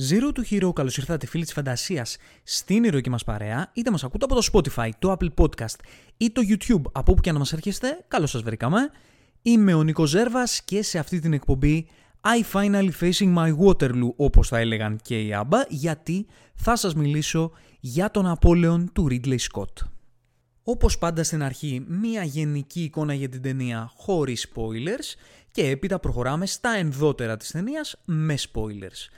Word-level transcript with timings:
Zero 0.00 0.32
to 0.32 0.42
Hero, 0.50 0.72
καλώς 0.72 0.96
ήρθατε 0.96 1.26
φίλοι 1.26 1.44
της 1.44 1.52
φαντασίας 1.52 2.16
στην 2.42 2.84
ηρωική 2.84 3.10
μας 3.10 3.24
παρέα, 3.24 3.70
είτε 3.72 3.90
μας 3.90 4.04
ακούτε 4.04 4.24
από 4.24 4.34
το 4.34 4.48
Spotify, 4.52 4.88
το 4.98 5.16
Apple 5.18 5.34
Podcast 5.34 5.78
ή 6.16 6.30
το 6.30 6.42
YouTube, 6.48 6.82
από 6.92 7.12
όπου 7.12 7.20
και 7.20 7.30
αν 7.30 7.36
μας 7.36 7.52
έρχεστε, 7.52 8.04
καλώς 8.08 8.30
σας 8.30 8.42
βρήκαμε. 8.42 8.78
Είμαι 9.42 9.74
ο 9.74 9.82
Νίκος 9.82 10.10
Ζέρβας 10.10 10.62
και 10.62 10.82
σε 10.82 10.98
αυτή 10.98 11.20
την 11.20 11.32
εκπομπή 11.32 11.86
I 12.20 12.56
finally 12.56 12.90
facing 13.00 13.34
my 13.34 13.56
Waterloo, 13.56 14.14
όπως 14.16 14.48
θα 14.48 14.58
έλεγαν 14.58 14.98
και 15.02 15.20
οι 15.20 15.30
ABBA, 15.34 15.58
γιατί 15.68 16.26
θα 16.54 16.76
σας 16.76 16.94
μιλήσω 16.94 17.52
για 17.80 18.10
τον 18.10 18.26
Απόλεον 18.26 18.92
του 18.92 19.06
Ridley 19.10 19.38
Scott. 19.52 19.86
Όπως 20.62 20.98
πάντα 20.98 21.22
στην 21.24 21.42
αρχή, 21.42 21.84
μία 21.88 22.24
γενική 22.24 22.82
εικόνα 22.82 23.14
για 23.14 23.28
την 23.28 23.42
ταινία 23.42 23.92
χωρίς 23.96 24.52
spoilers 24.54 25.18
και 25.50 25.68
έπειτα 25.68 25.98
προχωράμε 25.98 26.46
στα 26.46 26.70
ενδότερα 26.70 27.36
της 27.36 27.50
ταινίας 27.50 27.96
με 28.04 28.34
spoilers. 28.38 29.08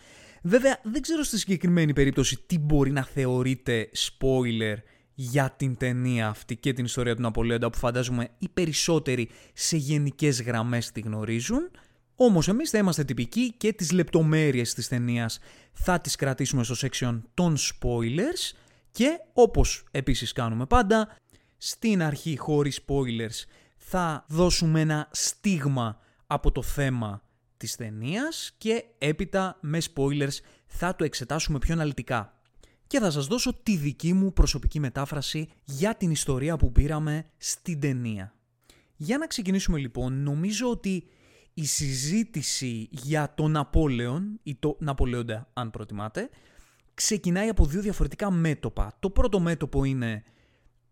Βέβαια, 0.46 0.80
δεν 0.82 1.02
ξέρω 1.02 1.22
στη 1.22 1.38
συγκεκριμένη 1.38 1.92
περίπτωση 1.92 2.38
τι 2.46 2.58
μπορεί 2.58 2.90
να 2.90 3.04
θεωρείται 3.04 3.90
spoiler 3.94 4.76
για 5.14 5.54
την 5.56 5.76
ταινία 5.76 6.28
αυτή 6.28 6.56
και 6.56 6.72
την 6.72 6.84
ιστορία 6.84 7.14
του 7.14 7.22
Ναπολέοντα 7.22 7.70
που 7.70 7.78
φαντάζομαι 7.78 8.28
οι 8.38 8.48
περισσότεροι 8.48 9.28
σε 9.52 9.76
γενικές 9.76 10.42
γραμμές 10.42 10.92
τη 10.92 11.00
γνωρίζουν. 11.00 11.70
Όμως 12.14 12.48
εμείς 12.48 12.70
θα 12.70 12.78
είμαστε 12.78 13.04
τυπικοί 13.04 13.54
και 13.56 13.72
τις 13.72 13.92
λεπτομέρειες 13.92 14.74
της 14.74 14.88
ταινίας 14.88 15.38
θα 15.72 16.00
τις 16.00 16.16
κρατήσουμε 16.16 16.64
στο 16.64 16.88
section 16.88 17.20
των 17.34 17.56
spoilers 17.56 18.56
και 18.90 19.18
όπως 19.32 19.84
επίσης 19.90 20.32
κάνουμε 20.32 20.66
πάντα, 20.66 21.16
στην 21.56 22.02
αρχή 22.02 22.36
χωρίς 22.36 22.80
spoilers 22.86 23.44
θα 23.76 24.24
δώσουμε 24.28 24.80
ένα 24.80 25.08
στίγμα 25.12 26.00
από 26.26 26.52
το 26.52 26.62
θέμα 26.62 27.25
της 27.56 27.76
ταινίας 27.76 28.54
και 28.58 28.84
έπειτα 28.98 29.58
με 29.60 29.78
spoilers 29.94 30.38
θα 30.66 30.96
το 30.96 31.04
εξετάσουμε 31.04 31.58
πιο 31.58 31.74
αναλυτικά. 31.74 32.40
Και 32.86 32.98
θα 32.98 33.10
σας 33.10 33.26
δώσω 33.26 33.54
τη 33.62 33.76
δική 33.76 34.12
μου 34.12 34.32
προσωπική 34.32 34.80
μετάφραση 34.80 35.48
για 35.64 35.94
την 35.94 36.10
ιστορία 36.10 36.56
που 36.56 36.72
πήραμε 36.72 37.26
στην 37.36 37.80
ταινία. 37.80 38.34
Για 38.96 39.18
να 39.18 39.26
ξεκινήσουμε 39.26 39.78
λοιπόν, 39.78 40.22
νομίζω 40.22 40.70
ότι 40.70 41.08
η 41.54 41.64
συζήτηση 41.64 42.88
για 42.90 43.32
τον 43.34 43.50
Ναπόλεον 43.50 44.40
ή 44.42 44.54
το 44.54 44.76
Ναπολέοντα 44.80 45.48
αν 45.52 45.70
προτιμάτε, 45.70 46.28
ξεκινάει 46.94 47.48
από 47.48 47.66
δύο 47.66 47.80
διαφορετικά 47.80 48.30
μέτωπα. 48.30 48.96
Το 49.00 49.10
πρώτο 49.10 49.40
μέτωπο 49.40 49.84
είναι 49.84 50.22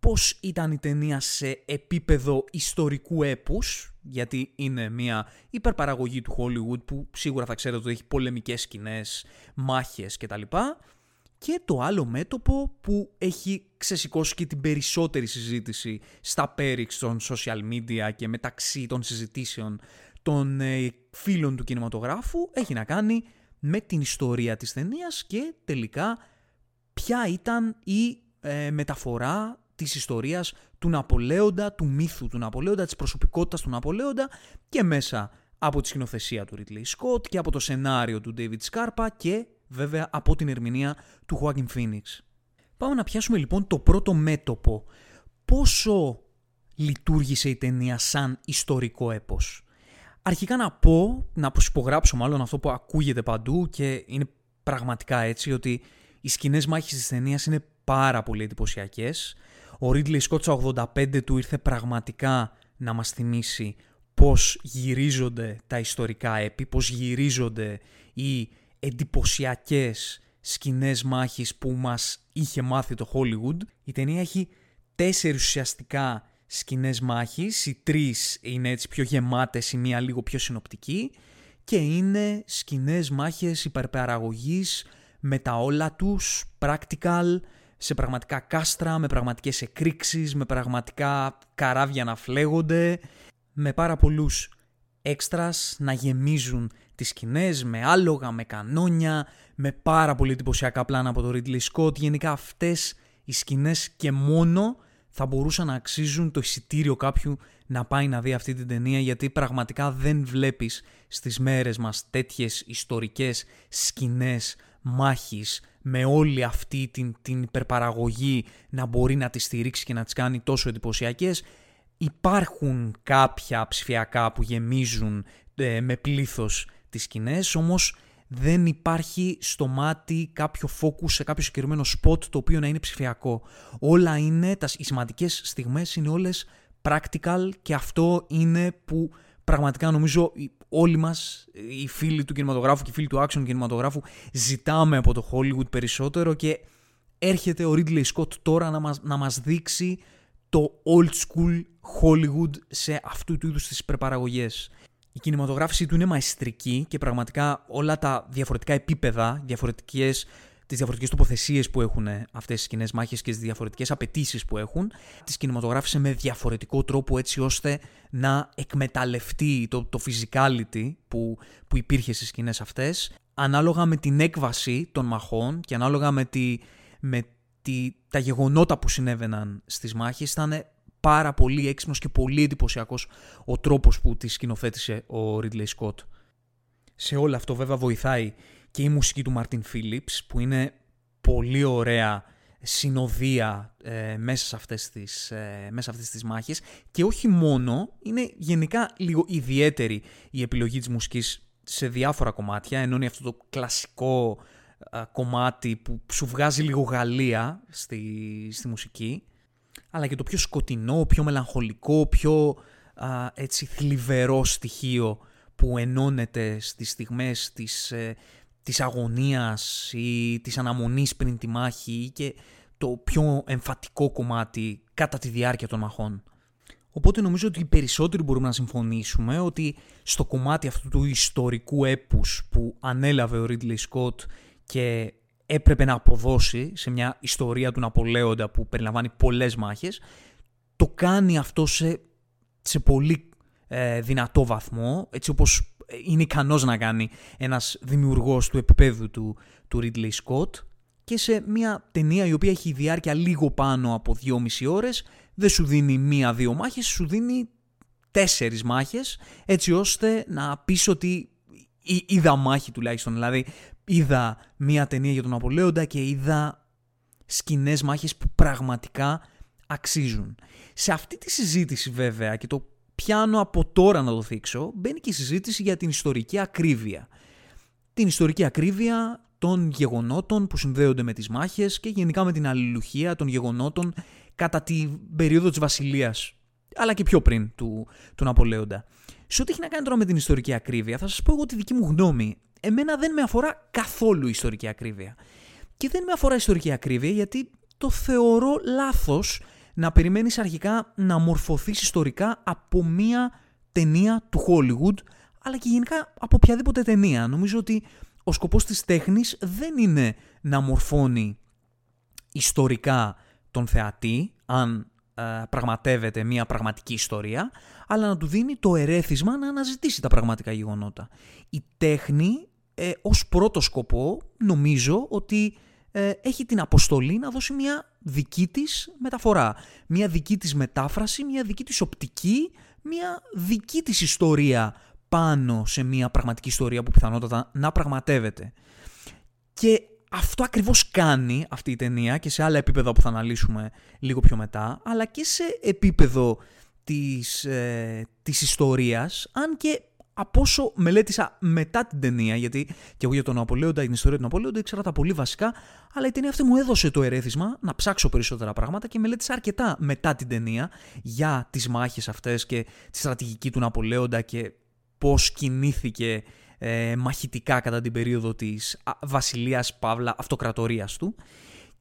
πώς 0.05 0.38
ήταν 0.41 0.72
η 0.72 0.78
ταινία 0.78 1.20
σε 1.20 1.62
επίπεδο 1.64 2.44
ιστορικού 2.50 3.22
έπους, 3.22 3.94
γιατί 4.02 4.52
είναι 4.55 4.88
μια 4.88 5.27
υπερπαραγωγή 5.50 6.22
του 6.22 6.36
Hollywood 6.38 6.84
που 6.84 7.08
σίγουρα 7.12 7.44
θα 7.44 7.55
ξέρετε 7.55 7.83
ότι 7.83 7.91
έχει 7.91 8.05
πολεμικές 8.05 8.60
σκηνές, 8.60 9.25
μάχες 9.55 10.16
κτλ. 10.16 10.42
Και 11.38 11.60
το 11.64 11.80
άλλο 11.80 12.05
μέτωπο 12.05 12.77
που 12.80 13.14
έχει 13.19 13.66
ξεσηκώσει 13.77 14.34
και 14.34 14.47
την 14.47 14.60
περισσότερη 14.60 15.27
συζήτηση 15.27 16.00
στα 16.20 16.48
πέριξ 16.48 16.98
των 16.98 17.19
social 17.20 17.60
media 17.72 18.10
και 18.16 18.28
μεταξύ 18.28 18.86
των 18.86 19.02
συζητήσεων 19.02 19.80
των 20.22 20.60
ε, 20.60 20.91
φίλων 21.10 21.56
του 21.56 21.64
κινηματογράφου 21.64 22.38
έχει 22.52 22.75
να 22.75 22.84
κάνει 22.84 23.22
με 23.58 23.80
την 23.80 24.00
ιστορία 24.00 24.56
της 24.56 24.72
ταινίας 24.72 25.25
και 25.27 25.55
τελικά 25.64 26.19
ποια 26.94 27.27
ήταν 27.28 27.77
η 27.84 28.19
ε, 28.41 28.70
μεταφορά 28.70 29.64
της 29.75 29.94
ιστορίας 29.94 30.53
του 30.78 30.89
Ναπολέοντα, 30.89 31.72
του 31.72 31.86
μύθου 31.86 32.28
του 32.28 32.39
Ναπολέοντα, 32.39 32.84
της 32.84 32.97
προσωπικότητας 32.97 33.61
του 33.61 33.70
Ναπολέοντα 33.70 34.28
και 34.69 34.83
μέσα 34.83 35.31
από 35.58 35.81
τη 35.81 35.89
σκηνοθεσία 35.89 36.44
του 36.44 36.56
Ridley 36.58 36.83
Scott 36.97 37.28
και 37.28 37.39
από 37.39 37.50
το 37.50 37.58
σενάριο 37.58 38.20
του 38.20 38.34
David 38.36 38.58
Scarpa 38.70 39.06
και 39.16 39.47
βέβαια 39.69 40.08
από 40.12 40.36
την 40.36 40.48
ερμηνεία 40.48 40.97
του 41.27 41.41
Joaquin 41.42 41.66
Phoenix. 41.75 42.00
Πάμε 42.76 42.94
να 42.94 43.04
πιάσουμε 43.04 43.38
λοιπόν 43.38 43.66
το 43.66 43.78
πρώτο 43.78 44.15
μέτωπο. 44.15 44.84
Πόσο 45.44 46.20
λειτουργήσε 46.75 47.49
η 47.49 47.56
ταινία 47.56 47.99
σαν 47.99 48.41
ιστορικό 48.44 49.10
έπος; 49.10 49.65
Αρχικά 50.26 50.56
να 50.56 50.70
πω, 50.70 51.26
να 51.34 51.50
προσυπογράψω 51.50 52.16
μάλλον 52.16 52.41
αυτό 52.41 52.59
που 52.59 52.70
ακούγεται 52.70 53.22
παντού 53.22 53.69
και 53.70 54.04
είναι 54.06 54.25
πραγματικά 54.62 55.19
έτσι, 55.19 55.53
ότι 55.53 55.82
οι 56.20 56.28
σκηνές 56.28 56.66
μάχης 56.66 56.93
της 56.93 57.09
ταινίας 57.09 57.47
είναι 57.47 57.65
πάρα 57.84 58.22
πολύ 58.22 58.44
εντυπωσιακές. 58.44 59.37
Ο 59.79 59.91
Ridley 59.91 60.21
Scott 60.21 60.43
στα 60.43 60.59
85 60.95 61.25
του 61.25 61.37
ήρθε 61.37 61.59
πραγματικά 61.59 62.53
να 62.77 62.93
μας 62.93 63.11
θυμίσει 63.11 63.77
πώς 64.15 64.59
γυρίζονται 64.62 65.57
τα 65.67 65.79
ιστορικά 65.79 66.37
έπι, 66.37 66.67
πώς 66.67 66.91
γυρίζονται 66.91 67.81
οι 68.15 68.49
εντυπωσιακές 68.79 70.21
σκηνές 70.41 71.03
μάχης 71.03 71.55
που 71.55 71.71
μας 71.71 72.19
είχε 72.33 72.62
μάθει 72.62 72.95
το 72.95 73.11
Hollywood. 73.12 73.57
Η 73.85 73.93
ταινία 73.93 74.21
έχει 74.21 74.49
τέσσερις 74.95 75.43
ουσιαστικά 75.43 76.23
σκηνές 76.47 77.01
μάχης, 77.01 77.67
οι 77.67 77.81
τρεις 77.83 78.39
είναι 78.43 78.71
έτσι 78.71 78.89
πιο 78.89 79.03
γεμάτες, 79.03 79.73
η 79.73 79.77
μία 79.77 80.01
λίγο 80.01 80.23
πιο 80.23 80.39
συνοπτική 80.39 81.11
και 81.65 81.77
είναι 81.77 82.43
σκηνές 82.47 83.11
μάχες 83.11 83.65
υπερπαραγωγής 83.65 84.87
με 85.21 85.39
τα 85.39 85.62
όλα 85.62 85.93
τους, 85.93 86.45
practical, 86.59 87.41
σε 87.77 87.95
πραγματικά 87.95 88.41
κάστρα, 88.41 88.99
με 88.99 89.07
πραγματικές 89.07 89.62
εκρήξεις, 89.62 90.35
με 90.35 90.45
πραγματικά 90.45 91.39
καράβια 91.55 92.05
να 92.05 92.17
φλέγονται, 92.17 93.01
με 93.53 93.73
πάρα 93.73 93.97
πολλούς 93.97 94.51
έξτρας 95.03 95.77
να 95.79 95.93
γεμίζουν 95.93 96.71
τις 96.95 97.09
σκηνές, 97.09 97.65
με 97.65 97.85
άλογα, 97.85 98.31
με 98.31 98.45
κανόνια, 98.45 99.27
με 99.55 99.73
πάρα 99.73 100.15
πολύ 100.15 100.33
εντυπωσιακά 100.33 100.85
πλάνα 100.85 101.09
από 101.09 101.23
το 101.23 101.31
Ridley 101.35 101.59
Scott. 101.73 101.97
Γενικά 101.97 102.31
αυτές 102.31 102.95
οι 103.25 103.33
σκηνές 103.33 103.91
και 103.91 104.12
μόνο 104.12 104.77
θα 105.09 105.27
μπορούσαν 105.27 105.67
να 105.67 105.75
αξίζουν 105.75 106.31
το 106.31 106.41
εισιτήριο 106.41 106.97
κάποιου 106.97 107.39
να 107.67 107.85
πάει 107.85 108.09
να 108.09 108.21
δει 108.21 108.33
αυτή 108.35 108.55
την 108.55 108.67
ταινία 108.67 108.99
γιατί 108.99 109.31
πραγματικά 109.31 109.91
δεν 109.91 110.27
βλέπεις 110.27 110.83
στις 111.09 111.39
μέρες 111.39 111.79
μας 111.79 112.11
τέτοιες 112.11 112.61
ιστορικές 112.67 113.45
σκηνές 113.69 114.56
μάχης 114.81 115.62
με 115.87 116.05
όλη 116.05 116.45
αυτή 116.45 116.89
την, 116.93 117.15
την 117.22 117.43
υπερπαραγωγή 117.43 118.45
να 118.69 118.87
μπορεί 118.87 119.17
να 119.17 119.31
τις 119.31 119.45
στηρίξει 119.45 119.84
και 119.84 119.93
να 119.93 120.05
τις 120.05 120.12
κάνει 120.12 120.41
τόσο 120.41 120.69
εντυπωσιακές. 120.69 121.43
Υπάρχουν 121.97 122.97
κάποια 123.03 123.69
ψηφιακά 123.69 124.33
που 124.33 124.43
γεμίζουν 124.43 125.25
ε, 125.55 125.81
με 125.81 125.97
πλήθος 125.97 126.69
τις 126.91 127.03
σκηνές, 127.03 127.55
όμως 127.55 127.97
δεν 128.28 128.67
υπάρχει 128.67 129.39
στο 129.41 129.67
μάτι 129.67 130.31
κάποιο 130.33 130.69
focus 130.81 131.11
σε 131.11 131.25
κάποιο 131.25 131.43
συγκεκριμένο 131.43 131.84
spot 131.84 132.25
το 132.25 132.39
οποίο 132.39 132.61
να 132.61 132.67
είναι 132.67 132.78
ψηφιακό. 132.78 133.43
Όλα 133.78 134.19
είναι, 134.19 134.56
τα, 134.56 134.69
οι 134.77 134.84
σημαντικές 134.84 135.41
στιγμές 135.44 135.97
είναι 135.97 136.09
όλες 136.09 136.47
practical 136.83 137.49
και 137.62 137.75
αυτό 137.75 138.25
είναι 138.28 138.73
που 138.84 139.11
πραγματικά 139.44 139.91
νομίζω 139.91 140.33
όλοι 140.75 140.97
μας, 140.97 141.47
οι 141.83 141.89
φίλοι 141.89 142.25
του 142.25 142.35
κινηματογράφου 142.35 142.83
και 142.83 142.91
οι 142.91 142.93
φίλοι 142.93 143.07
του 143.07 143.19
action 143.19 143.43
κινηματογράφου 143.45 144.01
ζητάμε 144.33 144.97
από 144.97 145.15
το 145.15 145.29
Hollywood 145.33 145.71
περισσότερο 145.71 146.35
και 146.35 146.61
έρχεται 147.19 147.65
ο 147.65 147.73
Ridley 147.73 148.03
Scott 148.15 148.33
τώρα 148.43 148.71
να 148.71 148.81
μας, 148.81 149.01
να 149.03 149.17
μας 149.17 149.41
δείξει 149.41 149.99
το 150.49 150.71
old 150.85 151.09
school 151.09 151.62
Hollywood 152.01 152.51
σε 152.69 153.01
αυτού 153.05 153.39
του 153.39 153.47
είδους 153.47 153.69
τις 153.69 153.79
υπερπαραγωγές. 153.79 154.71
Η 155.12 155.21
κινηματογράφηση 155.21 155.87
του 155.87 155.95
είναι 155.95 156.05
μαεστρική 156.05 156.85
και 156.89 156.99
πραγματικά 156.99 157.65
όλα 157.69 157.99
τα 157.99 158.27
διαφορετικά 158.31 158.73
επίπεδα, 158.73 159.43
διαφορετικές 159.45 160.27
τις 160.66 160.76
διαφορετικές 160.76 161.10
τοποθεσίες 161.10 161.70
που 161.70 161.80
έχουν 161.80 162.08
αυτές 162.32 162.64
οι 162.64 162.69
κοινέ 162.69 162.86
μάχες 162.94 163.22
και 163.22 163.30
τις 163.30 163.41
διαφορετικές 163.41 163.91
απαιτήσεις 163.91 164.44
που 164.44 164.58
έχουν, 164.58 164.92
τις 165.25 165.36
κινηματογράφησε 165.36 165.98
με 165.98 166.12
διαφορετικό 166.12 166.84
τρόπο 166.84 167.19
έτσι 167.19 167.41
ώστε 167.41 167.80
να 168.10 168.50
εκμεταλλευτεί 168.54 169.66
το, 169.70 169.84
το 169.84 169.99
physicality 170.06 170.93
που, 171.08 171.38
που 171.66 171.76
υπήρχε 171.76 172.12
στις 172.12 172.28
σκηνές 172.28 172.61
αυτές, 172.61 173.12
ανάλογα 173.34 173.87
με 173.87 173.96
την 173.96 174.20
έκβαση 174.20 174.88
των 174.93 175.06
μαχών 175.06 175.61
και 175.61 175.75
ανάλογα 175.75 176.11
με, 176.11 176.25
τη, 176.25 176.58
με 177.00 177.22
τη, 177.62 177.94
τα 178.08 178.19
γεγονότα 178.19 178.78
που 178.78 178.88
συνέβαιναν 178.88 179.62
στις 179.67 179.94
μάχες, 179.94 180.32
ήταν 180.32 180.64
πάρα 181.00 181.34
πολύ 181.34 181.69
έξυπνος 181.69 181.99
και 181.99 182.08
πολύ 182.08 182.43
εντυπωσιακός 182.43 183.08
ο 183.44 183.58
τρόπος 183.58 184.00
που 184.00 184.17
τη 184.17 184.28
σκηνοθέτησε 184.28 185.05
ο 185.06 185.38
Ridley 185.38 185.64
Scott. 185.76 185.94
Σε 186.94 187.17
όλο 187.17 187.37
αυτό 187.37 187.55
βέβαια 187.55 187.76
βοηθάει 187.76 188.34
και 188.75 188.82
η 188.82 188.88
μουσική 188.88 189.23
του 189.25 189.31
Μαρτίν 189.31 189.62
Φίλιπς 189.62 190.25
που 190.25 190.41
είναι 190.41 190.73
πολύ 191.21 191.65
ωραία 191.65 192.25
συνοδεία 192.62 193.75
ε, 193.82 194.17
μέσα, 194.17 194.47
σε 194.47 194.56
αυτές 194.56 194.88
τις, 194.88 195.31
ε, 195.31 195.69
μέσα 195.71 195.82
σε 195.82 195.91
αυτές 195.91 196.11
τις 196.11 196.25
μάχες. 196.25 196.61
Και 196.91 197.05
όχι 197.05 197.29
μόνο, 197.29 197.88
είναι 198.03 198.31
γενικά 198.37 198.91
λίγο 198.97 199.25
ιδιαίτερη 199.29 200.03
η 200.31 200.43
επιλογή 200.43 200.79
της 200.79 200.88
μουσικής 200.88 201.49
σε 201.62 201.88
διάφορα 201.88 202.31
κομμάτια, 202.31 202.79
ενώνει 202.79 203.06
αυτό 203.06 203.25
το 203.25 203.38
κλασικό 203.50 204.38
ε, 204.91 205.03
κομμάτι 205.12 205.77
που 205.77 206.00
σου 206.12 206.27
βγάζει 206.27 206.62
λίγο 206.62 206.82
Γαλλία 206.82 207.62
στη, 207.69 208.49
στη 208.53 208.69
μουσική, 208.69 209.23
αλλά 209.91 210.06
και 210.06 210.17
το 210.17 210.23
πιο 210.23 210.38
σκοτεινό, 210.38 211.06
πιο 211.06 211.25
μελαγχολικό, 211.25 212.06
πιο 212.06 212.56
έτσι 213.35 213.67
θλιβερό 213.67 214.44
στοιχείο 214.44 215.19
που 215.56 215.79
ενώνεται 215.79 216.61
στις 216.61 216.91
στιγμές 216.91 217.53
της, 217.53 217.93
της 218.64 218.81
αγωνίας 218.81 219.93
ή 219.93 220.40
της 220.43 220.58
αναμονής 220.58 221.16
πριν 221.16 221.38
τη 221.38 221.46
μάχη 221.46 222.11
και 222.14 222.34
το 222.78 223.00
πιο 223.05 223.44
εμφατικό 223.46 224.11
κομμάτι 224.11 224.82
κατά 224.94 225.19
τη 225.19 225.28
διάρκεια 225.28 225.69
των 225.69 225.78
μαχών. 225.78 226.22
Οπότε 226.90 227.20
νομίζω 227.20 227.49
ότι 227.49 227.61
οι 227.61 227.64
περισσότεροι 227.64 228.22
μπορούμε 228.22 228.46
να 228.46 228.52
συμφωνήσουμε 228.52 229.38
ότι 229.38 229.76
στο 230.02 230.25
κομμάτι 230.25 230.66
αυτού 230.66 230.88
του 230.88 231.05
ιστορικού 231.05 231.84
έπους 231.84 232.49
που 232.50 232.76
ανέλαβε 232.81 233.38
ο 233.38 233.46
Ridley 233.49 233.76
Scott 233.88 234.14
και 234.64 235.12
έπρεπε 235.46 235.84
να 235.84 235.93
αποδώσει 235.93 236.72
σε 236.75 236.90
μια 236.90 237.17
ιστορία 237.20 237.72
του 237.72 237.81
Ναπολέοντα 237.81 238.50
που 238.50 238.69
περιλαμβάνει 238.69 239.08
πολλές 239.08 239.56
μάχες, 239.56 240.00
το 240.76 240.87
κάνει 240.94 241.38
αυτό 241.38 241.67
σε, 241.67 242.00
σε 242.62 242.78
πολύ 242.81 243.28
ε, 243.69 244.00
δυνατό 244.00 244.44
βαθμό, 244.44 245.08
έτσι 245.10 245.31
όπως 245.31 245.74
είναι 246.04 246.22
ικανός 246.22 246.64
να 246.64 246.76
κάνει 246.76 247.10
ένας 247.36 247.78
δημιουργός 247.82 248.48
του 248.48 248.58
επίπεδου 248.58 249.10
του, 249.10 249.36
του 249.69 249.81
Ridley 249.82 250.10
Scott 250.25 250.50
και 251.04 251.19
σε 251.19 251.44
μια 251.46 251.88
ταινία 251.92 252.26
η 252.26 252.32
οποία 252.32 252.50
έχει 252.50 252.72
διάρκεια 252.72 253.14
λίγο 253.14 253.50
πάνω 253.50 253.94
από 253.94 254.16
2,5 254.25 254.69
ώρες 254.69 255.04
δεν 255.34 255.48
σου 255.48 255.64
δίνει 255.64 255.98
μία-δύο 255.98 256.54
μάχες, 256.54 256.86
σου 256.86 257.06
δίνει 257.06 257.48
τέσσερις 258.10 258.62
μάχες 258.62 259.19
έτσι 259.44 259.72
ώστε 259.72 260.25
να 260.28 260.58
πεις 260.58 260.88
ότι 260.88 261.28
είδα 262.06 262.36
μάχη 262.36 262.72
τουλάχιστον. 262.72 263.12
Δηλαδή 263.12 263.46
είδα 263.84 264.38
μία 264.56 264.86
ταινία 264.86 265.12
για 265.12 265.22
τον 265.22 265.32
Απολέοντα 265.32 265.84
και 265.84 266.08
είδα 266.08 266.69
σκηνές 267.26 267.82
μάχες 267.82 268.16
που 268.16 268.31
πραγματικά 268.34 269.20
αξίζουν. 269.66 270.36
Σε 270.75 270.92
αυτή 270.92 271.19
τη 271.19 271.31
συζήτηση 271.31 271.90
βέβαια 271.90 272.36
και 272.36 272.46
το 272.46 272.66
πιάνω 272.94 273.41
από 273.41 273.64
τώρα 273.64 274.02
να 274.02 274.11
το 274.11 274.23
θίξω 274.23 274.73
μπαίνει 274.75 275.00
και 275.00 275.11
η 275.11 275.12
συζήτηση 275.12 275.62
για 275.62 275.76
την 275.76 275.88
ιστορική 275.88 276.38
ακρίβεια. 276.38 277.08
Την 277.94 278.06
ιστορική 278.06 278.44
ακρίβεια 278.44 279.25
των 279.38 279.70
γεγονότων 279.70 280.46
που 280.46 280.56
συνδέονται 280.56 281.02
με 281.02 281.12
τις 281.12 281.29
μάχες 281.29 281.81
και 281.81 281.88
γενικά 281.88 282.25
με 282.25 282.32
την 282.32 282.46
αλληλουχία 282.46 283.14
των 283.14 283.29
γεγονότων 283.29 283.94
κατά 284.35 284.62
την 284.62 284.99
περίοδο 285.17 285.49
της 285.49 285.58
βασιλείας 285.58 286.35
αλλά 286.75 286.94
και 286.94 287.02
πιο 287.02 287.23
πριν 287.23 287.52
του, 287.55 287.87
του 288.14 288.25
Ναπολέοντα. 288.25 288.85
Σε 289.26 289.43
ό,τι 289.43 289.52
έχει 289.52 289.61
να 289.61 289.69
κάνει 289.69 289.85
τώρα 289.85 289.96
με 289.96 290.05
την 290.05 290.17
ιστορική 290.17 290.52
ακρίβεια 290.52 290.99
θα 290.99 291.08
σας 291.08 291.23
πω 291.23 291.32
εγώ 291.32 291.46
τη 291.46 291.56
δική 291.56 291.75
μου 291.75 291.87
γνώμη. 291.87 292.37
Εμένα 292.61 292.96
δεν 292.96 293.12
με 293.12 293.23
αφορά 293.23 293.69
καθόλου 293.70 294.26
η 294.26 294.31
ιστορική 294.31 294.69
ακρίβεια. 294.69 295.17
Και 295.76 295.88
δεν 295.88 296.02
με 296.02 296.12
αφορά 296.12 296.35
η 296.35 296.37
ιστορική 296.37 296.73
ακρίβεια 296.73 297.11
γιατί 297.11 297.50
το 297.79 297.91
θεωρώ 297.91 298.61
λάθος 298.64 299.43
να 299.75 299.93
περιμένεις 299.93 300.38
αρχικά 300.38 300.93
να 300.94 301.19
μορφωθείς 301.19 301.82
ιστορικά 301.82 302.43
από 302.44 302.85
μία 302.85 303.32
ταινία 303.73 304.23
του 304.29 304.38
Hollywood 304.49 304.99
αλλά 305.43 305.59
και 305.59 305.69
γενικά 305.69 306.12
από 306.21 306.37
οποιαδήποτε 306.37 306.82
ταινία. 306.82 307.26
Νομίζω 307.26 307.59
ότι 307.59 307.82
ο 308.25 308.32
σκοπός 308.32 308.65
της 308.65 308.85
τέχνης 308.85 309.38
δεν 309.41 309.79
είναι 309.79 310.15
να 310.41 310.61
μορφώνει 310.61 311.38
ιστορικά 312.32 313.17
τον 313.50 313.67
θεατή, 313.67 314.32
αν 314.44 314.91
ε, 315.15 315.23
πραγματεύεται 315.50 316.25
μια 316.25 316.47
πραγματική 316.47 316.93
ιστορία, 316.94 317.50
αλλά 317.87 318.06
να 318.06 318.17
του 318.17 318.27
δίνει 318.27 318.56
το 318.56 318.77
ερέθισμα 318.77 319.37
να 319.37 319.49
αναζητήσει 319.49 320.00
τα 320.00 320.09
πραγματικά 320.09 320.53
γεγονότα. 320.53 321.09
Η 321.50 321.65
τέχνη 321.77 322.49
ε, 322.75 322.91
ως 323.03 323.29
πρώτο 323.29 323.61
σκοπό 323.61 324.20
νομίζω 324.38 325.06
ότι 325.11 325.56
ε, 325.91 326.11
έχει 326.23 326.44
την 326.44 326.61
αποστολή 326.61 327.19
να 327.19 327.31
δώσει 327.31 327.53
μια 327.53 327.94
δική 328.05 328.47
της 328.47 328.95
μεταφορά, 328.99 329.55
μια 329.87 330.09
δική 330.09 330.37
της 330.37 330.55
μετάφραση, 330.55 331.25
μια 331.25 331.43
δική 331.43 331.65
της 331.65 331.81
οπτική, 331.81 332.51
μια 332.83 333.23
δική 333.35 333.83
της 333.83 334.01
ιστορία 334.01 334.75
πάνω 335.09 335.65
σε 335.67 335.83
μια 335.83 336.11
πραγματική 336.11 336.49
ιστορία 336.49 336.83
που 336.83 336.91
πιθανότατα 336.91 337.51
να 337.55 337.73
πραγματεύεται. 337.73 338.53
Και 339.55 339.83
αυτό 340.11 340.45
ακριβώς 340.45 340.91
κάνει 340.91 341.47
αυτή 341.51 341.71
η 341.71 341.77
ταινία 341.77 342.19
και 342.19 342.29
σε 342.31 342.43
άλλα 342.43 342.59
επίπεδα 342.59 342.93
που 342.93 343.01
θα 343.01 343.09
αναλύσουμε 343.09 343.71
λίγο 343.99 344.21
πιο 344.21 344.37
μετά, 344.37 344.81
αλλά 344.85 345.05
και 345.05 345.25
σε 345.25 345.43
επίπεδο 345.62 346.39
της, 346.85 347.45
ε, 347.45 348.06
της 348.23 348.43
ιστορίας, 348.43 349.29
αν 349.33 349.56
και 349.56 349.83
από 350.14 350.40
όσο 350.40 350.72
μελέτησα 350.75 351.37
μετά 351.40 351.87
την 351.87 352.00
ταινία, 352.00 352.37
γιατί 352.37 352.64
και 352.96 353.05
εγώ 353.05 353.14
για 353.14 353.22
τον 353.22 353.34
Ναπολέοντα, 353.34 353.82
την 353.82 353.93
ιστορία 353.93 354.16
του 354.16 354.22
Ναπολέοντα 354.22 354.58
ήξερα 354.58 354.82
τα 354.82 354.93
πολύ 354.93 355.12
βασικά, 355.12 355.55
αλλά 355.94 356.06
η 356.06 356.11
ταινία 356.11 356.31
αυτή 356.31 356.43
μου 356.43 356.56
έδωσε 356.56 356.90
το 356.90 357.02
ερέθισμα 357.02 357.58
να 357.61 357.75
ψάξω 357.75 358.08
περισσότερα 358.08 358.52
πράγματα 358.52 358.88
και 358.88 358.99
μελέτησα 358.99 359.32
αρκετά 359.32 359.76
μετά 359.78 360.14
την 360.14 360.28
ταινία 360.28 360.70
για 361.02 361.49
τις 361.50 361.69
μάχες 361.69 362.08
αυτές 362.08 362.46
και 362.46 362.66
τη 362.90 362.99
στρατηγική 362.99 363.50
του 363.50 363.58
Ναπολέοντα 363.58 364.20
και 364.20 364.52
πώς 364.99 365.32
κινήθηκε 365.32 366.22
ε, 366.58 366.96
μαχητικά 366.96 367.60
κατά 367.60 367.81
την 367.81 367.93
περίοδο 367.93 368.34
της 368.34 368.82
βασιλείας 369.02 369.78
Παύλα 369.78 370.14
αυτοκρατορίας 370.19 370.96
του. 370.96 371.14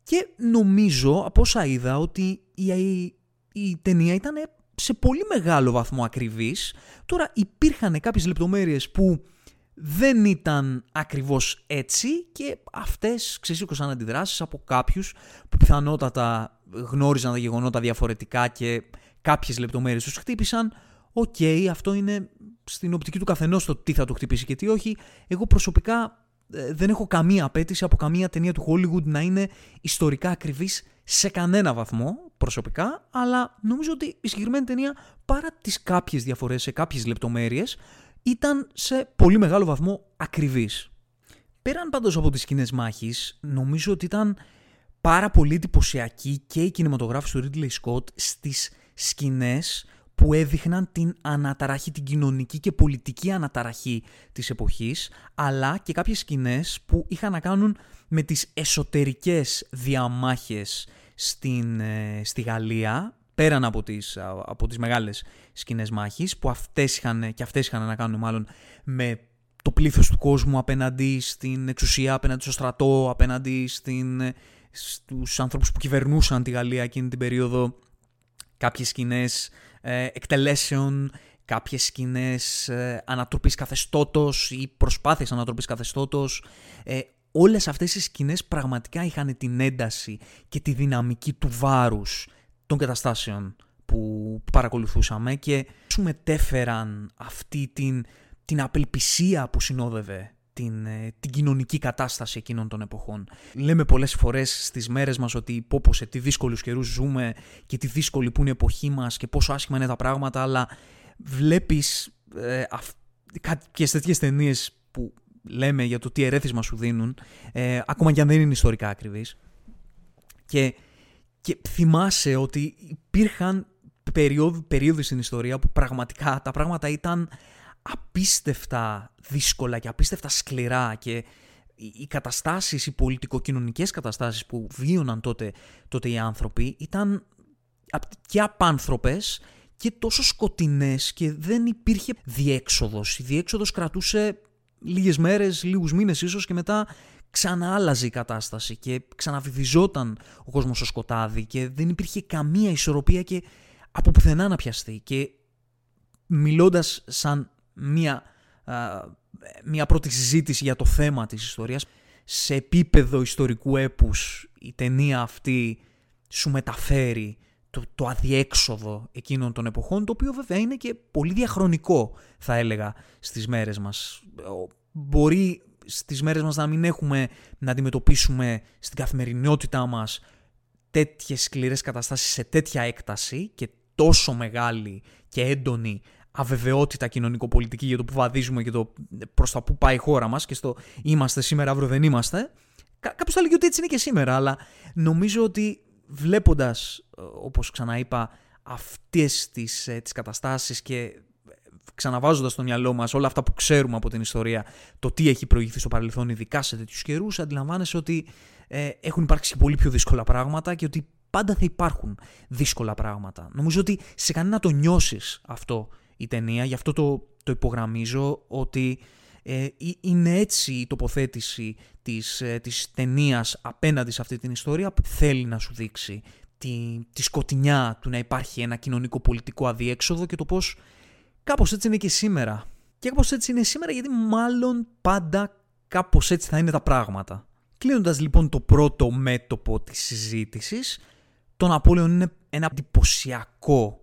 Και 0.03 0.27
νομίζω 0.38 1.24
από 1.25 1.41
όσα 1.41 1.65
είδα 1.65 2.00
ότι 2.00 2.41
η, 2.53 2.71
η, 2.71 3.15
η 3.53 3.77
ταινία 3.81 4.13
ήταν 4.13 4.36
σε 4.75 4.94
πολύ 4.94 5.22
μεγάλο 5.30 5.72
βαθμό 5.72 6.04
ακριβής. 6.04 6.74
Τώρα 7.06 7.31
υπήρχαν 7.34 8.00
κάποιες 8.00 8.25
λεπτομέρειες 8.25 8.92
που 8.92 9.24
δεν 9.74 10.25
ήταν 10.25 10.84
ακριβώς 10.92 11.64
έτσι 11.68 12.24
και 12.31 12.58
αυτές 12.74 13.38
ξεσήκωσαν 13.42 13.90
αντιδράσεις 13.90 14.42
από 14.42 14.62
κάποιους 14.66 15.14
που 15.50 15.58
πιθανότατα 15.58 16.60
γνώριζαν 16.72 17.31
τα 17.31 17.38
γεγονότα 17.38 17.80
διαφορετικά 17.80 18.48
και 18.48 18.84
κάποιες 19.22 19.60
λεπτομέρειες 19.60 20.04
τους 20.04 20.18
χτύπησαν. 20.18 20.74
Οκ, 21.14 21.36
αυτό 21.70 21.94
είναι 21.94 22.30
στην 22.64 22.94
οπτική 22.94 23.20
του 23.20 23.25
καθενός 23.25 23.66
το 23.66 23.75
τι 23.75 23.94
θα 23.94 24.06
το 24.06 24.14
χτυπήσει 24.14 24.46
και 24.46 24.56
τι 24.56 24.68
όχι. 24.68 24.98
Εγώ 25.28 25.48
προσωπικά 25.48 26.04
ε, 26.04 26.23
δεν 26.71 26.89
έχω 26.89 27.07
καμία 27.07 27.45
απαίτηση 27.45 27.83
από 27.83 27.95
καμία 27.95 28.29
ταινία 28.29 28.53
του 28.53 28.65
Hollywood 28.67 29.03
να 29.03 29.19
είναι 29.19 29.50
ιστορικά 29.81 30.29
ακριβής 30.29 30.83
σε 31.03 31.29
κανένα 31.29 31.73
βαθμό 31.73 32.17
προσωπικά, 32.38 33.07
αλλά 33.11 33.57
νομίζω 33.61 33.91
ότι 33.91 34.17
η 34.21 34.27
συγκεκριμένη 34.27 34.65
ταινία 34.65 34.95
παρά 35.25 35.47
τις 35.61 35.83
κάποιες 35.83 36.23
διαφορές 36.23 36.61
σε 36.61 36.71
κάποιες 36.71 37.05
λεπτομέρειες 37.05 37.77
ήταν 38.23 38.67
σε 38.73 39.09
πολύ 39.15 39.38
μεγάλο 39.38 39.65
βαθμό 39.65 40.05
ακριβής. 40.17 40.89
Πέραν 41.61 41.89
πάντως 41.89 42.17
από 42.17 42.29
τις 42.29 42.41
σκηνές 42.41 42.71
μάχης, 42.71 43.38
νομίζω 43.41 43.91
ότι 43.91 44.05
ήταν 44.05 44.38
πάρα 45.01 45.29
πολύ 45.29 45.55
εντυπωσιακή 45.55 46.44
και 46.47 46.63
η 46.63 46.71
κινηματογράφηση 46.71 47.39
του 47.39 47.50
Ridley 47.50 47.67
Scott 47.81 48.03
στις 48.15 48.71
σκηνές 48.94 49.85
που 50.15 50.33
έδειχναν 50.33 50.89
την 50.92 51.15
αναταραχή, 51.21 51.92
την 51.92 52.04
κοινωνική 52.04 52.60
και 52.60 52.71
πολιτική 52.71 53.31
αναταραχή 53.31 54.03
της 54.32 54.50
εποχής, 54.50 55.10
αλλά 55.36 55.77
και 55.77 55.93
κάποιες 55.93 56.20
σκηνές 56.20 56.79
που 56.86 57.05
είχαν 57.08 57.32
να 57.32 57.39
κάνουν 57.39 57.77
με 58.08 58.22
τις 58.22 58.51
εσωτερικές 58.53 59.67
διαμάχες 59.72 60.88
στην, 61.15 61.79
ε, 61.79 62.22
στη 62.24 62.41
Γαλλία, 62.41 63.17
πέραν 63.36 63.63
από 63.63 63.84
τις, 63.84 64.17
από 64.46 64.67
τις 64.67 64.77
μεγάλες 64.77 65.24
σκηνές 65.53 65.89
μάχης, 65.89 66.38
που 66.38 66.50
αυτές 66.50 66.98
είχαν, 66.98 67.34
και 67.34 67.43
αυτές 67.43 67.67
είχαν 67.67 67.86
να 67.86 67.96
κάνουν 67.96 68.20
μάλλον 68.20 68.48
με 68.84 69.20
το 69.63 69.72
πλήθος 69.72 70.10
του 70.10 70.17
κόσμου 70.17 70.58
απέναντι 70.58 71.20
στην 71.20 71.67
εξουσία, 71.67 72.13
απέναντι 72.13 72.41
στο 72.41 72.51
στρατό, 72.51 73.10
απέναντι 73.10 73.67
στην, 73.67 74.34
στους 74.72 75.39
ανθρώπους 75.39 75.72
που 75.72 75.79
κυβερνούσαν 75.79 76.43
τη 76.43 76.51
Γαλλία 76.51 76.84
εκείνη 76.84 77.10
την 77.10 77.20
περίοδο, 77.20 77.75
κάποιες 78.58 78.88
σκηνές 78.88 79.50
ε, 79.86 80.06
εκτελέσεων, 80.06 81.12
κάποιες 81.46 81.84
σκηνές 81.84 82.70
ε, 82.70 83.04
ανατροπής 83.06 83.56
καθεστώτος 83.56 84.52
ή 84.52 84.74
προσπάθειες 84.78 85.32
ανατροπής 85.32 85.66
καθεστώτος. 85.66 86.44
Ε, 86.84 87.00
όλες 87.32 87.68
αυτές 87.68 87.96
οι 87.96 88.02
σκηνές 88.02 88.46
πραγματικά 88.46 89.04
είχαν 89.04 89.38
την 89.38 89.60
ένταση 89.60 90.20
και 90.50 90.60
τη 90.60 90.74
δυναμική 90.74 91.34
του 91.34 91.50
βάρους 91.52 92.28
των 92.66 92.78
καταστάσεων 92.78 93.56
που 93.86 94.42
παρακολουθούσαμε 94.52 95.36
και 95.36 95.66
σου 95.88 96.02
μετέφεραν 96.02 97.12
αυτή 97.16 97.72
την, 97.74 98.06
την 98.46 98.62
απελπισία 98.62 99.50
που 99.50 99.60
συνόδευε 99.60 100.34
την, 100.53 100.86
ε, 100.86 101.13
την 101.19 101.31
κοινωνική 101.31 101.77
κατάσταση 101.77 102.38
εκείνων 102.38 102.67
των 102.67 102.81
εποχών. 102.81 103.27
Λέμε 103.53 103.86
πολλές 103.86 104.13
φορές 104.13 104.65
στις 104.65 104.89
μέρες 104.89 105.17
μας 105.17 105.36
ότι 105.36 105.62
πω 105.67 105.81
πω 105.81 105.93
σε 105.93 106.05
τι 106.05 106.19
δύσκολους 106.19 106.62
καιρούς 106.62 106.88
ζούμε 106.88 107.33
και 107.65 107.77
τι 107.77 107.88
δύσκολη 107.88 108.31
που 108.31 108.41
είναι 108.41 108.50
η 108.50 108.53
εποχή 108.53 108.89
μας 108.89 109.17
και 109.17 109.27
πόσο 109.27 109.53
άσχημα 109.53 109.77
είναι 109.77 109.88
τα 109.88 109.95
πράγματα, 109.95 110.41
αλλά 110.41 110.67
βλέπεις 111.17 112.13
ε, 112.36 112.63
κάποιες 113.41 113.91
τέτοιες 113.91 114.19
ταινίες 114.19 114.77
που 114.91 115.13
λέμε 115.43 115.83
για 115.83 116.00
το 116.00 116.12
τι 116.12 116.24
ερέθισμα 116.24 116.62
σου 116.62 116.75
δίνουν, 116.75 117.15
ε, 117.51 117.81
ακόμα 117.86 118.12
και 118.12 118.22
αν 118.22 118.27
δεν 118.27 118.41
είναι 118.41 118.51
ιστορικά 118.51 118.89
ακριβείς. 118.89 119.38
Και, 120.45 120.75
και 121.41 121.57
θυμάσαι 121.69 122.36
ότι 122.36 122.75
υπήρχαν 122.77 123.67
περίοδοι 124.67 125.01
στην 125.03 125.19
ιστορία 125.19 125.60
που 125.60 125.69
πραγματικά 125.69 126.41
τα 126.43 126.51
πράγματα 126.51 126.89
ήταν 126.89 127.29
απίστευτα 127.84 129.13
δύσκολα 129.30 129.80
και 129.80 129.88
απίστευτα 129.88 130.30
σκληρά 130.30 130.96
και 130.96 131.24
οι 131.75 132.08
καταστάσεις, 132.08 132.86
οι 132.86 132.92
πολιτικοκοινωνικές 132.92 133.92
καταστάσεις 133.92 134.46
που 134.46 134.68
βίωναν 134.72 135.22
τότε, 135.22 135.52
τότε 135.88 136.10
οι 136.10 136.18
άνθρωποι 136.18 136.75
ήταν 136.80 137.25
και 138.28 138.42
απάνθρωπες 138.42 139.42
και 139.78 139.92
τόσο 139.92 140.24
σκοτεινές 140.24 141.13
και 141.13 141.34
δεν 141.34 141.66
υπήρχε 141.66 142.13
διέξοδος. 142.24 143.20
Η 143.20 143.24
διέξοδος 143.24 143.72
κρατούσε 143.72 144.40
λίγες 144.80 145.18
μέρες, 145.18 145.63
λίγους 145.63 145.94
μήνες 145.94 146.22
ίσως 146.22 146.46
και 146.46 146.54
μετά 146.54 146.88
ξαναάλλαζε 147.30 148.06
η 148.06 148.10
κατάσταση 148.10 148.78
και 148.78 149.02
ξαναβυθιζόταν 149.16 150.18
ο 150.46 150.52
κόσμος 150.52 150.78
στο 150.78 150.86
σκοτάδι 150.86 151.46
και 151.46 151.70
δεν 151.70 151.90
υπήρχε 151.90 152.22
καμία 152.22 152.72
ισορροπία 152.72 153.22
και 153.22 153.44
από 153.92 154.12
πουθενά 154.12 154.48
να 154.48 154.56
πιαστεί. 154.56 155.02
Και 155.04 155.30
μιλώντας 156.25 157.04
σαν 157.08 157.50
μία, 157.74 158.24
μία 159.63 159.86
πρώτη 159.86 160.10
συζήτηση 160.10 160.63
για 160.63 160.75
το 160.75 160.86
θέμα 160.86 161.25
της 161.25 161.44
ιστορίας, 161.44 161.86
σε 162.24 162.56
επίπεδο 162.56 163.22
ιστορικού 163.22 163.77
έπους 163.77 164.50
η 164.60 164.74
ταινία 164.74 165.22
αυτή 165.22 165.80
σου 166.30 166.50
μεταφέρει 166.50 167.38
το, 167.70 167.84
το 167.96 168.08
αδιέξοδο 168.08 169.10
εκείνων 169.12 169.53
των 169.53 169.65
εποχών, 169.65 170.06
το 170.06 170.12
οποίο 170.12 170.34
βέβαια 170.34 170.58
είναι 170.58 170.75
και 170.75 170.96
πολύ 171.12 171.34
διαχρονικό, 171.34 172.13
θα 172.38 172.56
έλεγα, 172.56 172.94
στις 173.20 173.48
μέρες 173.48 173.80
μας. 173.80 174.24
Μπορεί 174.92 175.62
στις 175.86 176.22
μέρες 176.22 176.42
μας 176.42 176.56
να 176.56 176.68
μην 176.68 176.84
έχουμε 176.84 177.27
να 177.58 177.72
αντιμετωπίσουμε 177.72 178.62
στην 178.80 178.98
καθημερινότητά 178.98 179.86
μας 179.86 180.20
τέτοιες 180.92 181.42
σκληρές 181.42 181.82
καταστάσεις 181.82 182.32
σε 182.32 182.44
τέτοια 182.44 182.82
έκταση 182.82 183.51
και 183.56 183.70
τόσο 183.96 184.34
μεγάλη 184.34 185.03
και 185.27 185.42
έντονη 185.42 186.01
αβεβαιότητα 186.36 187.08
κοινωνικοπολιτική 187.08 187.86
για 187.86 187.98
το 187.98 188.06
που 188.06 188.13
βαδίζουμε 188.13 188.63
και 188.63 188.72
το 188.72 188.94
προς 189.34 189.52
τα 189.52 189.63
που 189.63 189.78
πάει 189.78 189.96
η 189.96 189.98
χώρα 189.98 190.28
μας 190.28 190.46
και 190.46 190.54
στο 190.54 190.75
είμαστε 191.02 191.42
σήμερα, 191.42 191.72
αύριο 191.72 191.88
δεν 191.88 192.04
είμαστε. 192.04 192.52
Κάποιος 193.00 193.34
θα 193.34 193.42
λέγει 193.42 193.54
ότι 193.54 193.66
έτσι 193.66 193.80
είναι 193.80 193.90
και 193.90 193.98
σήμερα, 193.98 194.36
αλλά 194.36 194.58
νομίζω 194.94 195.44
ότι 195.44 195.82
βλέποντας, 196.08 197.04
ε, 197.18 197.22
όπως 197.22 197.72
ξαναείπα, 197.72 198.30
αυτές 198.63 199.52
τις, 199.52 199.88
ε, 199.88 200.00
τις 200.00 200.12
καταστάσεις 200.12 200.82
και 200.82 201.22
ξαναβάζοντας 201.96 202.52
στο 202.52 202.63
μυαλό 202.63 202.94
μας 202.94 203.13
όλα 203.13 203.28
αυτά 203.28 203.44
που 203.44 203.54
ξέρουμε 203.54 203.96
από 203.96 204.10
την 204.10 204.22
ιστορία, 204.22 204.66
το 205.00 205.12
τι 205.12 205.30
έχει 205.30 205.46
προηγηθεί 205.46 205.80
στο 205.80 205.88
παρελθόν, 205.88 206.30
ειδικά 206.30 206.62
σε 206.62 206.78
τέτοιους 206.78 207.02
καιρούς, 207.02 207.40
αντιλαμβάνεσαι 207.40 207.98
ότι 207.98 208.28
ε, 208.68 208.90
έχουν 209.00 209.24
υπάρξει 209.24 209.58
πολύ 209.58 209.75
πιο 209.75 209.90
δύσκολα 209.90 210.24
πράγματα 210.24 210.75
και 210.75 210.86
ότι 210.86 211.08
πάντα 211.30 211.54
θα 211.54 211.60
υπάρχουν 211.63 212.20
δύσκολα 212.48 212.94
πράγματα. 212.94 213.50
Νομίζω 213.54 213.80
ότι 213.80 214.00
σε 214.16 214.34
κανένα 214.34 214.60
το 214.60 214.70
νιώσεις 214.70 215.42
αυτό 215.48 215.90
η 216.24 216.27
ταινία, 216.27 216.65
γι' 216.65 216.74
αυτό 216.74 216.94
το, 216.94 217.27
το 217.44 217.51
υπογραμμίζω 217.51 218.44
ότι 218.48 219.00
ε, 219.44 219.68
είναι 220.01 220.39
έτσι 220.39 220.74
η 220.74 220.88
τοποθέτηση 220.88 221.75
της, 222.01 222.42
ε, 222.42 222.60
της 222.60 222.92
ταινίας 222.92 223.60
απέναντι 223.62 224.12
σε 224.12 224.22
αυτή 224.22 224.38
την 224.38 224.51
ιστορία 224.51 224.92
που 224.92 225.01
θέλει 225.06 225.46
να 225.46 225.58
σου 225.60 225.74
δείξει 225.74 226.22
τη, 226.58 227.00
τη 227.13 227.24
σκοτεινιά 227.24 227.98
του 228.01 228.10
να 228.10 228.18
υπάρχει 228.18 228.62
ένα 228.62 228.75
κοινωνικό 228.75 229.20
πολιτικό 229.20 229.68
αδιέξοδο 229.68 230.25
και 230.25 230.36
το 230.36 230.46
πώς 230.46 230.77
Κάπως 231.44 231.72
έτσι 231.72 231.88
είναι 231.88 231.98
και 231.98 232.10
σήμερα. 232.10 232.65
Και 233.00 233.10
κάπως 233.10 233.32
έτσι 233.32 233.51
είναι 233.51 233.63
σήμερα 233.63 233.92
γιατί 233.92 234.10
μάλλον 234.10 234.88
πάντα 235.01 235.56
κάπως 235.88 236.32
έτσι 236.32 236.50
θα 236.50 236.58
είναι 236.58 236.72
τα 236.72 236.82
πράγματα. 236.82 237.48
Κλείνοντας 237.77 238.20
λοιπόν 238.20 238.50
το 238.50 238.60
πρώτο 238.60 239.12
μέτωπο 239.12 239.82
της 239.82 240.00
συζήτησης, 240.00 241.00
το 241.58 241.68
Ναπόλεον 241.68 242.12
είναι 242.12 242.32
ένα 242.50 242.68
εντυπωσιακό 242.72 244.01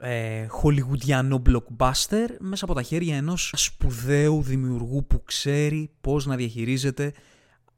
ε, 0.00 0.46
χολιγουδιανό 0.46 1.42
blockbuster 1.46 2.26
μέσα 2.38 2.64
από 2.64 2.74
τα 2.74 2.82
χέρια 2.82 3.16
ενός 3.16 3.52
σπουδαίου 3.56 4.42
δημιουργού 4.42 5.06
που 5.06 5.22
ξέρει 5.22 5.90
πώς 6.00 6.26
να 6.26 6.36
διαχειρίζεται 6.36 7.12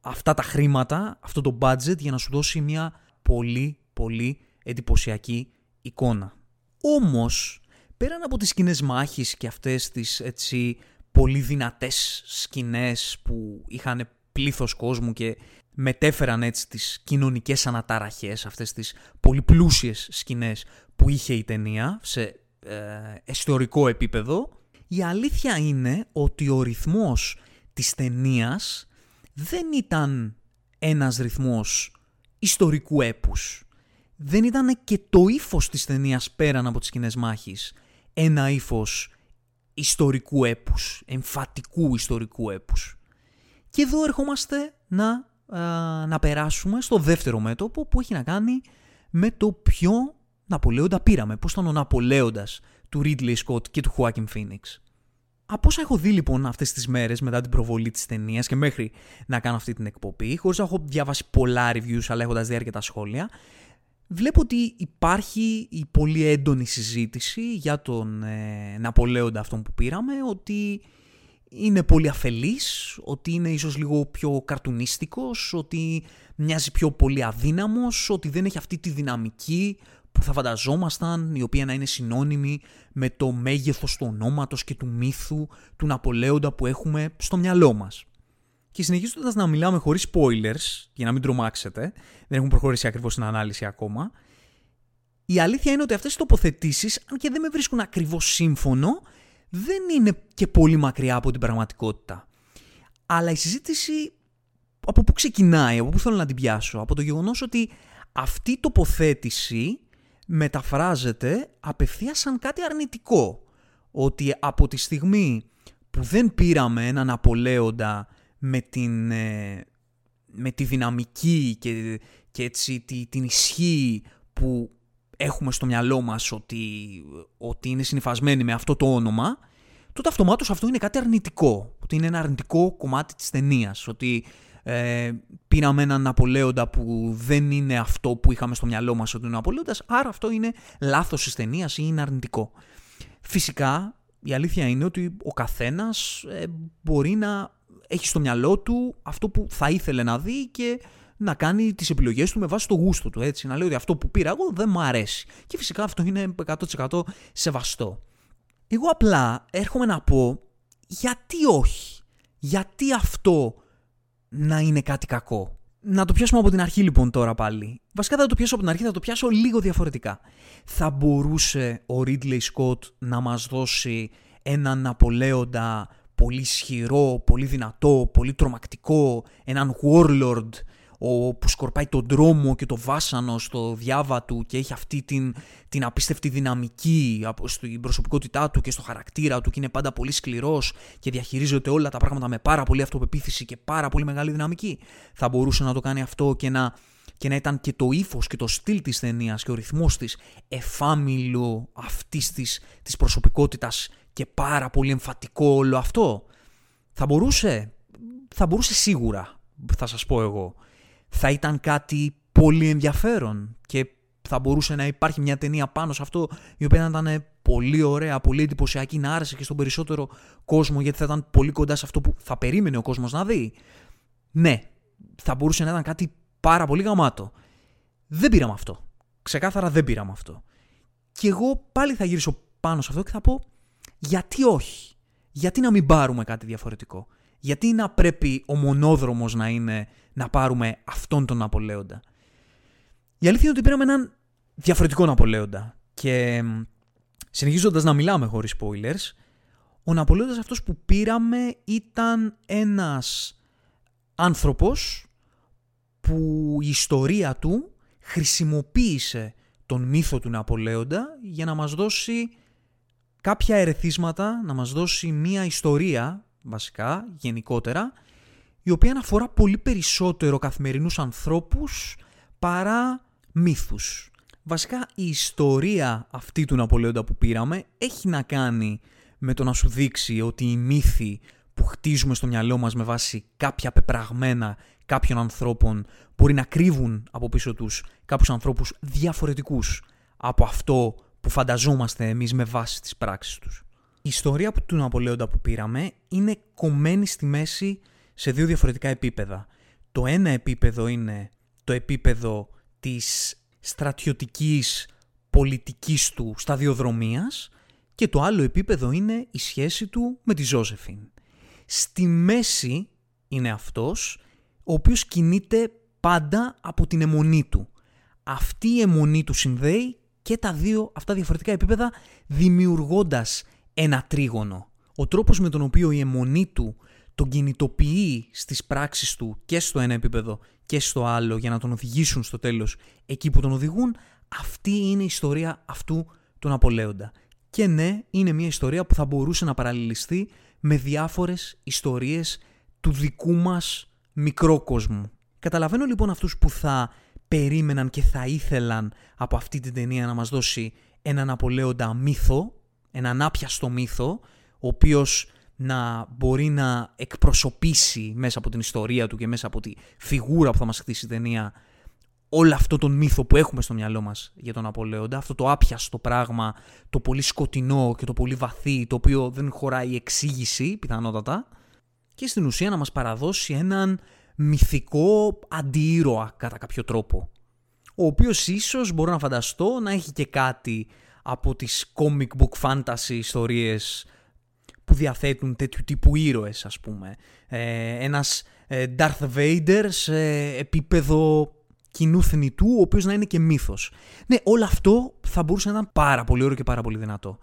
αυτά 0.01 0.35
τα 0.35 0.43
χρήματα, 0.43 1.19
αυτό 1.21 1.41
το 1.41 1.59
budget 1.61 1.99
για 1.99 2.11
να 2.11 2.19
σου 2.19 2.31
δώσει 2.31 2.61
μια 2.61 3.01
πολύ 3.23 3.79
πολύ 3.93 4.39
εντυπωσιακή 4.65 5.53
εικόνα. 5.81 6.37
Όμως 6.83 7.61
πέραν 7.97 8.23
από 8.23 8.37
τις 8.37 8.49
σκηνές 8.49 8.83
μάχης 8.83 9.37
και 9.37 9.47
αυτές 9.47 9.91
τις 9.91 10.21
έτσι 10.21 10.79
πολύ 11.13 11.41
δυνατές 11.41 12.23
σκηνές 12.27 13.19
που 13.23 13.65
είχαν 13.67 14.09
πλήθος 14.33 14.75
κόσμου 14.75 15.13
και 15.13 15.37
μετέφεραν 15.71 16.43
έτσι 16.43 16.69
τις 16.69 17.01
κοινωνικές 17.05 17.67
αναταραχές, 17.67 18.47
αυτές 18.47 18.73
τις 18.73 18.95
πολύ 19.21 19.43
πλούσιες 19.43 20.09
σκηνές 20.11 20.65
που 20.97 21.09
είχε 21.09 21.35
η 21.35 21.45
ταινία 21.45 22.01
σε 22.03 22.41
ε, 22.61 23.89
επίπεδο, 23.89 24.49
η 24.89 25.03
αλήθεια 25.03 25.57
είναι 25.57 26.07
ότι 26.13 26.49
ο 26.49 26.63
ρυθμός 26.63 27.39
της 27.73 27.95
ταινίας 27.95 28.89
δεν 29.33 29.67
ήταν 29.73 30.37
ένας 30.79 31.17
ρυθμός 31.17 31.97
ιστορικού 32.39 33.01
έπους. 33.01 33.65
Δεν 34.17 34.45
ήταν 34.45 34.79
και 34.85 35.01
το 35.11 35.27
ύφος 35.29 35.69
της 35.69 35.85
ταινίας 35.85 36.31
πέραν 36.31 36.67
από 36.67 36.79
τις 36.79 36.89
σκηνές 36.89 37.17
μάχης 37.17 37.73
ένα 38.13 38.51
ύφος 38.51 39.11
ιστορικού 39.75 40.45
έπους, 40.45 41.03
εμφατικού 41.07 41.95
ιστορικού 41.95 42.51
έπους. 42.51 42.99
Και 43.71 43.83
εδώ 43.83 44.05
ερχόμαστε 44.05 44.75
να, 44.87 45.27
να 46.07 46.19
περάσουμε 46.19 46.81
στο 46.81 46.99
δεύτερο 46.99 47.41
μέτωπο 47.41 47.87
που 47.87 48.01
έχει 48.01 48.13
να 48.13 48.23
κάνει 48.23 48.61
με 49.11 49.31
το 49.31 49.53
ποιο 49.53 50.16
Ναπολέοντα 50.47 51.01
πήραμε, 51.01 51.37
πώς 51.37 51.53
ήταν 51.53 51.67
ο 51.67 51.73
Ναπολέοντας 51.73 52.61
του 52.89 53.01
Ridley 53.05 53.35
Scott 53.47 53.69
και 53.71 53.81
του 53.81 53.95
Joaquin 53.97 54.25
Phoenix; 54.35 54.61
Από 55.47 55.69
όσα 55.69 55.81
έχω 55.81 55.97
δει 55.97 56.11
λοιπόν 56.11 56.47
αυτές 56.47 56.73
τις 56.73 56.87
μέρες 56.87 57.21
μετά 57.21 57.41
την 57.41 57.51
προβολή 57.51 57.91
της 57.91 58.07
ταινίας 58.07 58.47
και 58.47 58.57
μέχρι 58.57 58.93
να 59.27 59.41
κάνω 59.41 59.57
αυτή 59.57 59.73
την 59.73 59.87
εκπομπή, 59.87 60.37
χωρίς 60.37 60.59
να 60.59 60.65
έχω 60.65 60.85
διαβάσει 60.85 61.25
πολλά 61.31 61.73
reviews 61.73 62.05
αλλά 62.09 62.23
έχοντας 62.23 62.49
δει 62.49 62.55
αρκετά 62.55 62.81
σχόλια, 62.81 63.31
Βλέπω 64.09 64.41
ότι 64.41 64.75
υπάρχει 64.77 65.67
η 65.71 65.85
πολύ 65.91 66.25
έντονη 66.25 66.67
συζήτηση 66.67 67.55
για 67.55 67.83
τον 67.83 68.23
ε, 68.23 68.79
Ναπολέοντα 68.79 69.41
αυτόν 69.41 69.63
που 69.63 69.73
πήραμε, 69.73 70.13
ότι 70.29 70.81
είναι 71.49 71.83
πολύ 71.83 72.09
αφελής, 72.09 72.99
ότι 73.05 73.33
είναι 73.33 73.51
ίσως 73.51 73.77
λίγο 73.77 74.07
πιο 74.07 74.43
καρτουνίστικος, 74.45 75.53
ότι 75.55 76.03
μοιάζει 76.37 76.71
πιο 76.71 76.91
πολύ 76.91 77.25
αδύναμος, 77.25 78.11
ότι 78.11 78.29
δεν 78.29 78.45
έχει 78.45 78.59
αυτή 78.59 78.79
τη 78.79 78.91
δυναμική 78.91 79.79
που 80.17 80.23
θα 80.23 80.33
φανταζόμασταν, 80.33 81.35
η 81.35 81.43
οποία 81.43 81.65
να 81.65 81.73
είναι 81.73 81.87
συνώνυμη 81.87 82.61
με 82.93 83.11
το 83.11 83.33
μέγεθος 83.33 83.97
του 83.97 84.07
ονόματος 84.11 84.65
και 84.65 84.75
του 84.75 84.87
μύθου 84.87 85.49
του 85.77 85.87
Ναπολέοντα 85.87 86.53
που 86.53 86.67
έχουμε 86.67 87.09
στο 87.17 87.37
μυαλό 87.37 87.73
μας. 87.73 88.05
Και 88.71 88.83
συνεχίζοντας 88.83 89.35
να 89.35 89.47
μιλάμε 89.47 89.79
χωρίς 89.79 90.07
spoilers, 90.13 90.89
για 90.93 91.07
να 91.07 91.13
μην 91.13 91.23
τρομάξετε, 91.23 91.93
δεν 92.29 92.39
έχουν 92.39 92.49
προχωρήσει 92.49 92.87
ακριβώς 92.87 93.13
στην 93.13 93.25
ανάλυση 93.25 93.65
ακόμα. 93.65 94.11
Η 95.25 95.41
αλήθεια 95.41 95.73
είναι 95.73 95.83
ότι 95.83 95.95
αυτές 95.95 96.15
οι 96.15 96.17
τοποθετήσεις, 96.17 97.01
αν 97.11 97.19
και 97.19 97.31
δεν 97.31 97.41
με 97.41 97.49
βρίσκουν 97.49 97.81
ακριβώς 97.81 98.35
σύμφωνο, 98.35 98.89
δεν 99.49 99.83
είναι 99.97 100.13
και 100.35 100.47
πολύ 100.47 100.77
μακριά 100.77 101.17
από 101.17 101.31
την 101.31 101.41
πραγματικότητα. 101.41 102.29
Αλλά 103.07 103.31
η 103.31 103.35
συζήτηση 103.35 104.13
από 104.87 105.05
πού 105.05 105.13
ξεκινάει, 105.13 105.79
από 105.79 105.89
πού 105.89 105.99
θέλω 105.99 106.17
να 106.17 106.27
την 106.27 106.37
πιάσω, 106.37 106.79
από 106.79 106.95
το 106.95 107.03
γεγονός 107.03 107.43
ότι 107.43 107.71
αυτή 108.13 108.51
η 108.51 108.59
τοποθέτηση 108.61 109.79
μεταφράζεται 110.27 111.49
απευθείας 111.61 112.19
σαν 112.19 112.39
κάτι 112.39 112.63
αρνητικό. 112.63 113.41
Ότι 113.91 114.35
από 114.41 114.69
τη 114.69 114.77
στιγμή 114.77 115.45
που 115.91 116.03
δεν 116.03 116.35
πήραμε 116.35 116.87
έναν 116.87 117.11
απολέοντα 117.11 118.09
με, 118.39 118.61
την, 118.61 119.11
ε, 119.11 119.65
με 120.27 120.51
τη 120.51 120.65
δυναμική 120.65 121.57
και, 121.59 122.01
και 122.31 122.43
έτσι 122.43 122.81
τη, 122.81 123.07
την 123.07 123.25
ισχύ 123.25 124.03
που 124.33 124.71
έχουμε 125.17 125.53
στο 125.53 125.67
μυαλό 125.67 126.01
μας 126.01 126.33
ότι, 126.33 126.59
ότι 127.39 127.69
είναι 127.69 127.83
συνειφασμένοι 127.83 128.45
με 128.45 128.53
αυτό 128.53 128.77
το 128.77 128.95
όνομα, 128.95 129.39
τότε 129.93 130.09
αυτομάτως 130.09 130.51
αυτό 130.51 130.67
είναι 130.67 130.79
κάτι 130.79 130.99
αρνητικό. 130.99 131.77
Ότι 131.79 131.97
είναι 131.97 132.07
ένα 132.07 132.19
αρνητικό 132.19 132.77
κομμάτι 132.77 133.15
της 133.15 133.31
ταινίας. 133.31 133.89
Ότι 133.89 134.25
ε, 134.69 135.13
πήραμε 135.49 135.83
έναν 135.83 136.03
Ναπολέοντα 136.03 136.69
που 136.69 137.11
δεν 137.13 137.51
είναι 137.51 137.79
αυτό 137.79 138.17
που 138.17 138.33
είχαμε 138.33 138.55
στο 138.55 138.67
μυαλό 138.67 138.95
μας 138.95 139.15
ότι 139.15 139.27
είναι 139.27 139.35
ο 139.35 139.37
Ναπολέοντας, 139.37 139.83
άρα 139.87 140.09
αυτό 140.09 140.31
είναι 140.31 140.53
λάθος 140.81 141.25
της 141.25 141.35
ταινία 141.35 141.71
ή 141.77 141.83
είναι 141.87 142.01
αρνητικό. 142.01 142.51
Φυσικά, 143.21 143.95
η 144.23 144.35
αλήθεια 144.35 144.69
είναι 144.69 144.85
ότι 144.85 145.17
ο 145.25 145.33
καθένας 145.33 146.25
ε, 146.31 146.45
μπορεί 146.83 147.11
να 147.11 147.51
έχει 147.87 148.07
στο 148.07 148.21
μυαλό 148.21 148.59
του 148.59 148.95
αυτό 149.03 149.29
που 149.29 149.47
θα 149.51 149.71
ήθελε 149.71 150.03
να 150.03 150.19
δει 150.19 150.49
και 150.49 150.81
να 151.17 151.35
κάνει 151.35 151.75
τις 151.75 151.91
επιλογές 151.91 152.33
του 152.33 152.39
με 152.39 152.47
βάση 152.47 152.69
το 152.69 152.75
γούστο 152.75 153.11
του, 153.11 153.21
έτσι. 153.21 153.47
Να 153.47 153.57
λέει 153.57 153.67
ότι 153.67 153.77
αυτό 153.77 153.97
που 153.97 154.11
πήρα 154.11 154.29
εγώ 154.29 154.51
δεν 154.55 154.69
μου 154.69 154.81
αρέσει. 154.81 155.27
Και 155.47 155.57
φυσικά 155.57 155.83
αυτό 155.83 156.03
είναι 156.03 156.35
100% 156.47 157.01
σεβαστό. 157.33 158.03
Εγώ 158.67 158.89
απλά 158.89 159.45
έρχομαι 159.51 159.87
να 159.87 160.01
πω 160.01 160.41
γιατί 160.87 161.45
όχι; 161.45 162.03
Γιατί 162.39 162.93
αυτό 162.93 163.55
να 164.29 164.61
είναι 164.61 164.81
κάτι 164.81 165.07
κακό. 165.07 165.57
Να 165.81 166.05
το 166.05 166.13
πιάσουμε 166.13 166.41
από 166.41 166.51
την 166.51 166.61
αρχή 166.61 166.83
λοιπόν 166.83 167.11
τώρα 167.11 167.35
πάλι. 167.35 167.81
Βασικά 167.93 168.17
δεν 168.17 168.25
θα 168.25 168.31
το 168.31 168.37
πιάσω 168.37 168.55
από 168.55 168.65
την 168.65 168.73
αρχή, 168.73 168.85
θα 168.85 168.91
το 168.91 169.01
πιάσω 169.01 169.29
λίγο 169.29 169.61
διαφορετικά. 169.61 170.21
Θα 170.65 170.91
μπορούσε 170.91 171.83
ο 171.87 172.01
Ridley 172.07 172.39
Scott 172.53 172.79
να 172.99 173.21
μας 173.21 173.47
δώσει 173.47 174.11
έναν 174.43 174.81
Ναπολέοντα 174.81 175.89
πολύ 176.15 176.41
ισχυρό, 176.41 177.23
πολύ 177.27 177.45
δυνατό, 177.45 178.11
πολύ 178.13 178.35
τρομακτικό, 178.35 179.25
έναν 179.45 179.75
warlord 179.83 180.49
ο, 180.99 181.35
που 181.35 181.49
σκορπάει 181.49 181.87
τον 181.87 182.07
δρόμο 182.09 182.55
και 182.55 182.67
το 182.67 182.77
βάσανο 182.77 183.39
στο 183.39 183.75
διάβα 183.75 184.23
του 184.23 184.45
και 184.47 184.57
έχει 184.57 184.73
αυτή 184.73 185.03
την, 185.03 185.35
την 185.69 185.85
απίστευτη 185.85 186.29
δυναμική 186.29 187.27
στην 187.45 187.81
προσωπικότητά 187.81 188.51
του 188.51 188.61
και 188.61 188.71
στο 188.71 188.83
χαρακτήρα 188.83 189.41
του 189.41 189.51
και 189.51 189.59
είναι 189.59 189.69
πάντα 189.69 189.93
πολύ 189.93 190.13
σκληρός 190.13 190.73
και 190.99 191.11
διαχειρίζεται 191.11 191.71
όλα 191.71 191.89
τα 191.89 191.99
πράγματα 191.99 192.29
με 192.29 192.39
πάρα 192.39 192.63
πολύ 192.63 192.83
αυτοπεποίθηση 192.83 193.45
και 193.45 193.57
πάρα 193.57 193.89
πολύ 193.89 194.05
μεγάλη 194.05 194.31
δυναμική. 194.31 194.79
Θα 195.15 195.29
μπορούσε 195.29 195.65
να 195.65 195.73
το 195.73 195.81
κάνει 195.81 196.03
αυτό 196.03 196.35
και 196.39 196.51
να 196.51 196.75
και 197.19 197.29
να 197.29 197.35
ήταν 197.35 197.61
και 197.61 197.73
το 197.73 197.91
ύφος 197.91 198.27
και 198.27 198.37
το 198.37 198.47
στυλ 198.47 198.83
της 198.83 198.99
ταινίας 198.99 199.43
και 199.43 199.51
ο 199.51 199.55
ρυθμός 199.55 199.97
της 199.97 200.17
εφάμιλο 200.49 201.69
αυτής 201.73 202.33
της, 202.33 202.61
της 202.83 202.97
προσωπικότητας 202.97 203.89
και 204.13 204.27
πάρα 204.27 204.71
πολύ 204.71 204.91
εμφατικό 204.91 205.47
όλο 205.47 205.77
αυτό. 205.77 206.25
Θα 206.93 207.07
μπορούσε, 207.07 207.73
θα 208.35 208.47
μπορούσε 208.47 208.75
σίγουρα, 208.75 209.41
θα 209.77 209.87
σας 209.87 210.07
πω 210.07 210.23
εγώ. 210.23 210.55
Θα 211.19 211.31
ήταν 211.31 211.61
κάτι 211.61 212.15
πολύ 212.33 212.69
ενδιαφέρον 212.69 213.57
και 213.67 213.87
θα 214.23 214.39
μπορούσε 214.39 214.75
να 214.75 214.87
υπάρχει 214.87 215.21
μια 215.21 215.39
ταινία 215.39 215.67
πάνω 215.67 215.93
σε 215.93 216.03
αυτό 216.03 216.29
η 216.57 216.65
οποία 216.65 216.89
να 216.89 216.99
ήταν 216.99 217.25
πολύ 217.43 217.83
ωραία, 217.83 218.21
πολύ 218.21 218.43
εντυπωσιακή, 218.43 218.99
να 218.99 219.15
άρεσε 219.15 219.37
και 219.37 219.45
στον 219.45 219.57
περισσότερο 219.57 220.09
κόσμο 220.45 220.81
γιατί 220.81 220.99
θα 220.99 221.05
ήταν 221.05 221.27
πολύ 221.31 221.51
κοντά 221.51 221.77
σε 221.77 221.85
αυτό 221.85 222.01
που 222.01 222.15
θα 222.19 222.39
περίμενε 222.39 222.77
ο 222.77 222.83
κόσμος 222.83 223.13
να 223.13 223.25
δει. 223.25 223.53
Ναι, 224.31 224.63
θα 225.23 225.35
μπορούσε 225.35 225.65
να 225.65 225.71
ήταν 225.71 225.83
κάτι 225.83 226.13
πάρα 226.41 226.67
πολύ 226.67 226.83
γαμάτο. 226.83 227.33
Δεν 228.07 228.31
πήραμε 228.31 228.53
αυτό. 228.53 228.89
Ξεκάθαρα 229.23 229.71
δεν 229.71 229.85
πήραμε 229.85 230.13
αυτό. 230.13 230.43
Και 231.13 231.29
εγώ 231.29 231.69
πάλι 231.73 231.95
θα 231.95 232.05
γυρίσω 232.05 232.39
πάνω 232.61 232.81
σε 232.81 232.89
αυτό 232.91 233.03
και 233.03 233.11
θα 233.11 233.21
πω 233.21 233.45
γιατί 233.99 234.45
όχι; 234.45 234.97
Γιατί 235.31 235.61
να 235.61 235.71
μην 235.71 235.87
πάρουμε 235.87 236.25
κάτι 236.25 236.47
διαφορετικό; 236.47 237.07
Γιατί 237.47 237.73
να 237.73 237.91
πρέπει 237.91 238.43
ο 238.47 238.57
μονόδρομος 238.57 239.35
να 239.35 239.49
είναι 239.49 239.89
να 240.13 240.29
πάρουμε 240.29 240.79
αυτόν 240.85 241.27
τον 241.27 241.37
Ναπολέοντα; 241.37 242.01
Η 243.19 243.29
αλήθεια 243.29 243.49
είναι 243.49 243.59
ότι 243.59 243.61
πήραμε 243.61 243.83
έναν 243.83 244.13
διαφορετικό 244.55 245.07
Ναπολέοντα. 245.07 245.77
Και 245.95 246.43
συνεχίζοντας 247.31 247.85
να 247.85 247.93
μιλάμε 247.93 248.27
χωρίς 248.27 248.55
spoilers, 248.61 249.15
ο 249.85 249.95
Ναπολέοντας 249.95 250.39
αυτός 250.39 250.63
που 250.63 250.77
πήραμε 250.85 251.57
ήταν 251.65 252.37
ένας 252.47 253.39
άνθρωπος 254.15 255.07
που 256.01 256.59
η 256.61 256.69
ιστορία 256.69 257.37
του 257.37 257.73
χρησιμοποίησε 258.01 259.35
τον 259.67 259.83
μύθο 259.83 260.19
του 260.21 260.31
Ναπολέοντα 260.31 261.07
για 261.23 261.45
να 261.45 261.55
μας 261.55 261.75
δώσει 261.75 262.29
κάποια 263.21 263.57
ερεθίσματα, 263.57 264.43
να 264.45 264.55
μας 264.55 264.73
δώσει 264.73 265.13
μία 265.13 265.45
ιστορία, 265.45 266.26
βασικά, 266.47 267.05
γενικότερα, 267.17 267.93
η 268.63 268.71
οποία 268.71 268.91
αναφορά 268.91 269.29
πολύ 269.29 269.59
περισσότερο 269.59 270.39
καθημερινούς 270.39 270.99
ανθρώπους 270.99 271.97
παρά 272.39 273.05
μύθους. 273.33 274.11
Βασικά 274.43 274.89
η 274.95 275.07
ιστορία 275.07 276.07
αυτή 276.11 276.45
του 276.45 276.57
Ναπολέοντα 276.57 277.05
που 277.05 277.17
πήραμε 277.17 277.65
έχει 277.79 278.09
να 278.09 278.23
κάνει 278.23 278.81
με 279.19 279.35
το 279.35 279.45
να 279.45 279.53
σου 279.53 279.69
δείξει 279.69 280.21
ότι 280.21 280.45
οι 280.45 280.57
μύθοι 280.57 281.21
που 281.55 281.65
χτίζουμε 281.65 282.15
στο 282.15 282.27
μυαλό 282.27 282.59
μας 282.59 282.75
με 282.75 282.83
βάση 282.83 283.25
κάποια 283.37 283.73
πεπραγμένα 283.73 284.57
κάποιων 284.87 285.19
ανθρώπων 285.19 285.87
μπορεί 286.17 286.35
να 286.35 286.43
κρύβουν 286.43 287.09
από 287.11 287.29
πίσω 287.29 287.55
τους 287.55 287.85
κάποιους 288.05 288.31
ανθρώπους 288.31 288.73
διαφορετικούς 288.81 289.83
από 290.17 290.45
αυτό 290.45 290.95
που 291.21 291.31
φανταζόμαστε 291.31 292.09
εμείς 292.09 292.35
με 292.35 292.45
βάση 292.45 292.81
τις 292.81 292.97
πράξεις 292.97 293.39
τους. 293.39 293.66
Η 294.07 294.09
ιστορία 294.09 294.53
του 294.53 294.77
Ναπολέοντα 294.77 295.29
που 295.29 295.41
πήραμε 295.41 295.93
είναι 296.09 296.37
κομμένη 296.55 297.07
στη 297.07 297.27
μέση 297.27 297.81
σε 298.15 298.31
δύο 298.31 298.47
διαφορετικά 298.47 298.89
επίπεδα. 298.89 299.47
Το 299.93 300.07
ένα 300.07 300.31
επίπεδο 300.31 300.87
είναι 300.87 301.31
το 301.65 301.73
επίπεδο 301.73 302.49
της 302.81 303.37
στρατιωτικής 303.61 304.89
πολιτικής 305.31 306.11
του 306.11 306.35
σταδιοδρομίας 306.39 307.49
και 307.95 308.09
το 308.09 308.23
άλλο 308.23 308.43
επίπεδο 308.43 308.91
είναι 308.91 309.27
η 309.31 309.39
σχέση 309.39 309.87
του 309.87 310.19
με 310.23 310.35
τη 310.35 310.43
Ζώσεφιν. 310.43 310.99
Στη 311.67 312.07
μέση 312.07 312.89
είναι 313.29 313.51
αυτός 313.51 314.19
ο 314.65 314.73
οποίος 314.73 315.07
κινείται 315.07 315.71
πάντα 316.01 316.57
από 316.61 316.87
την 316.87 317.01
αιμονή 317.01 317.45
του. 317.45 317.69
Αυτή 318.23 318.69
η 318.69 318.81
αιμονή 318.81 319.25
του 319.25 319.33
συνδέει 319.33 319.99
και 320.23 320.37
τα 320.37 320.53
δύο 320.53 320.93
αυτά 320.95 321.15
διαφορετικά 321.15 321.53
επίπεδα 321.53 321.93
δημιουργώντας 322.27 323.43
ένα 323.79 324.05
τρίγωνο. 324.09 324.69
Ο 324.97 325.07
τρόπος 325.07 325.41
με 325.41 325.49
τον 325.49 325.63
οποίο 325.63 325.91
η 325.91 326.01
αιμονή 326.01 326.47
του 326.47 326.77
τον 327.15 327.29
κινητοποιεί 327.29 328.29
στις 328.33 328.65
πράξεις 328.65 329.17
του 329.17 329.39
και 329.45 329.61
στο 329.61 329.81
ένα 329.81 329.95
επίπεδο 329.95 330.39
και 330.67 330.81
στο 330.81 331.07
άλλο 331.07 331.37
για 331.37 331.51
να 331.51 331.59
τον 331.59 331.73
οδηγήσουν 331.73 332.23
στο 332.23 332.39
τέλος 332.39 332.77
εκεί 333.07 333.31
που 333.31 333.41
τον 333.41 333.53
οδηγούν, 333.53 333.97
αυτή 334.41 334.71
είναι 334.71 335.03
η 335.03 335.07
ιστορία 335.07 335.63
αυτού 335.67 336.07
του 336.39 336.49
Ναπολέοντα. 336.49 337.13
Και 337.51 337.67
ναι, 337.67 338.03
είναι 338.11 338.33
μια 338.33 338.47
ιστορία 338.47 338.87
που 338.87 338.95
θα 338.95 339.05
μπορούσε 339.05 339.45
να 339.45 339.55
παραλληλιστεί 339.55 340.29
με 340.61 340.77
διάφορες 340.77 341.59
ιστορίες 341.63 342.39
του 342.81 342.93
δικού 342.93 343.35
μας 343.35 343.91
μικρό 344.13 344.61
κόσμο. 344.61 345.11
Καταλαβαίνω 345.39 345.85
λοιπόν 345.85 346.11
αυτούς 346.11 346.39
που 346.39 346.51
θα 346.51 346.91
περίμεναν 347.29 347.91
και 347.91 348.03
θα 348.03 348.27
ήθελαν 348.27 348.93
από 349.17 349.37
αυτή 349.37 349.61
την 349.61 349.75
ταινία 349.75 350.07
να 350.07 350.15
μας 350.15 350.29
δώσει 350.29 350.73
έναν 351.03 351.31
απολέοντα 351.31 351.95
μύθο, 351.95 352.53
έναν 352.97 353.23
άπιαστο 353.23 353.69
μύθο, 353.69 354.21
ο 354.53 354.69
οποίος 354.69 355.31
να 355.57 356.07
μπορεί 356.17 356.49
να 356.49 356.93
εκπροσωπήσει 356.97 358.13
μέσα 358.17 358.39
από 358.39 358.51
την 358.51 358.61
ιστορία 358.61 359.07
του 359.07 359.17
και 359.17 359.27
μέσα 359.27 359.47
από 359.47 359.61
τη 359.61 359.73
φιγούρα 359.99 360.51
που 360.51 360.59
θα 360.59 360.65
μας 360.65 360.79
χτίσει 360.79 361.05
η 361.05 361.09
ταινία 361.09 361.53
όλο 362.29 362.55
αυτό 362.55 362.79
τον 362.79 362.93
μύθο 362.93 363.25
που 363.25 363.37
έχουμε 363.37 363.63
στο 363.63 363.75
μυαλό 363.75 364.01
μας 364.01 364.33
για 364.35 364.53
τον 364.53 364.67
Απολέοντα, 364.67 365.17
αυτό 365.17 365.35
το 365.35 365.51
άπιαστο 365.51 365.99
πράγμα, 365.99 366.55
το 366.91 367.01
πολύ 367.01 367.23
σκοτεινό 367.23 367.95
και 367.99 368.05
το 368.05 368.13
πολύ 368.13 368.35
βαθύ, 368.35 368.87
το 368.87 368.95
οποίο 368.95 369.31
δεν 369.31 369.51
χωράει 369.51 369.95
εξήγηση 369.95 370.77
πιθανότατα, 370.77 371.49
και 372.15 372.27
στην 372.27 372.47
ουσία 372.47 372.71
να 372.71 372.77
μας 372.77 372.93
παραδώσει 372.93 373.55
έναν 373.55 374.01
μυθικό 374.37 375.39
αντίήρωα 375.49 376.35
κατά 376.37 376.59
κάποιο 376.59 376.85
τρόπο. 376.85 377.31
Ο 377.95 378.07
οποίος 378.07 378.49
ίσως 378.49 378.93
μπορώ 378.93 379.11
να 379.11 379.19
φανταστώ 379.19 379.81
να 379.81 379.91
έχει 379.91 380.13
και 380.13 380.27
κάτι 380.27 380.87
από 381.29 381.57
τις 381.57 381.93
comic 381.95 382.27
book 382.39 382.61
fantasy 382.61 383.09
ιστορίες 383.09 384.07
που 384.85 384.95
διαθέτουν 384.95 385.57
τέτοιου 385.57 385.85
τύπου 385.85 386.17
ήρωες 386.17 386.65
ας 386.65 386.81
πούμε. 386.81 387.17
Ε, 387.49 388.05
ένας 388.05 388.43
ε, 388.67 388.87
Darth 388.99 389.29
Vader 389.37 389.85
σε 389.89 390.19
επίπεδο 390.57 391.53
κοινού 391.91 392.23
θνητού, 392.23 392.67
ο 392.79 392.81
οποίος 392.81 393.05
να 393.05 393.13
είναι 393.13 393.25
και 393.25 393.39
μύθος. 393.39 393.93
Ναι, 394.27 394.37
όλο 394.43 394.65
αυτό 394.65 395.15
θα 395.27 395.43
μπορούσε 395.43 395.69
να 395.71 395.79
ήταν 395.79 395.91
πάρα 395.93 396.25
πολύ 396.25 396.43
ωραίο 396.43 396.57
και 396.57 396.63
πάρα 396.63 396.81
πολύ 396.81 396.99
δυνατό. 396.99 397.39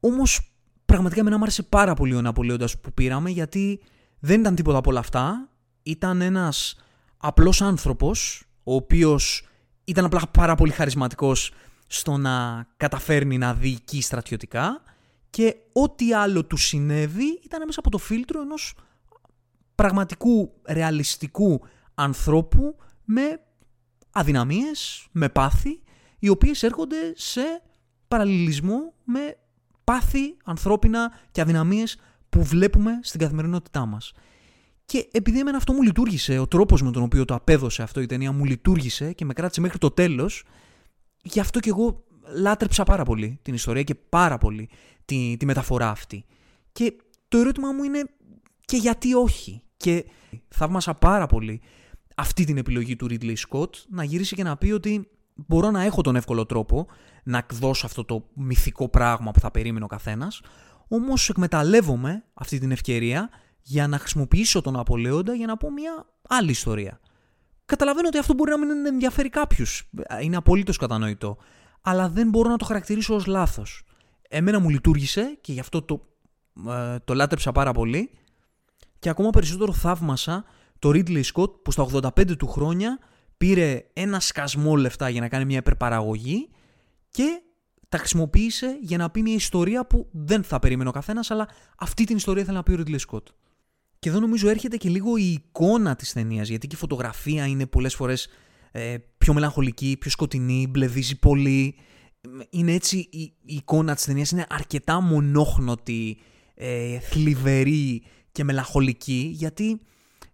Όμως 0.00 0.54
πραγματικά 0.84 1.20
εμένα 1.20 1.36
μου 1.36 1.42
άρεσε 1.42 1.62
πάρα 1.62 1.94
πολύ 1.94 2.14
ο 2.14 2.20
Ναπολέοντας 2.20 2.80
που 2.80 2.92
πήραμε 2.92 3.30
γιατί 3.30 3.80
δεν 4.18 4.40
ήταν 4.40 4.54
τίποτα 4.54 4.78
από 4.78 4.90
όλα 4.90 5.00
αυτά. 5.00 5.48
Ήταν 5.82 6.20
ένας 6.20 6.76
απλός 7.16 7.62
άνθρωπος 7.62 8.44
ο 8.64 8.74
οποίος 8.74 9.48
ήταν 9.84 10.04
απλά 10.04 10.20
πάρα 10.30 10.54
πολύ 10.54 10.72
χαρισματικός 10.72 11.52
στο 11.94 12.16
να 12.16 12.66
καταφέρνει 12.76 13.38
να 13.38 13.54
διοικεί 13.54 14.02
στρατιωτικά 14.02 14.82
και 15.30 15.56
ό,τι 15.72 16.14
άλλο 16.14 16.44
του 16.44 16.56
συνέβη 16.56 17.40
ήταν 17.44 17.62
μέσα 17.66 17.80
από 17.80 17.90
το 17.90 17.98
φίλτρο 17.98 18.40
ενός 18.40 18.74
πραγματικού, 19.74 20.52
ρεαλιστικού 20.68 21.60
ανθρώπου 21.94 22.76
με 23.04 23.40
αδυναμίες, 24.10 25.06
με 25.12 25.28
πάθη, 25.28 25.82
οι 26.18 26.28
οποίες 26.28 26.62
έρχονται 26.62 27.12
σε 27.14 27.62
παραλληλισμό 28.08 28.94
με 29.04 29.36
πάθη 29.84 30.36
ανθρώπινα 30.44 31.12
και 31.30 31.40
αδυναμίες 31.40 31.98
που 32.28 32.42
βλέπουμε 32.42 32.98
στην 33.02 33.20
καθημερινότητά 33.20 33.86
μας. 33.86 34.12
Και 34.86 35.08
επειδή 35.12 35.38
εμένα 35.38 35.56
αυτό 35.56 35.72
μου 35.72 35.82
λειτουργήσε, 35.82 36.38
ο 36.38 36.46
τρόπος 36.46 36.82
με 36.82 36.90
τον 36.90 37.02
οποίο 37.02 37.24
το 37.24 37.34
απέδωσε 37.34 37.82
αυτό 37.82 38.00
η 38.00 38.06
ταινία 38.06 38.32
μου 38.32 38.44
λειτουργήσε 38.44 39.12
και 39.12 39.24
με 39.24 39.32
κράτησε 39.32 39.60
μέχρι 39.60 39.78
το 39.78 39.90
τέλος, 39.90 40.44
γι' 41.24 41.40
αυτό 41.40 41.60
και 41.60 41.68
εγώ 41.68 42.04
λάτρεψα 42.36 42.82
πάρα 42.82 43.04
πολύ 43.04 43.38
την 43.42 43.54
ιστορία 43.54 43.82
και 43.82 43.94
πάρα 43.94 44.38
πολύ 44.38 44.68
τη, 45.04 45.36
τη 45.38 45.46
μεταφορά 45.46 45.90
αυτή. 45.90 46.24
Και 46.72 46.96
το 47.28 47.38
ερώτημα 47.38 47.72
μου 47.72 47.82
είναι 47.82 48.04
και 48.60 48.76
γιατί 48.76 49.14
όχι. 49.14 49.62
Και 49.76 50.04
θαύμασα 50.48 50.94
πάρα 50.94 51.26
πολύ 51.26 51.60
αυτή 52.16 52.44
την 52.44 52.56
επιλογή 52.56 52.96
του 52.96 53.06
Ridley 53.10 53.34
Scott 53.48 53.70
να 53.88 54.04
γυρίσει 54.04 54.34
και 54.34 54.42
να 54.42 54.56
πει 54.56 54.70
ότι 54.70 55.08
μπορώ 55.34 55.70
να 55.70 55.82
έχω 55.82 56.00
τον 56.00 56.16
εύκολο 56.16 56.46
τρόπο 56.46 56.86
να 57.24 57.38
εκδώσω 57.38 57.86
αυτό 57.86 58.04
το 58.04 58.28
μυθικό 58.34 58.88
πράγμα 58.88 59.30
που 59.30 59.40
θα 59.40 59.50
περίμενε 59.50 59.84
ο 59.84 59.88
καθένας, 59.88 60.40
όμως 60.88 61.28
εκμεταλλεύομαι 61.28 62.24
αυτή 62.34 62.58
την 62.58 62.70
ευκαιρία 62.70 63.30
για 63.62 63.88
να 63.88 63.98
χρησιμοποιήσω 63.98 64.60
τον 64.60 64.76
Απολέοντα 64.76 65.34
για 65.34 65.46
να 65.46 65.56
πω 65.56 65.70
μια 65.70 66.06
άλλη 66.28 66.50
ιστορία. 66.50 67.00
Καταλαβαίνω 67.64 68.08
ότι 68.08 68.18
αυτό 68.18 68.34
μπορεί 68.34 68.50
να 68.50 68.58
μην 68.58 68.86
ενδιαφέρει 68.86 69.28
κάποιους. 69.28 69.90
Είναι 70.22 70.36
απολύτως 70.36 70.76
κατανοητό. 70.76 71.36
Αλλά 71.80 72.08
δεν 72.08 72.28
μπορώ 72.28 72.48
να 72.48 72.56
το 72.56 72.64
χαρακτηρίσω 72.64 73.14
ως 73.14 73.26
λάθος. 73.26 73.82
Εμένα 74.28 74.58
μου 74.58 74.68
λειτουργήσε 74.68 75.38
και 75.40 75.52
γι' 75.52 75.60
αυτό 75.60 75.82
το, 75.82 76.06
ε, 76.68 76.98
το 77.04 77.14
λάτρεψα 77.14 77.52
πάρα 77.52 77.72
πολύ. 77.72 78.10
Και 78.98 79.08
ακόμα 79.08 79.30
περισσότερο 79.30 79.72
θαύμασα 79.72 80.44
το 80.78 80.88
Ridley 80.88 81.22
Scott 81.34 81.62
που 81.62 81.70
στα 81.70 81.82
85 81.82 82.36
του 82.36 82.46
χρόνια 82.46 82.98
πήρε 83.36 83.84
ένα 83.92 84.20
σκασμό 84.20 84.76
λεφτά 84.76 85.08
για 85.08 85.20
να 85.20 85.28
κάνει 85.28 85.44
μια 85.44 85.58
υπερπαραγωγή 85.58 86.48
και 87.10 87.42
τα 87.88 87.98
χρησιμοποίησε 87.98 88.78
για 88.80 88.98
να 88.98 89.10
πει 89.10 89.22
μια 89.22 89.34
ιστορία 89.34 89.86
που 89.86 90.08
δεν 90.10 90.42
θα 90.42 90.58
περίμενε 90.58 90.88
ο 90.88 90.92
καθένας, 90.92 91.30
αλλά 91.30 91.48
αυτή 91.78 92.04
την 92.04 92.16
ιστορία 92.16 92.44
θέλει 92.44 92.56
να 92.56 92.62
πει 92.62 92.72
ο 92.72 92.76
Ridley 92.78 92.98
Scott. 93.08 93.22
Και 94.04 94.10
εδώ 94.10 94.20
νομίζω 94.20 94.48
έρχεται 94.48 94.76
και 94.76 94.88
λίγο 94.88 95.16
η 95.16 95.32
εικόνα 95.32 95.96
της 95.96 96.12
ταινίας, 96.12 96.48
γιατί 96.48 96.66
και 96.66 96.74
η 96.74 96.78
φωτογραφία 96.78 97.46
είναι 97.46 97.66
πολλές 97.66 97.94
φορές 97.94 98.28
ε, 98.72 98.96
πιο 99.18 99.32
μελαγχολική, 99.32 99.96
πιο 100.00 100.10
σκοτεινή, 100.10 100.66
μπλεδίζει 100.70 101.18
πολύ. 101.18 101.74
Είναι 102.50 102.72
έτσι, 102.72 102.96
η, 102.96 103.20
η 103.20 103.54
εικόνα 103.54 103.94
της 103.94 104.04
ταινίας 104.04 104.30
είναι 104.30 104.46
αρκετά 104.48 105.00
μονόχνοτη, 105.00 106.18
ε, 106.54 106.98
θλιβερή 106.98 108.02
και 108.32 108.44
μελαγχολική, 108.44 109.30
γιατί 109.32 109.80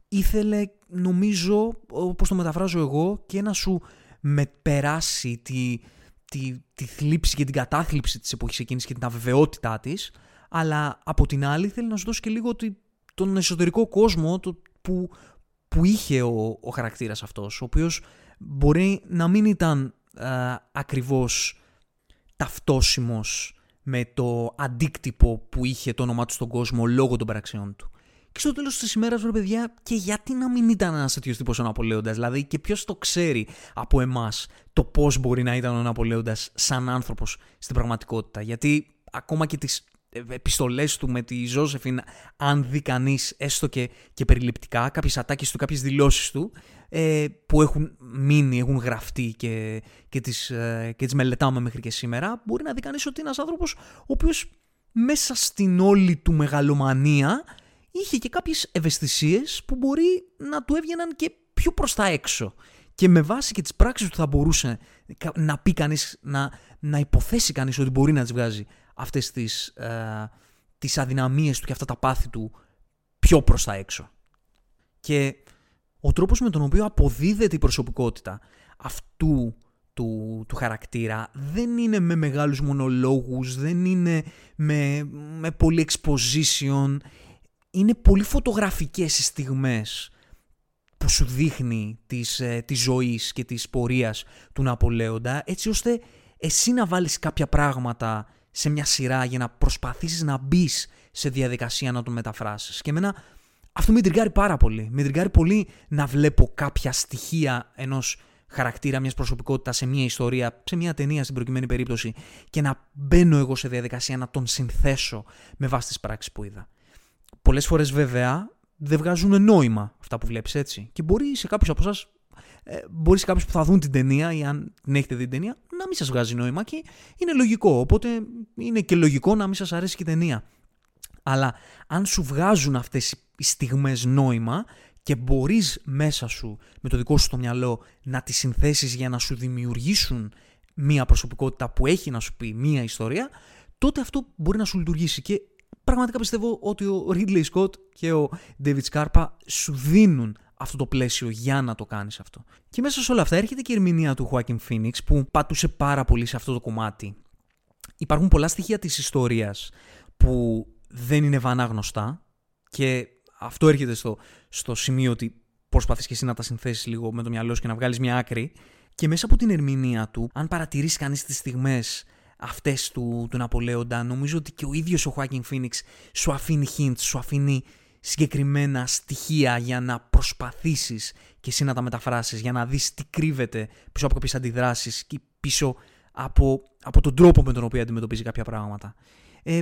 ήθελε, 0.08 0.64
νομίζω, 0.86 1.80
όπως 1.90 2.28
το 2.28 2.34
μεταφράζω 2.34 2.78
εγώ, 2.78 3.24
και 3.26 3.42
να 3.42 3.52
σου 3.52 3.80
με 4.20 4.52
περάσει 4.62 5.40
τη, 5.42 5.80
τη, 6.24 6.60
τη 6.74 6.84
θλίψη 6.84 7.36
και 7.36 7.44
την 7.44 7.54
κατάθλιψη 7.54 8.18
της 8.18 8.32
εποχής 8.32 8.58
εκείνης 8.58 8.84
και 8.84 8.94
την 8.94 9.04
αβεβαιότητά 9.04 9.80
της, 9.80 10.10
αλλά 10.50 10.98
από 11.04 11.26
την 11.26 11.44
άλλη 11.44 11.68
θέλει 11.68 11.88
να 11.88 11.96
σου 11.96 12.04
δώσει 12.04 12.20
και 12.20 12.30
λίγο 12.30 12.56
τον 13.24 13.36
εσωτερικό 13.36 13.88
κόσμο 13.88 14.40
το, 14.40 14.60
που, 14.80 15.10
που 15.68 15.84
είχε 15.84 16.22
ο, 16.22 16.58
ο 16.60 16.70
χαρακτήρας 16.70 17.22
αυτός, 17.22 17.60
ο 17.60 17.64
οποίος 17.64 18.02
μπορεί 18.38 19.02
να 19.08 19.28
μην 19.28 19.44
ήταν 19.44 19.94
α, 20.14 20.56
ακριβώς 20.72 21.60
ταυτόσιμος 22.36 23.54
με 23.82 24.04
το 24.14 24.54
αντίκτυπο 24.58 25.46
που 25.48 25.64
είχε 25.64 25.92
το 25.92 26.02
όνομά 26.02 26.24
του 26.24 26.32
στον 26.32 26.48
κόσμο 26.48 26.86
λόγω 26.86 27.16
των 27.16 27.26
πραξιών 27.26 27.76
του. 27.76 27.90
Και 28.32 28.40
στο 28.40 28.52
τέλος 28.52 28.78
της 28.78 28.92
ημέρας, 28.92 29.22
βρε 29.22 29.30
παιδιά, 29.30 29.74
και 29.82 29.94
γιατί 29.94 30.34
να 30.34 30.50
μην 30.50 30.68
ήταν 30.68 30.94
ένας 30.94 31.14
τέτοιος 31.14 31.36
τύπος 31.36 31.58
ο 31.58 31.62
Ναπολέοντας. 31.62 32.14
Δηλαδή, 32.14 32.44
και 32.44 32.58
ποιος 32.58 32.84
το 32.84 32.96
ξέρει 32.96 33.48
από 33.74 34.00
εμάς 34.00 34.46
το 34.72 34.84
πώς 34.84 35.18
μπορεί 35.18 35.42
να 35.42 35.56
ήταν 35.56 35.76
ο 35.76 35.82
Ναπολέοντας 35.82 36.50
σαν 36.54 36.88
άνθρωπος 36.88 37.36
στην 37.58 37.74
πραγματικότητα. 37.74 38.40
Γιατί 38.40 38.86
ακόμα 39.12 39.46
και 39.46 39.56
τις 39.56 39.84
επιστολές 40.28 40.96
του 40.96 41.08
με 41.08 41.22
τη 41.22 41.46
Ζώσεφιν, 41.46 42.00
αν 42.36 42.66
δει 42.70 42.82
κανείς 42.82 43.34
έστω 43.38 43.66
και, 43.66 43.90
και 44.14 44.24
περιληπτικά, 44.24 44.88
κάποιες 44.88 45.16
ατάκες 45.18 45.50
του, 45.50 45.58
κάποιες 45.58 45.82
δηλώσεις 45.82 46.30
του, 46.30 46.52
ε, 46.88 47.26
που 47.46 47.62
έχουν 47.62 47.96
μείνει, 47.98 48.58
έχουν 48.58 48.76
γραφτεί 48.76 49.34
και, 49.36 49.82
και, 50.08 50.20
τις, 50.20 50.50
ε, 50.50 50.94
και 50.96 51.04
τις 51.04 51.14
μελετάμε 51.14 51.60
μέχρι 51.60 51.80
και 51.80 51.90
σήμερα, 51.90 52.42
μπορεί 52.46 52.62
να 52.62 52.72
δει 52.72 52.80
κανείς 52.80 53.06
ότι 53.06 53.20
είναι 53.20 53.28
ένας 53.28 53.38
άνθρωπος 53.38 53.76
ο 53.98 54.04
οποίος 54.06 54.50
μέσα 54.92 55.34
στην 55.34 55.80
όλη 55.80 56.16
του 56.16 56.32
μεγαλομανία 56.32 57.44
είχε 57.90 58.16
και 58.16 58.28
κάποιες 58.28 58.68
ευαισθησίες 58.72 59.62
που 59.66 59.76
μπορεί 59.76 60.22
να 60.50 60.64
του 60.64 60.74
έβγαιναν 60.76 61.16
και 61.16 61.32
πιο 61.54 61.72
προς 61.72 61.94
τα 61.94 62.06
έξω. 62.06 62.54
Και 62.94 63.08
με 63.08 63.22
βάση 63.22 63.52
και 63.52 63.62
τις 63.62 63.74
πράξεις 63.74 64.08
του 64.08 64.16
θα 64.16 64.26
μπορούσε 64.26 64.78
να 65.34 65.58
πει 65.58 65.72
κανείς, 65.72 66.18
να, 66.20 66.50
να 66.78 66.98
υποθέσει 66.98 67.52
κανείς 67.52 67.78
ότι 67.78 67.90
μπορεί 67.90 68.12
να 68.12 68.22
τις 68.22 68.32
βγάζει 68.32 68.66
αυτές 68.94 69.30
τις, 69.30 69.66
ε, 69.66 70.30
τις 70.78 70.98
αδυναμίες 70.98 71.58
του 71.58 71.66
και 71.66 71.72
αυτά 71.72 71.84
τα 71.84 71.96
πάθη 71.96 72.28
του 72.28 72.50
πιο 73.18 73.42
προς 73.42 73.64
τα 73.64 73.74
έξω. 73.74 74.10
Και 75.00 75.34
ο 76.00 76.12
τρόπος 76.12 76.40
με 76.40 76.50
τον 76.50 76.62
οποίο 76.62 76.84
αποδίδεται 76.84 77.56
η 77.56 77.58
προσωπικότητα 77.58 78.40
αυτού 78.76 79.54
του, 79.94 80.44
του 80.48 80.56
χαρακτήρα 80.56 81.30
δεν 81.32 81.78
είναι 81.78 81.98
με 81.98 82.14
μεγάλους 82.14 82.60
μονολόγους, 82.60 83.56
δεν 83.56 83.84
είναι 83.84 84.24
με, 84.56 85.04
με 85.38 85.50
πολύ 85.50 85.88
exposition, 85.90 86.96
είναι 87.70 87.94
πολύ 87.94 88.22
φωτογραφικές 88.22 89.18
οι 89.18 89.22
στιγμές 89.22 90.10
που 90.96 91.08
σου 91.08 91.24
δείχνει 91.24 91.98
της, 92.06 92.40
ε, 92.40 92.62
της 92.66 92.80
ζωής 92.80 93.32
και 93.32 93.44
της 93.44 93.68
πορείας 93.68 94.24
του 94.52 94.62
Ναπολέοντα 94.62 95.42
έτσι 95.46 95.68
ώστε 95.68 96.00
εσύ 96.36 96.72
να 96.72 96.86
βάλεις 96.86 97.18
κάποια 97.18 97.46
πράγματα 97.46 98.26
σε 98.50 98.68
μια 98.68 98.84
σειρά 98.84 99.24
για 99.24 99.38
να 99.38 99.48
προσπαθήσεις 99.48 100.22
να 100.22 100.38
μπεις 100.38 100.88
σε 101.10 101.28
διαδικασία 101.28 101.92
να 101.92 102.02
τον 102.02 102.12
μεταφράσεις. 102.12 102.80
Και 102.80 102.90
εμένα 102.90 103.14
αυτό 103.72 103.92
με 103.92 104.00
τριγκάρει 104.00 104.30
πάρα 104.30 104.56
πολύ. 104.56 104.88
Με 104.90 105.02
τριγκάρει 105.02 105.30
πολύ 105.30 105.68
να 105.88 106.06
βλέπω 106.06 106.52
κάποια 106.54 106.92
στοιχεία 106.92 107.70
ενός 107.74 108.20
χαρακτήρα 108.46 109.00
μιας 109.00 109.14
προσωπικότητας 109.14 109.76
σε 109.76 109.86
μια 109.86 110.04
ιστορία, 110.04 110.62
σε 110.64 110.76
μια 110.76 110.94
ταινία 110.94 111.22
στην 111.22 111.34
προκειμένη 111.34 111.66
περίπτωση 111.66 112.14
και 112.50 112.60
να 112.60 112.88
μπαίνω 112.92 113.36
εγώ 113.36 113.54
σε 113.54 113.68
διαδικασία 113.68 114.16
να 114.16 114.28
τον 114.28 114.46
συνθέσω 114.46 115.24
με 115.56 115.66
βάση 115.66 115.88
τις 115.88 116.00
πράξεις 116.00 116.32
που 116.32 116.44
είδα. 116.44 116.68
Πολλές 117.42 117.66
φορές 117.66 117.90
βέβαια 117.90 118.50
δεν 118.76 118.98
βγάζουν 118.98 119.42
νόημα 119.42 119.94
αυτά 120.00 120.18
που 120.18 120.26
βλέπεις 120.26 120.54
έτσι. 120.54 120.90
Και 120.92 121.02
μπορεί 121.02 121.36
σε 121.36 121.46
κάποιους 121.46 121.70
από 121.70 121.80
εσάς, 121.80 122.08
ε, 122.62 122.78
μπορείς 122.90 123.20
σε 123.20 123.26
κάποιου 123.26 123.44
που 123.46 123.52
θα 123.52 123.64
δουν 123.64 123.80
την 123.80 123.90
ταινία 123.92 124.32
ή 124.32 124.44
αν 124.44 124.74
την 124.82 124.94
έχετε 124.94 125.14
δει 125.14 125.22
την 125.22 125.30
ταινία, 125.30 125.56
να 125.78 125.86
μην 125.86 125.96
σας 125.96 126.08
βγάζει 126.08 126.34
νόημα 126.34 126.64
και 126.64 126.84
είναι 127.16 127.32
λογικό. 127.32 127.78
Οπότε 127.78 128.08
είναι 128.56 128.80
και 128.80 128.96
λογικό 128.96 129.34
να 129.34 129.44
μην 129.44 129.54
σας 129.54 129.72
αρέσει 129.72 129.96
και 129.96 130.02
η 130.02 130.06
ταινία. 130.06 130.44
Αλλά 131.22 131.54
αν 131.86 132.06
σου 132.06 132.22
βγάζουν 132.22 132.76
αυτές 132.76 133.14
οι 133.36 133.44
στιγμές 133.44 134.04
νόημα 134.04 134.64
και 135.02 135.16
μπορείς 135.16 135.80
μέσα 135.84 136.26
σου 136.26 136.58
με 136.80 136.88
το 136.88 136.96
δικό 136.96 137.18
σου 137.18 137.28
το 137.28 137.36
μυαλό 137.36 137.82
να 138.02 138.22
τις 138.22 138.36
συνθέσεις 138.36 138.94
για 138.94 139.08
να 139.08 139.18
σου 139.18 139.36
δημιουργήσουν 139.36 140.32
μία 140.74 141.04
προσωπικότητα 141.06 141.70
που 141.70 141.86
έχει 141.86 142.10
να 142.10 142.20
σου 142.20 142.36
πει 142.36 142.54
μία 142.54 142.82
ιστορία, 142.82 143.30
τότε 143.78 144.00
αυτό 144.00 144.26
μπορεί 144.36 144.58
να 144.58 144.64
σου 144.64 144.78
λειτουργήσει 144.78 145.22
και 145.22 145.40
πραγματικά 145.84 146.18
πιστεύω 146.18 146.58
ότι 146.62 146.84
ο 146.84 147.06
Ridley 147.14 147.42
Scott 147.52 147.70
και 147.92 148.12
ο 148.12 148.30
David 148.64 148.82
Scarpa 148.90 149.26
σου 149.46 149.74
δίνουν 149.74 150.36
αυτό 150.60 150.76
το 150.76 150.86
πλαίσιο 150.86 151.28
για 151.28 151.62
να 151.62 151.74
το 151.74 151.86
κάνεις 151.86 152.20
αυτό. 152.20 152.44
Και 152.70 152.80
μέσα 152.82 153.00
σε 153.00 153.12
όλα 153.12 153.22
αυτά 153.22 153.36
έρχεται 153.36 153.60
και 153.60 153.72
η 153.72 153.74
ερμηνεία 153.74 154.14
του 154.14 154.30
Joaquin 154.32 154.56
Phoenix 154.68 154.92
που 155.04 155.26
πάτουσε 155.30 155.68
πάρα 155.68 156.04
πολύ 156.04 156.26
σε 156.26 156.36
αυτό 156.36 156.52
το 156.52 156.60
κομμάτι. 156.60 157.16
Υπάρχουν 157.96 158.28
πολλά 158.28 158.48
στοιχεία 158.48 158.78
της 158.78 158.98
ιστορίας 158.98 159.70
που 160.16 160.66
δεν 160.88 161.24
είναι 161.24 161.38
βανάγνωστα 161.38 162.22
και 162.70 163.06
αυτό 163.38 163.68
έρχεται 163.68 163.94
στο, 163.94 164.18
στο 164.48 164.74
σημείο 164.74 165.10
ότι 165.10 165.34
προσπαθείς 165.68 166.06
και 166.06 166.12
εσύ 166.12 166.24
να 166.24 166.34
τα 166.34 166.42
συνθέσεις 166.42 166.86
λίγο 166.86 167.12
με 167.12 167.22
το 167.22 167.30
μυαλό 167.30 167.54
σου 167.54 167.60
και 167.60 167.68
να 167.68 167.74
βγάλεις 167.74 167.98
μια 167.98 168.16
άκρη 168.16 168.52
και 168.94 169.08
μέσα 169.08 169.26
από 169.26 169.36
την 169.36 169.50
ερμηνεία 169.50 170.08
του, 170.08 170.30
αν 170.34 170.48
παρατηρήσει 170.48 170.98
κανείς 170.98 171.24
τις 171.24 171.36
στιγμές 171.36 172.04
αυτές 172.38 172.90
του, 172.90 173.26
του 173.30 173.36
Ναπολέοντα, 173.36 174.02
νομίζω 174.02 174.38
ότι 174.38 174.52
και 174.52 174.64
ο 174.64 174.72
ίδιος 174.72 175.06
ο 175.06 175.14
Joaquin 175.16 175.40
Phoenix 175.50 175.68
σου 176.12 176.32
αφήνει 176.32 176.66
hints, 176.78 176.98
σου 176.98 177.18
αφήνει 177.18 177.62
συγκεκριμένα 178.00 178.86
στοιχεία 178.86 179.58
για 179.58 179.80
να 179.80 180.00
προσπαθήσεις 180.00 181.12
και 181.40 181.50
εσύ 181.50 181.64
να 181.64 181.74
τα 181.74 181.82
μεταφράσεις, 181.82 182.40
για 182.40 182.52
να 182.52 182.66
δεις 182.66 182.94
τι 182.94 183.04
κρύβεται 183.10 183.68
πίσω 183.92 184.06
από 184.06 184.14
κάποιες 184.14 184.34
αντιδράσεις 184.34 185.04
και 185.04 185.20
πίσω 185.40 185.76
από, 186.12 186.62
από 186.82 187.00
τον 187.00 187.14
τρόπο 187.14 187.42
με 187.42 187.52
τον 187.52 187.64
οποίο 187.64 187.80
αντιμετωπίζει 187.80 188.22
κάποια 188.22 188.44
πράγματα. 188.44 188.94
Ε, 189.42 189.60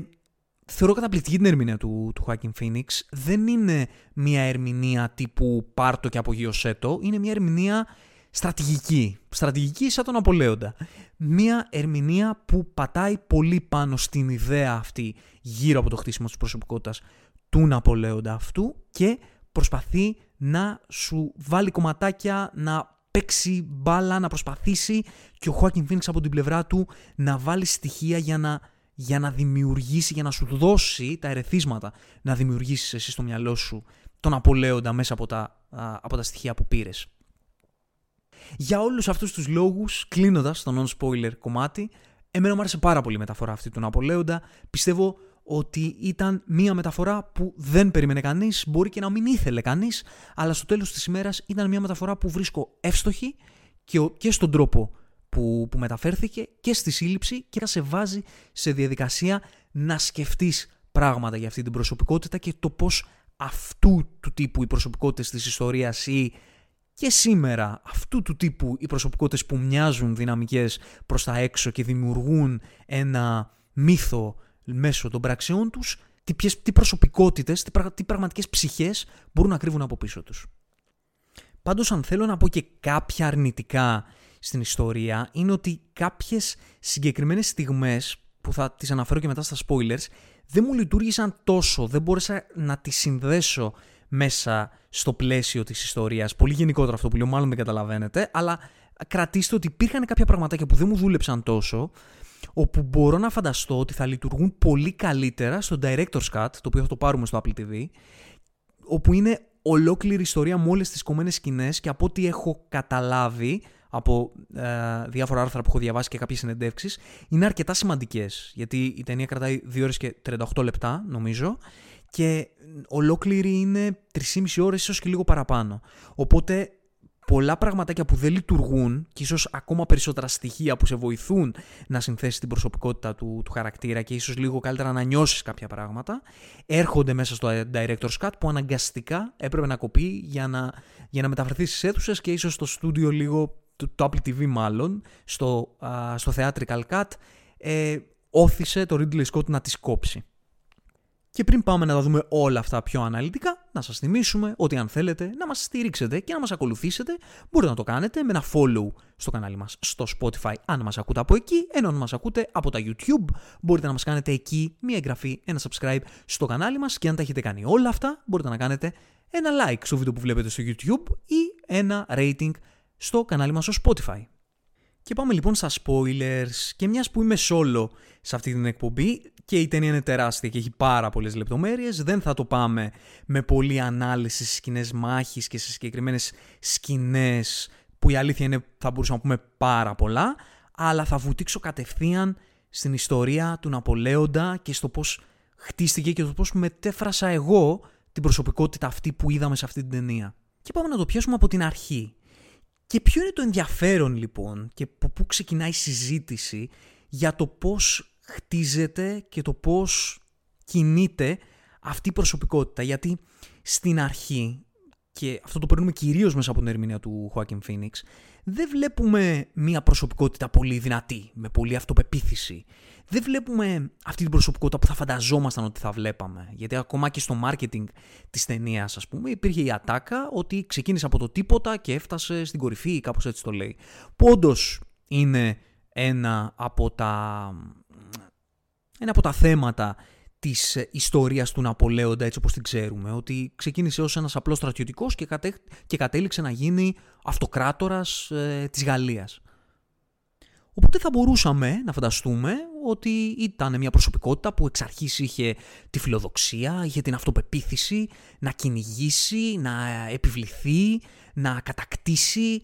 θεωρώ 0.67 0.93
καταπληκτική 0.95 1.37
την 1.37 1.47
ερμηνεία 1.47 1.77
του, 1.77 2.13
του 2.15 2.25
Joaquin 2.27 2.51
Phoenix. 2.61 2.85
Δεν 3.11 3.47
είναι 3.47 3.87
μια 4.15 4.43
ερμηνεία 4.43 5.11
τύπου 5.11 5.71
πάρτο 5.75 6.09
και 6.09 6.19
απογειωσέτο. 6.19 6.99
Είναι 7.03 7.19
μια 7.19 7.31
ερμηνεία 7.31 7.87
στρατηγική. 8.31 9.19
Στρατηγική 9.29 9.91
σαν 9.91 10.05
τον 10.05 10.17
Απολέοντα. 10.17 10.75
Μια 11.17 11.69
ερμηνεία 11.71 12.43
που 12.45 12.73
πατάει 12.75 13.19
πολύ 13.19 13.61
πάνω 13.61 13.97
στην 13.97 14.29
ιδέα 14.29 14.73
αυτή 14.73 15.15
γύρω 15.41 15.81
από 15.81 15.91
το 15.91 15.97
χτίσιμο 15.97 16.27
της 16.27 16.37
προσωπικότητας 16.37 17.01
του 17.49 17.67
Ναπολέοντα 17.67 18.35
αυτού 18.35 18.75
και 18.91 19.19
προσπαθεί 19.53 20.17
να 20.37 20.81
σου 20.89 21.33
βάλει 21.37 21.71
κομματάκια, 21.71 22.51
να 22.55 22.97
παίξει 23.11 23.67
μπάλα, 23.69 24.19
να 24.19 24.29
προσπαθήσει 24.29 25.03
και 25.39 25.49
ο 25.49 25.61
Joaquin 25.61 25.85
Phoenix 25.91 25.99
από 26.07 26.21
την 26.21 26.31
πλευρά 26.31 26.67
του 26.67 26.89
να 27.15 27.39
βάλει 27.39 27.65
στοιχεία 27.65 28.19
για 28.19 28.39
να 28.39 28.61
για 29.01 29.19
να 29.19 29.31
δημιουργήσει, 29.31 30.15
για 30.15 30.23
να 30.23 30.31
σου 30.31 30.47
δώσει 30.51 31.19
τα 31.21 31.29
ερεθίσματα 31.29 31.93
να 32.23 32.35
δημιουργήσεις 32.35 32.95
εσύ 32.95 33.11
στο 33.11 33.23
μυαλό 33.23 33.55
σου 33.55 33.85
τον 34.21 34.35
απολέοντα 34.35 34.93
μέσα 34.93 35.13
από 35.13 35.27
τα, 35.27 35.65
από 36.01 36.17
τα 36.17 36.23
στοιχεία 36.23 36.55
που 36.55 36.67
πήρες. 36.67 37.07
Για 38.57 38.81
όλους 38.81 39.09
αυτούς 39.09 39.33
τους 39.33 39.49
λόγους, 39.49 40.09
κλείνοντας 40.09 40.63
το 40.63 40.83
non-spoiler 40.83 41.33
κομμάτι, 41.39 41.91
εμένα 42.31 42.55
μου 42.55 42.61
άρεσε 42.61 42.79
πάρα 42.79 43.01
πολύ 43.01 43.15
η 43.17 43.19
μεταφορά 43.19 43.53
αυτή 43.53 43.71
του 43.71 43.87
Απολέοντα. 43.87 44.43
Πιστεύω 44.71 45.19
ότι 45.49 45.97
ήταν 46.01 46.43
μία 46.47 46.75
μεταφορά 46.75 47.31
που 47.33 47.55
δεν 47.57 47.91
περίμενε 47.91 48.21
κανείς, 48.21 48.65
μπορεί 48.67 48.89
και 48.89 49.01
να 49.01 49.11
μην 49.11 49.27
ήθελε 49.27 49.61
κανείς, 49.61 50.05
αλλά 50.35 50.53
στο 50.53 50.67
τέλος 50.67 50.93
της 50.93 51.05
ημέρας 51.05 51.43
ήταν 51.47 51.69
μία 51.69 51.81
μεταφορά 51.81 52.17
που 52.17 52.31
βρίσκω 52.31 52.77
εύστοχη 52.81 53.35
και, 53.85 53.99
και 54.17 54.31
στον 54.31 54.51
τρόπο 54.51 54.91
που, 55.29 55.69
που 55.71 55.79
μεταφέρθηκε 55.79 56.49
και 56.61 56.73
στη 56.73 56.91
σύλληψη 56.91 57.43
και 57.43 57.61
να 57.61 57.67
σε 57.67 57.81
βάζει 57.81 58.23
σε 58.53 58.73
διαδικασία 58.73 59.43
να 59.71 59.99
σκεφτείς 59.99 60.81
πράγματα 60.93 61.37
για 61.37 61.49
αυτή 61.49 61.63
την 61.63 61.73
προσωπικότητα 61.73 62.39
και 62.39 62.55
το 62.61 62.71
πώς 62.71 63.07
αυτού 63.37 64.09
του 64.21 64.33
τύπου 64.33 64.63
οι 64.63 64.67
προσωπικότητες 64.67 65.31
της 65.31 65.47
ιστορίας 65.47 66.07
ή 66.07 66.33
και 66.95 67.11
σήμερα 67.11 67.81
αυτού 67.85 68.23
του 68.23 68.37
τύπου 68.37 68.77
οι 68.79 68.87
προσωπικότητες 68.87 69.47
που 69.47 69.57
μοιάζουν 69.57 70.17
δυναμικές 70.17 70.79
προς 71.07 71.25
τα 71.25 71.37
έξω 71.37 71.71
και 71.71 71.83
δημιουργούν 71.83 72.61
ένα 72.87 73.57
μύθο 73.73 74.37
μέσω 74.73 75.09
των 75.09 75.21
πραξιών 75.21 75.71
τους, 75.71 75.97
τι, 76.25 76.35
ποιες, 76.35 76.63
τι 76.63 76.73
προσωπικότητες, 76.73 77.63
τι, 77.63 77.71
τι 77.95 78.05
πραγματικές 78.05 78.49
ψυχές 78.49 79.07
μπορούν 79.33 79.51
να 79.51 79.59
κρύβουν 79.59 79.83
από 79.83 79.97
πίσω 79.97 80.23
τους. 80.23 80.47
Πάντως 81.63 81.93
αν 81.93 82.03
θέλω 82.03 82.27
να 82.27 82.37
πω 82.37 82.49
και 82.49 82.65
κάποια 82.81 83.27
αρνητικά 83.27 84.05
στην 84.39 84.61
ιστορία 84.61 85.29
είναι 85.33 85.53
ότι 85.53 85.81
κάποιες 85.93 86.57
συγκεκριμένες 86.79 87.47
στιγμές 87.47 88.17
που 88.41 88.53
θα 88.53 88.73
τις 88.73 88.91
αναφέρω 88.91 89.21
και 89.21 89.27
μετά 89.27 89.43
στα 89.43 89.57
spoilers 89.67 90.07
δεν 90.47 90.65
μου 90.67 90.75
λειτουργήσαν 90.75 91.35
τόσο, 91.45 91.87
δεν 91.87 92.03
μπόρεσα 92.03 92.47
να 92.55 92.79
τις 92.79 92.97
συνδέσω 92.97 93.73
μέσα 94.09 94.71
στο 94.89 95.13
πλαίσιο 95.13 95.63
της 95.63 95.85
ιστορίας. 95.85 96.37
Πολύ 96.37 96.55
γενικότερα 96.55 96.95
αυτό 96.95 97.09
που 97.09 97.17
λέω, 97.17 97.27
μάλλον 97.27 97.49
δεν 97.49 97.59
καταλαβαίνετε, 97.59 98.31
αλλά 98.33 98.59
κρατήστε 99.09 99.55
ότι 99.55 99.67
υπήρχαν 99.67 100.05
κάποια 100.05 100.25
πραγματάκια 100.25 100.67
που 100.67 100.75
δεν 100.75 100.89
μου 100.89 100.97
δούλεψαν 100.97 101.43
τόσο, 101.43 101.91
όπου 102.53 102.83
μπορώ 102.83 103.19
να 103.19 103.31
φανταστώ 103.31 103.79
ότι 103.79 103.93
θα 103.93 104.07
λειτουργούν 104.07 104.55
πολύ 104.59 104.93
καλύτερα 104.93 105.61
στο 105.61 105.79
Director's 105.83 106.31
Cut, 106.33 106.49
το 106.51 106.61
οποίο 106.65 106.83
θα 106.83 106.89
το 106.89 106.97
πάρουμε 106.97 107.27
στο 107.27 107.41
Apple 107.45 107.61
TV, 107.61 107.85
όπου 108.85 109.13
είναι 109.13 109.41
ολόκληρη 109.63 110.23
ιστορία 110.23 110.59
με 110.59 110.69
όλες 110.69 110.91
τις 110.91 111.03
κομμένες 111.03 111.35
σκηνές 111.35 111.81
και 111.81 111.89
από 111.89 112.05
ό,τι 112.05 112.27
έχω 112.27 112.65
καταλάβει 112.69 113.63
από 113.91 114.33
ε, 114.55 114.63
διάφορα 115.09 115.41
άρθρα 115.41 115.63
που 115.63 115.69
έχω 115.69 115.79
διαβάσει 115.79 116.09
και 116.09 116.19
κάποιες 116.19 116.39
συνεντεύξεις, 116.39 116.99
είναι 117.29 117.45
αρκετά 117.45 117.75
σημαντικές, 117.75 118.53
γιατί 118.55 118.85
η 118.85 119.03
ταινία 119.03 119.27
κρατάει 119.27 119.61
2 119.75 119.83
ώρες 119.83 119.97
και 119.97 120.17
38 120.57 120.63
λεπτά, 120.63 121.05
νομίζω, 121.09 121.59
και 122.11 122.49
ολόκληρη 122.89 123.61
είναι 123.61 123.99
3,5 124.35 124.65
ώρες, 124.65 124.83
ίσως 124.83 125.01
και 125.01 125.09
λίγο 125.09 125.25
παραπάνω. 125.25 125.81
Οπότε 126.15 126.71
πολλά 127.29 127.57
πραγματάκια 127.57 128.05
που 128.05 128.15
δεν 128.17 128.33
λειτουργούν 128.33 129.07
και 129.13 129.23
ίσως 129.23 129.49
ακόμα 129.53 129.87
περισσότερα 129.87 130.29
στοιχεία 130.29 130.77
που 130.77 130.87
σε 130.87 130.95
βοηθούν 130.95 131.55
να 131.87 132.01
συνθέσεις 132.01 132.39
την 132.39 132.49
προσωπικότητα 132.49 133.15
του, 133.15 133.43
του 133.45 133.53
χαρακτήρα 133.53 134.03
και 134.03 134.15
ίσως 134.15 134.37
λίγο 134.37 134.61
καλύτερα 134.61 134.93
να 134.93 135.03
νιώσεις 135.03 135.43
κάποια 135.43 135.69
πράγματα, 135.69 136.23
έρχονται 136.67 137.13
μέσα 137.13 137.35
στο 137.35 137.49
Director's 137.73 138.19
Cut 138.21 138.31
που 138.39 138.49
αναγκαστικά 138.49 139.35
έπρεπε 139.37 139.67
να 139.67 139.77
κοπεί 139.77 140.21
για 140.25 140.49
να, 140.49 140.73
για 141.11 141.23
να 141.23 141.29
μεταφερθείς 141.29 141.71
στις 141.71 141.85
αίθουσες 141.85 142.21
και 142.21 142.33
ίσως 142.33 142.55
στο 142.55 142.67
στούντιο 142.67 143.11
λίγο, 143.11 143.63
το, 143.77 143.89
το 143.95 144.05
Apple 144.05 144.29
TV 144.29 144.47
μάλλον, 144.47 145.03
στο, 145.25 145.77
στο 146.17 146.33
Theatrical 146.37 146.81
Cut, 146.91 147.11
ε, 147.59 147.99
όθησε 148.31 148.87
το 148.87 148.97
Ridley 149.01 149.25
Scott 149.33 149.45
να 149.47 149.61
τις 149.61 149.79
κόψει. 149.79 150.25
Και 151.31 151.45
πριν 151.45 151.63
πάμε 151.63 151.85
να 151.85 151.95
τα 151.95 152.01
δούμε 152.01 152.23
όλα 152.29 152.61
αυτά 152.61 152.83
πιο 152.83 153.03
αναλυτικά, 153.03 153.69
να 153.73 153.81
σας 153.81 153.99
θυμίσουμε 153.99 154.55
ότι 154.57 154.77
αν 154.77 154.89
θέλετε 154.89 155.31
να 155.39 155.47
μας 155.47 155.63
στηρίξετε 155.63 156.21
και 156.21 156.33
να 156.33 156.41
μας 156.41 156.53
ακολουθήσετε, 156.53 157.19
μπορείτε 157.51 157.71
να 157.71 157.77
το 157.77 157.83
κάνετε 157.83 158.23
με 158.23 158.31
ένα 158.31 158.43
follow 158.53 158.93
στο 159.17 159.31
κανάλι 159.31 159.57
μας 159.57 159.77
στο 159.81 160.05
Spotify 160.21 160.53
αν 160.65 160.81
μας 160.81 160.99
ακούτε 160.99 161.21
από 161.21 161.35
εκεί, 161.35 161.67
ενώ 161.73 161.89
αν 161.89 161.95
μας 161.95 162.13
ακούτε 162.13 162.49
από 162.53 162.71
τα 162.71 162.79
YouTube, 162.83 163.35
μπορείτε 163.61 163.87
να 163.87 163.93
μας 163.93 164.05
κάνετε 164.05 164.33
εκεί 164.33 164.77
μια 164.81 164.97
εγγραφή, 164.97 165.41
ένα 165.45 165.61
subscribe 165.69 166.01
στο 166.25 166.47
κανάλι 166.47 166.79
μας 166.79 166.99
και 166.99 167.09
αν 167.09 167.17
τα 167.17 167.23
έχετε 167.23 167.41
κάνει 167.41 167.63
όλα 167.65 167.89
αυτά, 167.89 168.23
μπορείτε 168.27 168.49
να 168.49 168.57
κάνετε 168.57 168.93
ένα 169.31 169.51
like 169.67 169.81
στο 169.83 169.97
βίντεο 169.97 170.13
που 170.13 170.21
βλέπετε 170.21 170.49
στο 170.49 170.63
YouTube 170.67 171.13
ή 171.25 171.55
ένα 171.67 172.07
rating 172.09 172.51
στο 172.97 173.25
κανάλι 173.25 173.53
μας 173.53 173.65
στο 173.65 173.73
Spotify. 173.83 174.38
Και 175.09 175.15
πάμε 175.15 175.33
λοιπόν 175.33 175.55
στα 175.55 175.71
spoilers 175.71 176.73
και 176.77 176.89
μιας 176.89 177.11
που 177.11 177.23
είμαι 177.23 177.35
solo 177.39 177.89
σε 178.21 178.37
αυτή 178.37 178.53
την 178.53 178.65
εκπομπή 178.65 179.23
και 179.45 179.61
η 179.61 179.69
ταινία 179.69 179.89
είναι 179.89 180.03
τεράστια 180.03 180.49
και 180.49 180.59
έχει 180.59 180.71
πάρα 180.77 181.11
πολλές 181.11 181.35
λεπτομέρειες, 181.35 182.03
δεν 182.03 182.21
θα 182.21 182.35
το 182.35 182.45
πάμε 182.45 182.91
με 183.27 183.43
πολλή 183.43 183.81
ανάλυση 183.81 184.45
στις 184.45 184.57
σκηνές 184.57 184.93
μάχης 184.93 185.47
και 185.47 185.59
σε 185.59 185.71
συγκεκριμένες 185.71 186.33
σκηνές 186.59 187.69
που 187.99 188.11
η 188.11 188.17
αλήθεια 188.17 188.47
είναι 188.47 188.65
θα 188.79 188.91
μπορούσαμε 188.91 189.19
να 189.19 189.23
πούμε 189.23 189.49
πάρα 189.57 189.95
πολλά, 189.95 190.37
αλλά 190.77 191.05
θα 191.05 191.19
βουτήξω 191.19 191.61
κατευθείαν 191.61 192.37
στην 192.71 192.93
ιστορία 192.93 193.59
του 193.61 193.69
Ναπολέοντα 193.69 194.59
και 194.63 194.73
στο 194.73 194.89
πώς 194.89 195.21
χτίστηκε 195.57 196.13
και 196.13 196.23
το 196.23 196.33
πώς 196.33 196.53
μετέφρασα 196.53 197.27
εγώ 197.27 197.81
την 198.13 198.23
προσωπικότητα 198.23 198.87
αυτή 198.87 199.13
που 199.13 199.31
είδαμε 199.31 199.57
σε 199.57 199.65
αυτή 199.65 199.81
την 199.81 199.91
ταινία. 199.91 200.35
Και 200.63 200.73
πάμε 200.73 200.89
να 200.89 200.97
το 200.97 201.05
πιάσουμε 201.05 201.35
από 201.35 201.49
την 201.49 201.63
αρχή. 201.63 202.15
Και 202.89 203.01
ποιο 203.01 203.23
είναι 203.23 203.33
το 203.33 203.43
ενδιαφέρον 203.43 204.17
λοιπόν 204.17 204.71
και 204.75 204.83
από 204.83 205.09
πού 205.09 205.27
ξεκινάει 205.27 205.69
η 205.69 205.73
συζήτηση 205.73 206.69
για 207.09 207.37
το 207.37 207.47
πώς 207.47 208.17
χτίζεται 208.21 209.27
και 209.29 209.43
το 209.43 209.53
πώς 209.53 210.21
κινείται 210.65 211.39
αυτή 211.81 212.09
η 212.09 212.13
προσωπικότητα. 212.13 212.83
Γιατί 212.83 213.19
στην 213.63 214.01
αρχή, 214.01 214.65
και 215.13 215.41
αυτό 215.45 215.59
το 215.59 215.67
παίρνουμε 215.67 215.93
κυρίως 215.93 216.35
μέσα 216.35 216.51
από 216.51 216.59
την 216.59 216.69
ερμηνεία 216.69 217.01
του 217.01 217.33
Joaquin 217.35 217.59
Phoenix, 217.69 217.91
δεν 218.51 218.69
βλέπουμε 218.69 219.49
μία 219.53 219.83
προσωπικότητα 219.83 220.49
πολύ 220.49 220.79
δυνατή, 220.79 221.31
με 221.35 221.49
πολύ 221.49 221.77
αυτοπεποίθηση. 221.77 222.65
Δεν 223.09 223.23
βλέπουμε 223.23 223.91
αυτή 224.05 224.23
την 224.23 224.31
προσωπικότητα 224.31 224.79
που 224.79 224.87
θα 224.87 224.95
φανταζόμασταν 224.95 225.65
ότι 225.65 225.81
θα 225.81 225.91
βλέπαμε. 225.91 226.49
Γιατί 226.53 226.77
ακόμα 226.77 227.09
και 227.09 227.21
στο 227.21 227.41
marketing 227.45 227.85
της 228.31 228.45
ταινίας, 228.45 228.97
ας 228.97 229.09
πούμε, 229.09 229.31
υπήρχε 229.31 229.61
η 229.61 229.73
ατάκα 229.73 230.29
ότι 230.33 230.65
ξεκίνησε 230.67 231.07
από 231.07 231.19
το 231.19 231.29
τίποτα 231.29 231.77
και 231.77 231.95
έφτασε 231.95 232.45
στην 232.45 232.61
κορυφή, 232.61 233.01
κάπως 233.01 233.27
έτσι 233.27 233.43
το 233.43 233.51
λέει. 233.51 233.77
Πόντος 234.17 234.81
είναι 235.09 235.59
ένα 235.93 236.53
από 236.57 236.91
τα, 236.91 237.53
ένα 238.99 239.11
από 239.11 239.23
τα 239.23 239.33
θέματα 239.33 239.97
της 240.39 240.77
ιστορίας 240.91 241.53
του 241.53 241.61
Ναπολέοντα 241.61 242.25
έτσι 242.25 242.39
όπως 242.39 242.53
την 242.53 242.63
ξέρουμε. 242.63 243.13
Ότι 243.13 243.53
ξεκίνησε 243.57 244.03
ως 244.03 244.17
ένας 244.17 244.37
απλός 244.37 244.57
στρατιωτικός 244.57 245.15
και, 245.15 245.27
και 245.87 245.97
κατέληξε 245.97 246.43
να 246.43 246.51
γίνει 246.51 246.95
αυτοκράτορας 247.25 248.31
ε, 248.31 248.69
της 248.73 248.85
Γαλλίας. 248.85 249.41
Οπότε 250.75 250.99
θα 250.99 251.11
μπορούσαμε 251.11 251.83
να 251.85 251.93
φανταστούμε 251.93 252.55
ότι 252.87 253.11
ήταν 253.39 253.79
μια 253.79 253.91
προσωπικότητα 253.91 254.55
που 254.55 254.67
εξ 254.67 254.83
αρχής 254.83 255.19
είχε 255.19 255.55
τη 255.91 255.99
φιλοδοξία, 255.99 256.83
είχε 256.85 257.03
την 257.03 257.15
αυτοπεποίθηση 257.15 258.09
να 258.39 258.51
κυνηγήσει, 258.51 259.57
να 259.57 260.07
επιβληθεί, 260.09 261.01
να 261.35 261.61
κατακτήσει. 261.61 262.63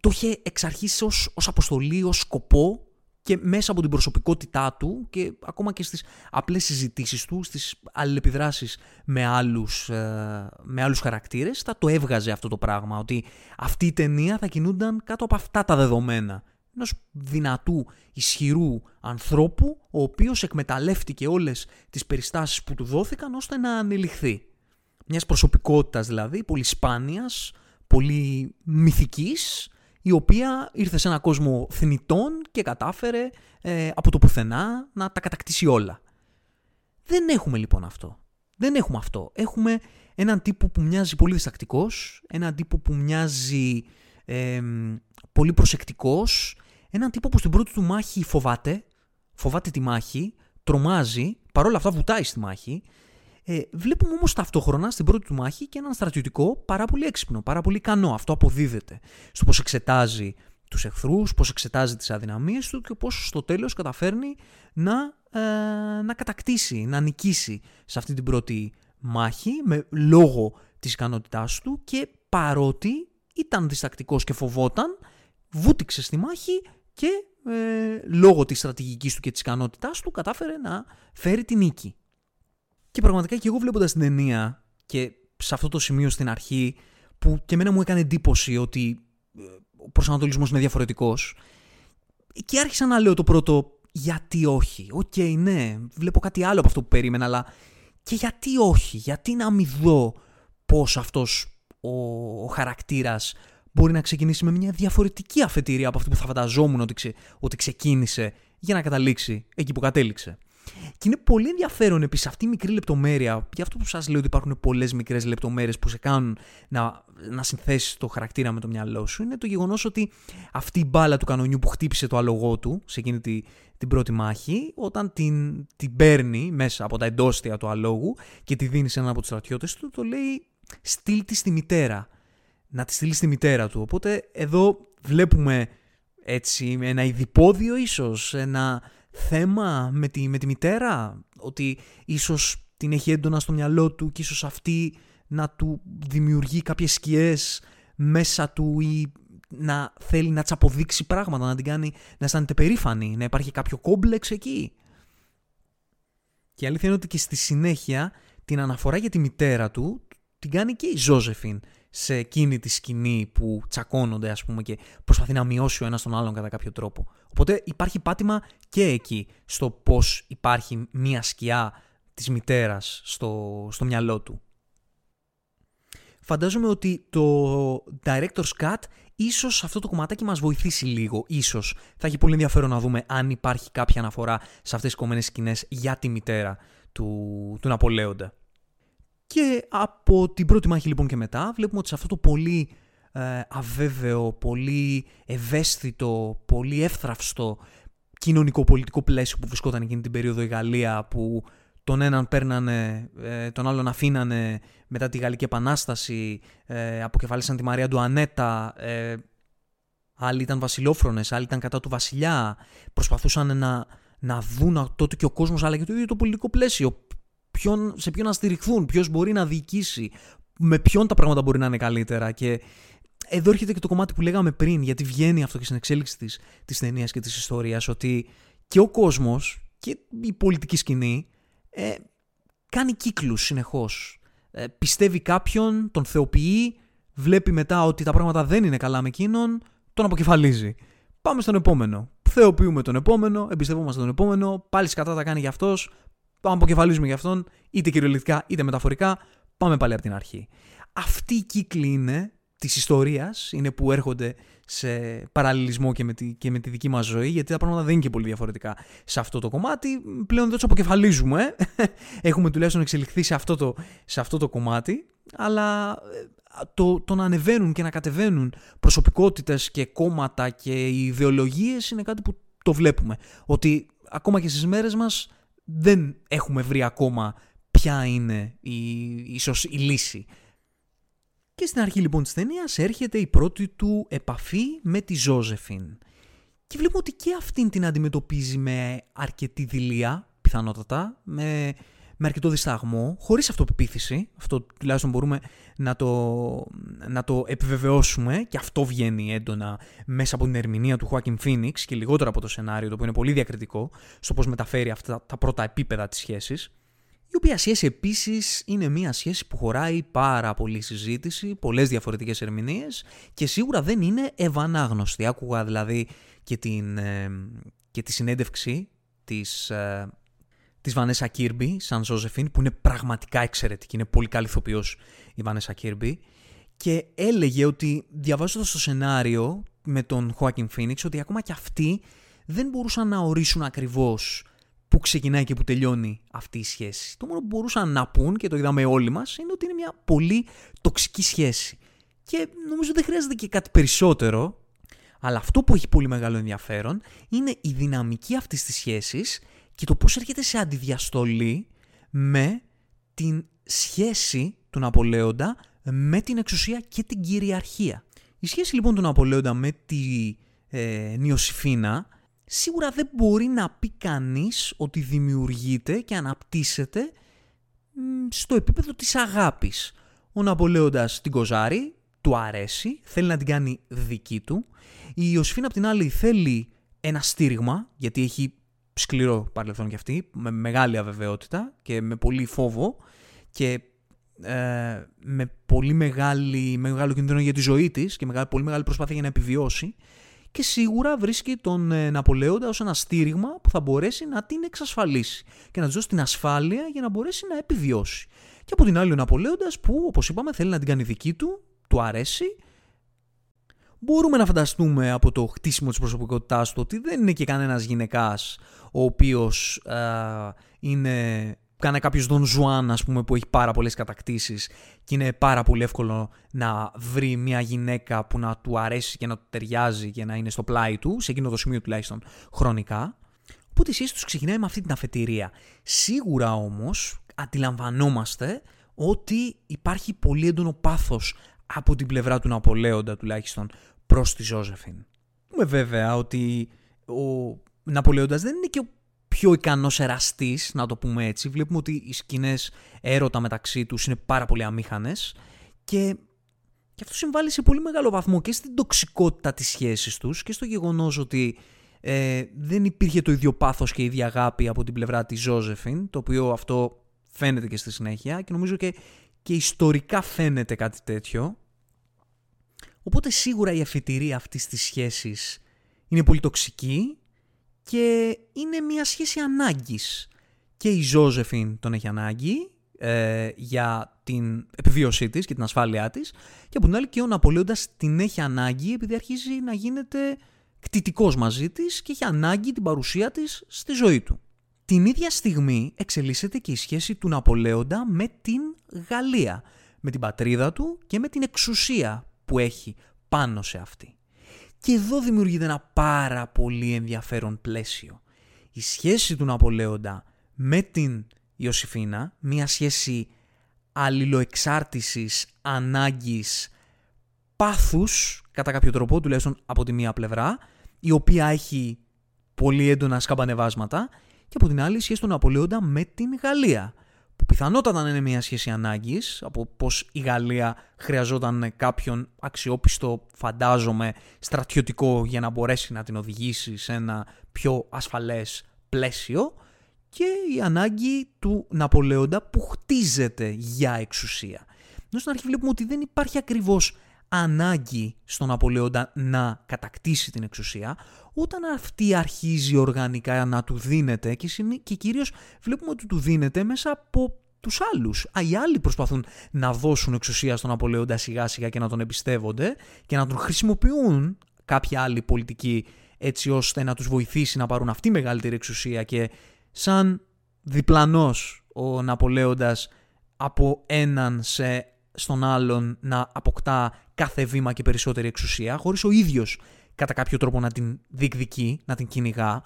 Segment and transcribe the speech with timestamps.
[0.00, 2.89] Το είχε εξ αρχής ως, ως αποστολή, ως σκοπό
[3.22, 8.78] και μέσα από την προσωπικότητά του και ακόμα και στις απλές συζητήσεις του, στις αλληλεπιδράσεις
[9.04, 13.24] με άλλους, ε, με άλλους χαρακτήρες, θα το έβγαζε αυτό το πράγμα, ότι
[13.58, 16.42] αυτή η ταινία θα κινούνταν κάτω από αυτά τα δεδομένα.
[16.74, 23.78] Ενός δυνατού, ισχυρού ανθρώπου, ο οποίος εκμεταλλεύτηκε όλες τις περιστάσεις που του δόθηκαν ώστε να
[23.78, 24.42] ανελιχθεί.
[25.06, 27.52] Μιας προσωπικότητας δηλαδή, πολύ σπάνιας,
[27.86, 29.68] πολύ μυθικής,
[30.02, 35.20] η οποία ήρθε σε ένα κόσμο θνητών και κατάφερε ε, από το πουθενά να τα
[35.20, 36.00] κατακτήσει όλα.
[37.04, 38.18] Δεν έχουμε λοιπόν αυτό.
[38.56, 39.30] Δεν έχουμε αυτό.
[39.34, 39.80] Έχουμε
[40.14, 43.82] έναν τύπο που μοιάζει πολύ διστακτικός, έναν τύπο που μοιάζει
[44.24, 44.60] ε,
[45.32, 46.56] πολύ προσεκτικός,
[46.90, 48.84] έναν τύπο που στην πρώτη του μάχη φοβάται,
[49.34, 52.82] φοβάται τη μάχη, τρομάζει, παρόλα αυτά βουτάει στη μάχη
[53.44, 57.60] ε, βλέπουμε όμως ταυτόχρονα στην πρώτη του μάχη και έναν στρατιωτικό πάρα πολύ έξυπνο, πάρα
[57.60, 58.14] πολύ ικανό.
[58.14, 59.00] Αυτό αποδίδεται
[59.32, 60.34] στο πώς εξετάζει
[60.70, 64.34] τους εχθρούς, πώς εξετάζει τις αδυναμίες του και πώς στο τέλος καταφέρνει
[64.72, 64.92] να,
[65.30, 65.40] ε,
[66.02, 72.08] να κατακτήσει, να νικήσει σε αυτή την πρώτη μάχη με λόγω της ικανότητάς του και
[72.28, 74.98] παρότι ήταν διστακτικός και φοβόταν,
[75.50, 77.08] βούτυξε στη μάχη και
[77.46, 81.94] ε, λόγω της στρατηγικής του και της ικανότητάς του κατάφερε να φέρει τη νίκη.
[83.00, 86.74] Και πραγματικά και εγώ βλέποντας την ταινία και σε αυτό το σημείο στην αρχή
[87.18, 89.00] που και εμένα μου έκανε εντύπωση ότι
[89.38, 89.42] ε,
[89.76, 91.36] ο προσανατολισμός είναι διαφορετικός.
[92.44, 96.68] Και άρχισα να λέω το πρώτο γιατί όχι; OK, okay, ναι, βλέπω κάτι άλλο από
[96.68, 97.46] αυτό που περίμενα, αλλά
[98.02, 100.14] και γιατί όχι, γιατί να μην δω
[100.66, 101.46] πώς αυτός
[101.80, 101.90] ο,
[102.44, 103.34] ο χαρακτήρας
[103.72, 108.32] μπορεί να ξεκινήσει με μια διαφορετική αφετηρία από αυτή που θα φανταζόμουν ότι, ότι ξεκίνησε
[108.58, 110.38] για να καταλήξει εκεί που κατέληξε.
[110.98, 113.48] Και είναι πολύ ενδιαφέρον επίσης αυτή η μικρή λεπτομέρεια.
[113.56, 117.42] Γι' αυτό που σας λέω ότι υπάρχουν πολλές μικρές λεπτομέρειες που σε κάνουν να, να
[117.42, 119.22] συνθέσεις το χαρακτήρα με το μυαλό σου.
[119.22, 120.10] Είναι το γεγονός ότι
[120.52, 123.42] αυτή η μπάλα του κανονιού που χτύπησε το άλογό του σε εκείνη τη,
[123.78, 128.66] την πρώτη μάχη, όταν την, την παίρνει μέσα από τα εντόστια του αλόγου και τη
[128.66, 130.46] δίνει σε έναν από τους στρατιώτες του, το λέει
[130.82, 132.08] στείλ της στη μητέρα.
[132.68, 133.80] Να τη στείλεις στη μητέρα του.
[133.80, 135.68] Οπότε εδώ βλέπουμε
[136.24, 143.10] έτσι ένα ειδipόδιο ίσως, ένα θέμα με τη, με τη μητέρα, ότι ίσως την έχει
[143.10, 144.94] έντονα στο μυαλό του και ίσως αυτή
[145.26, 147.62] να του δημιουργεί κάποιες σκιές
[147.94, 149.12] μέσα του ή
[149.48, 153.78] να θέλει να της αποδείξει πράγματα, να την κάνει να αισθάνεται περήφανη, να υπάρχει κάποιο
[153.78, 154.72] κόμπλεξ εκεί;
[156.54, 158.12] Και η αλήθεια είναι ότι και στη συνέχεια
[158.44, 160.02] την αναφορά για τη μητέρα του
[160.38, 165.32] την κάνει και η Ζώζεφιν σε εκείνη τη σκηνή που τσακώνονται ας πούμε και προσπαθεί
[165.32, 167.06] να μειώσει ο ένας τον άλλον κατά κάποιο τρόπο.
[167.30, 171.72] Οπότε υπάρχει πάτημα και εκεί στο πώς υπάρχει μία σκιά
[172.14, 174.40] της μητέρας στο, στο μυαλό του.
[176.20, 178.76] Φαντάζομαι ότι το Director's Cut
[179.16, 181.76] ίσως αυτό το κομματάκι μας βοηθήσει λίγο, ίσως.
[181.96, 185.66] Θα έχει πολύ ενδιαφέρον να δούμε αν υπάρχει κάποια αναφορά σε αυτές τις κομμένες σκηνές
[185.68, 186.56] για τη μητέρα
[186.92, 188.34] του, του Ναπολέοντα.
[189.26, 192.70] Και από την πρώτη μάχη λοιπόν και μετά βλέπουμε ότι σε αυτό το πολύ
[193.12, 197.58] ε, αβέβαιο, πολύ ευαίσθητο, πολύ εύθραυστο
[198.18, 201.44] κοινωνικό-πολιτικό πλαίσιο που βρισκόταν εκείνη την περίοδο η Γαλλία που
[201.84, 207.88] τον έναν παίρνανε, ε, τον άλλον αφήνανε μετά τη Γαλλική Επανάσταση, ε, αποκεφάλισαν τη Μαρία
[207.88, 209.14] Ντουανέτα, ε,
[210.14, 212.56] άλλοι ήταν βασιλόφρονες, άλλοι ήταν κατά του βασιλιά,
[212.92, 213.86] προσπαθούσαν να,
[214.18, 216.96] να δουν τότε και ο κόσμος αλλά και το ίδιο το πολιτικό πλαίσιο
[217.50, 220.10] ποιον, σε ποιον να στηριχθούν, ποιος μπορεί να διοικήσει,
[220.58, 222.32] με ποιον τα πράγματα μπορεί να είναι καλύτερα.
[222.32, 222.60] Και
[223.30, 226.38] εδώ έρχεται και το κομμάτι που λέγαμε πριν, γιατί βγαίνει αυτό και στην εξέλιξη της,
[226.64, 228.28] της ταινίας και της ιστορίας, ότι
[228.68, 231.26] και ο κόσμος και η πολιτική σκηνή
[231.70, 231.94] ε,
[232.68, 234.20] κάνει κύκλους συνεχώς.
[234.50, 236.76] Ε, πιστεύει κάποιον, τον θεοποιεί,
[237.14, 239.62] βλέπει μετά ότι τα πράγματα δεν είναι καλά με εκείνον,
[239.94, 240.74] τον αποκεφαλίζει.
[241.22, 242.10] Πάμε στον επόμενο.
[242.28, 245.90] Θεοποιούμε τον επόμενο, εμπιστευόμαστε τον επόμενο, πάλι σκατά τα κάνει για αυτός,
[246.40, 249.18] το αποκεφαλίζουμε για αυτόν, είτε κυριολεκτικά είτε μεταφορικά,
[249.56, 250.48] πάμε πάλι από την αρχή.
[250.92, 254.34] Αυτή η κύκλη είναι της ιστορίας, είναι που έρχονται
[254.66, 254.98] σε
[255.32, 258.02] παραλληλισμό και με, τη, και με τη δική μας ζωή, γιατί τα πράγματα δεν είναι
[258.02, 259.88] και πολύ διαφορετικά σε αυτό το κομμάτι.
[260.26, 261.56] Πλέον δεν τους αποκεφαλίζουμε.
[262.20, 266.28] Έχουμε τουλάχιστον εξελιχθεί σε αυτό το, σε αυτό το κομμάτι, αλλά ε,
[266.74, 272.36] το, το να ανεβαίνουν και να κατεβαίνουν προσωπικότητες και κόμματα και ιδεολογίες είναι κάτι που
[272.64, 273.16] το βλέπουμε.
[273.46, 275.28] Ότι ακόμα και στις μέρες μας
[275.64, 277.34] δεν έχουμε βρει ακόμα
[277.70, 280.26] ποια είναι η, ίσως η λύση.
[281.60, 285.98] Και στην αρχή λοιπόν της ταινίας έρχεται η πρώτη του επαφή με τη Ζώζεφιν.
[286.66, 291.72] Και βλέπουμε ότι και αυτήν την αντιμετωπίζει με αρκετή δηλία, πιθανότατα, με,
[292.16, 294.28] με αρκετό δισταγμό, χωρίς αυτοπεποίθηση.
[294.36, 295.40] Αυτό τουλάχιστον μπορούμε
[295.76, 296.66] να το,
[297.08, 301.94] να το επιβεβαιώσουμε και αυτό βγαίνει έντονα μέσα από την ερμηνεία του Joaquin Phoenix και
[301.94, 305.62] λιγότερο από το σενάριο, το οποίο είναι πολύ διακριτικό στο πώς μεταφέρει αυτά τα πρώτα
[305.62, 306.72] επίπεδα της σχέσης.
[307.32, 313.04] Η οποία σχέση επίσης είναι μια σχέση που χωράει πάρα πολύ συζήτηση, πολλές διαφορετικές ερμηνείες
[313.34, 315.26] και σίγουρα δεν είναι ευανάγνωστη.
[315.26, 316.08] Άκουγα δηλαδή
[316.42, 317.30] και, την, ε,
[317.90, 318.88] και τη συνέντευξη
[319.24, 320.08] της ε,
[320.80, 324.96] της Βανέσα Κίρμπι σαν Ζώζεφιν που είναι πραγματικά εξαιρετική, είναι πολύ καλή ηθοποιός
[325.34, 326.18] η Βανέσα Κίρμπι
[326.76, 332.02] και έλεγε ότι διαβάζοντας το σενάριο με τον Χουάκιν Φίνιξ ότι ακόμα και αυτοί
[332.46, 334.44] δεν μπορούσαν να ορίσουν ακριβώς
[334.90, 337.18] που ξεκινάει και που τελειώνει αυτή η σχέση.
[337.18, 339.94] Το μόνο που μπορούσαν να πούν και το είδαμε όλοι μας είναι ότι είναι μια
[340.04, 340.46] πολύ
[340.80, 341.78] τοξική σχέση.
[342.22, 344.64] Και νομίζω δεν χρειάζεται και κάτι περισσότερο,
[345.20, 349.40] αλλά αυτό που έχει πολύ μεγάλο ενδιαφέρον είναι η δυναμική αυτής της σχέσης
[349.74, 351.66] και το πώς έρχεται σε αντιδιαστολή
[352.10, 352.62] με
[353.14, 358.04] την σχέση του Ναπολέοντα με την εξουσία και την κυριαρχία.
[358.38, 360.36] Η σχέση λοιπόν του Ναπολέοντα με τη
[360.68, 362.08] ε, Νιωσήφίνα
[362.52, 367.12] σίγουρα δεν μπορεί να πει κανείς ότι δημιουργείται και αναπτύσσεται
[368.28, 369.92] στο επίπεδο της αγάπης.
[370.32, 374.64] Ο Ναπολέοντας την κοζάρει, του αρέσει, θέλει να την κάνει δική του.
[375.14, 376.68] Η Ιωσήφίνα απ' την άλλη θέλει
[377.00, 378.54] ένα στήριγμα, γιατί έχει
[378.92, 382.96] σκληρό παρελθόν κι αυτή, με μεγάλη αβεβαιότητα και με πολύ φόβο
[383.50, 383.80] και
[384.42, 389.14] ε, με πολύ μεγάλη, μεγάλο κινδύνο για τη ζωή της και μεγάλη, πολύ μεγάλη προσπάθεια
[389.14, 389.94] για να επιβιώσει
[390.52, 395.44] και σίγουρα βρίσκει τον ε, Ναπολέοντα ως ένα στήριγμα που θα μπορέσει να την εξασφαλίσει
[395.70, 398.26] και να της δώσει την ασφάλεια για να μπορέσει να επιβιώσει.
[398.64, 401.62] Και από την άλλη ο Ναπολέοντας που όπως είπαμε θέλει να την κάνει δική του,
[401.88, 402.56] του αρέσει
[403.98, 408.58] μπορούμε να φανταστούμε από το χτίσιμο της προσωπικότητάς του ότι δεν είναι και κανένας γυναικάς
[408.92, 409.82] ο οποίος
[410.80, 414.70] είναι Κάνε κάποιος Δον Ζουάν, ας πούμε, που έχει πάρα πολλές κατακτήσεις
[415.04, 419.36] και είναι πάρα πολύ εύκολο να βρει μια γυναίκα που να του αρέσει και να
[419.36, 422.22] του ταιριάζει και να είναι στο πλάι του, σε εκείνο το σημείο τουλάχιστον
[422.52, 423.16] χρονικά.
[423.70, 425.50] Οπότε η σχέση τους ξεκινάει με αυτή την αφετηρία.
[425.82, 428.62] Σίγουρα όμως αντιλαμβανόμαστε
[428.94, 433.70] ότι υπάρχει πολύ έντονο πάθος από την πλευρά του Ναπολέοντα τουλάχιστον
[434.06, 435.06] προς τη Ζώζεφιν.
[435.54, 436.68] Είμαι βέβαια ότι
[437.06, 438.86] ο Ναπολέοντας δεν είναι και ο
[439.36, 441.48] πιο ικανός εραστής, να το πούμε έτσι.
[441.48, 442.70] Βλέπουμε ότι οι σκηνές
[443.00, 445.34] έρωτα μεταξύ τους είναι πάρα πολύ αμήχανες
[445.84, 446.16] και,
[446.94, 450.64] και αυτό συμβάλλει σε πολύ μεγάλο βαθμό και στην τοξικότητα της σχέσης τους και στο
[450.64, 451.58] γεγονός ότι
[452.00, 456.10] ε, δεν υπήρχε το ίδιο πάθος και η ίδια αγάπη από την πλευρά της Ζώζεφιν,
[456.10, 458.94] το οποίο αυτό φαίνεται και στη συνέχεια και νομίζω και,
[459.42, 461.56] και ιστορικά φαίνεται κάτι τέτοιο.
[463.02, 465.58] Οπότε σίγουρα η αφιτηρία αυτής της σχέσης
[466.08, 467.18] είναι πολύ τοξική
[467.82, 470.28] και είναι μια σχέση ανάγκης.
[470.76, 476.32] Και η Ζώζεφιν τον έχει ανάγκη ε, για την επιβίωσή της και την ασφάλειά της
[476.68, 480.36] και από την άλλη και ο Ναπολέοντας την έχει ανάγκη επειδή αρχίζει να γίνεται
[480.80, 484.40] κτητικός μαζί της και έχει ανάγκη την παρουσία της στη ζωή του.
[484.84, 488.60] Την ίδια στιγμή εξελίσσεται και η σχέση του Ναπολέοντα με την
[489.08, 489.62] Γαλλία,
[490.00, 492.94] με την πατρίδα του και με την εξουσία που έχει
[493.28, 494.14] πάνω σε αυτή.
[494.80, 498.20] Και εδώ δημιουργείται ένα πάρα πολύ ενδιαφέρον πλαίσιο.
[498.72, 500.24] Η σχέση του Ναπολέοντα
[500.54, 501.26] με την
[501.56, 503.28] Ιωσήφίνα, μια σχέση
[503.92, 506.70] αλληλοεξάρτησης, ανάγκης,
[507.56, 510.58] πάθους, κατά κάποιο τρόπο, τουλάχιστον από τη μία πλευρά,
[511.00, 511.98] η οποία έχει
[512.54, 514.08] πολύ έντονα σκαμπανεβάσματα,
[514.48, 516.94] και από την άλλη η σχέση του Ναπολέοντα με την Γαλλία,
[517.40, 525.24] που πιθανότατα είναι μια σχέση ανάγκης, από πως η Γαλλία χρειαζόταν κάποιον αξιόπιστο, φαντάζομαι, στρατιωτικό
[525.26, 529.54] για να μπορέσει να την οδηγήσει σε ένα πιο ασφαλές πλαίσιο
[530.08, 530.24] και
[530.56, 534.66] η ανάγκη του Ναπολέοντα που χτίζεται για εξουσία.
[535.12, 536.96] Ενώ στην αρχή βλέπουμε ότι δεν υπάρχει ακριβώς
[537.28, 540.96] ανάγκη στον Ναπολέοντα να κατακτήσει την εξουσία,
[541.40, 544.48] όταν αυτή αρχίζει οργανικά να του δίνεται και,
[544.82, 545.32] και κυρίως
[545.62, 548.26] βλέπουμε ότι του δίνεται μέσα από τους άλλους.
[548.32, 552.76] Α, οι άλλοι προσπαθούν να δώσουν εξουσία στον Ναπολέοντα σιγά σιγά και να τον εμπιστεύονται
[553.06, 555.84] και να τον χρησιμοποιούν κάποιοι άλλοι πολιτικοί
[556.18, 559.30] έτσι ώστε να τους βοηθήσει να πάρουν αυτή μεγαλύτερη εξουσία και
[559.70, 560.20] σαν
[560.62, 562.88] διπλανός ο Ναπολέοντας
[563.36, 569.60] από έναν σε στον άλλον να αποκτά κάθε βήμα και περισσότερη εξουσία, χωρίς ο ίδιος
[570.00, 572.62] κατά κάποιο τρόπο να την διεκδικεί, να την κυνηγά,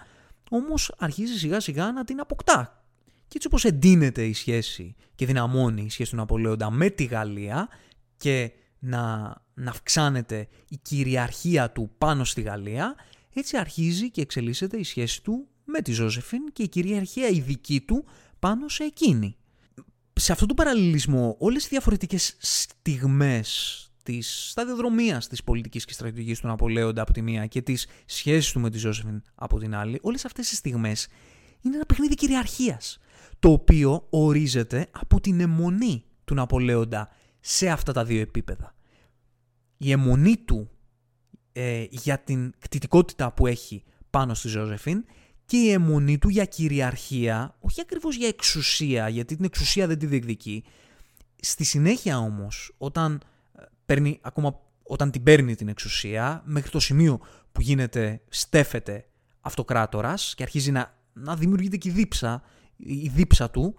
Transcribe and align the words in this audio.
όμως 0.50 0.94
αρχίζει 0.98 1.38
σιγά 1.38 1.60
σιγά 1.60 1.92
να 1.92 2.04
την 2.04 2.20
αποκτά. 2.20 2.84
Και 3.28 3.32
έτσι 3.34 3.46
όπως 3.46 3.64
εντείνεται 3.64 4.24
η 4.24 4.32
σχέση 4.32 4.94
και 5.14 5.26
δυναμώνει 5.26 5.82
η 5.82 5.90
σχέση 5.90 6.10
του 6.10 6.16
Ναπολέοντα 6.16 6.70
με 6.70 6.90
τη 6.90 7.04
Γαλλία 7.04 7.68
και 8.16 8.52
να, 8.78 9.34
να 9.54 9.70
αυξάνεται 9.70 10.48
η 10.68 10.76
κυριαρχία 10.76 11.70
του 11.70 11.90
πάνω 11.98 12.24
στη 12.24 12.40
Γαλλία, 12.40 12.94
έτσι 13.34 13.56
αρχίζει 13.56 14.10
και 14.10 14.20
εξελίσσεται 14.20 14.76
η 14.76 14.84
σχέση 14.84 15.22
του 15.22 15.48
με 15.64 15.80
τη 15.80 15.92
Ζώζεφιν 15.92 16.52
και 16.52 16.62
η 16.62 16.68
κυριαρχία 16.68 17.28
η 17.28 17.40
δική 17.40 17.80
του 17.80 18.04
πάνω 18.38 18.68
σε 18.68 18.84
εκείνη. 18.84 19.36
Σε 20.12 20.32
αυτό 20.32 20.46
το 20.46 20.54
παραλληλισμό 20.54 21.36
όλες 21.38 21.64
οι 21.64 21.68
διαφορετικές 21.68 22.36
στιγμές 22.38 23.78
της 24.04 24.50
σταδιοδρομίας 24.50 25.28
της 25.28 25.44
πολιτικής 25.44 25.84
και 25.84 25.92
στρατηγικής 25.92 26.40
του 26.40 26.46
Ναπολέοντα 26.46 27.02
από 27.02 27.12
τη 27.12 27.22
μία 27.22 27.46
και 27.46 27.62
της 27.62 27.86
σχέσης 28.04 28.52
του 28.52 28.60
με 28.60 28.70
τη 28.70 28.78
Ζώσεφιν 28.78 29.22
από 29.34 29.58
την 29.58 29.74
άλλη, 29.74 29.98
όλες 30.02 30.24
αυτές 30.24 30.52
οι 30.52 30.54
στιγμές 30.54 31.08
είναι 31.60 31.74
ένα 31.74 31.86
παιχνίδι 31.86 32.14
κυριαρχίας, 32.14 32.98
το 33.38 33.50
οποίο 33.50 34.06
ορίζεται 34.10 34.88
από 34.90 35.20
την 35.20 35.40
αιμονή 35.40 36.04
του 36.24 36.34
Ναπολέοντα 36.34 37.08
σε 37.40 37.68
αυτά 37.68 37.92
τα 37.92 38.04
δύο 38.04 38.20
επίπεδα. 38.20 38.74
Η 39.76 39.90
αιμονή 39.90 40.36
του 40.36 40.70
ε, 41.52 41.84
για 41.90 42.18
την 42.18 42.52
κτητικότητα 42.58 43.32
που 43.32 43.46
έχει 43.46 43.84
πάνω 44.10 44.34
στη 44.34 44.48
Ζώζεφιν 44.48 45.04
και 45.44 45.56
η 45.56 45.70
αιμονή 45.70 46.18
του 46.18 46.28
για 46.28 46.44
κυριαρχία, 46.44 47.56
όχι 47.60 47.80
ακριβώς 47.80 48.16
για 48.16 48.28
εξουσία, 48.28 49.08
γιατί 49.08 49.36
την 49.36 49.44
εξουσία 49.44 49.86
δεν 49.86 49.98
τη 49.98 50.06
διεκδικεί. 50.06 50.64
Στη 51.40 51.64
συνέχεια 51.64 52.18
όμως, 52.18 52.74
όταν 52.78 53.20
παίρνει, 53.84 54.18
ακόμα 54.22 54.60
όταν 54.82 55.10
την 55.10 55.22
παίρνει 55.22 55.54
την 55.54 55.68
εξουσία, 55.68 56.42
μέχρι 56.44 56.70
το 56.70 56.80
σημείο 56.80 57.20
που 57.52 57.60
γίνεται, 57.60 58.20
στέφεται 58.28 59.06
αυτοκράτορας 59.40 60.34
και 60.36 60.42
αρχίζει 60.42 60.70
να, 60.70 60.94
να 61.12 61.36
δημιουργείται 61.36 61.76
και 61.76 61.88
η 61.88 61.92
δίψα, 61.92 62.42
η 62.76 63.08
δίψα 63.08 63.50
του 63.50 63.74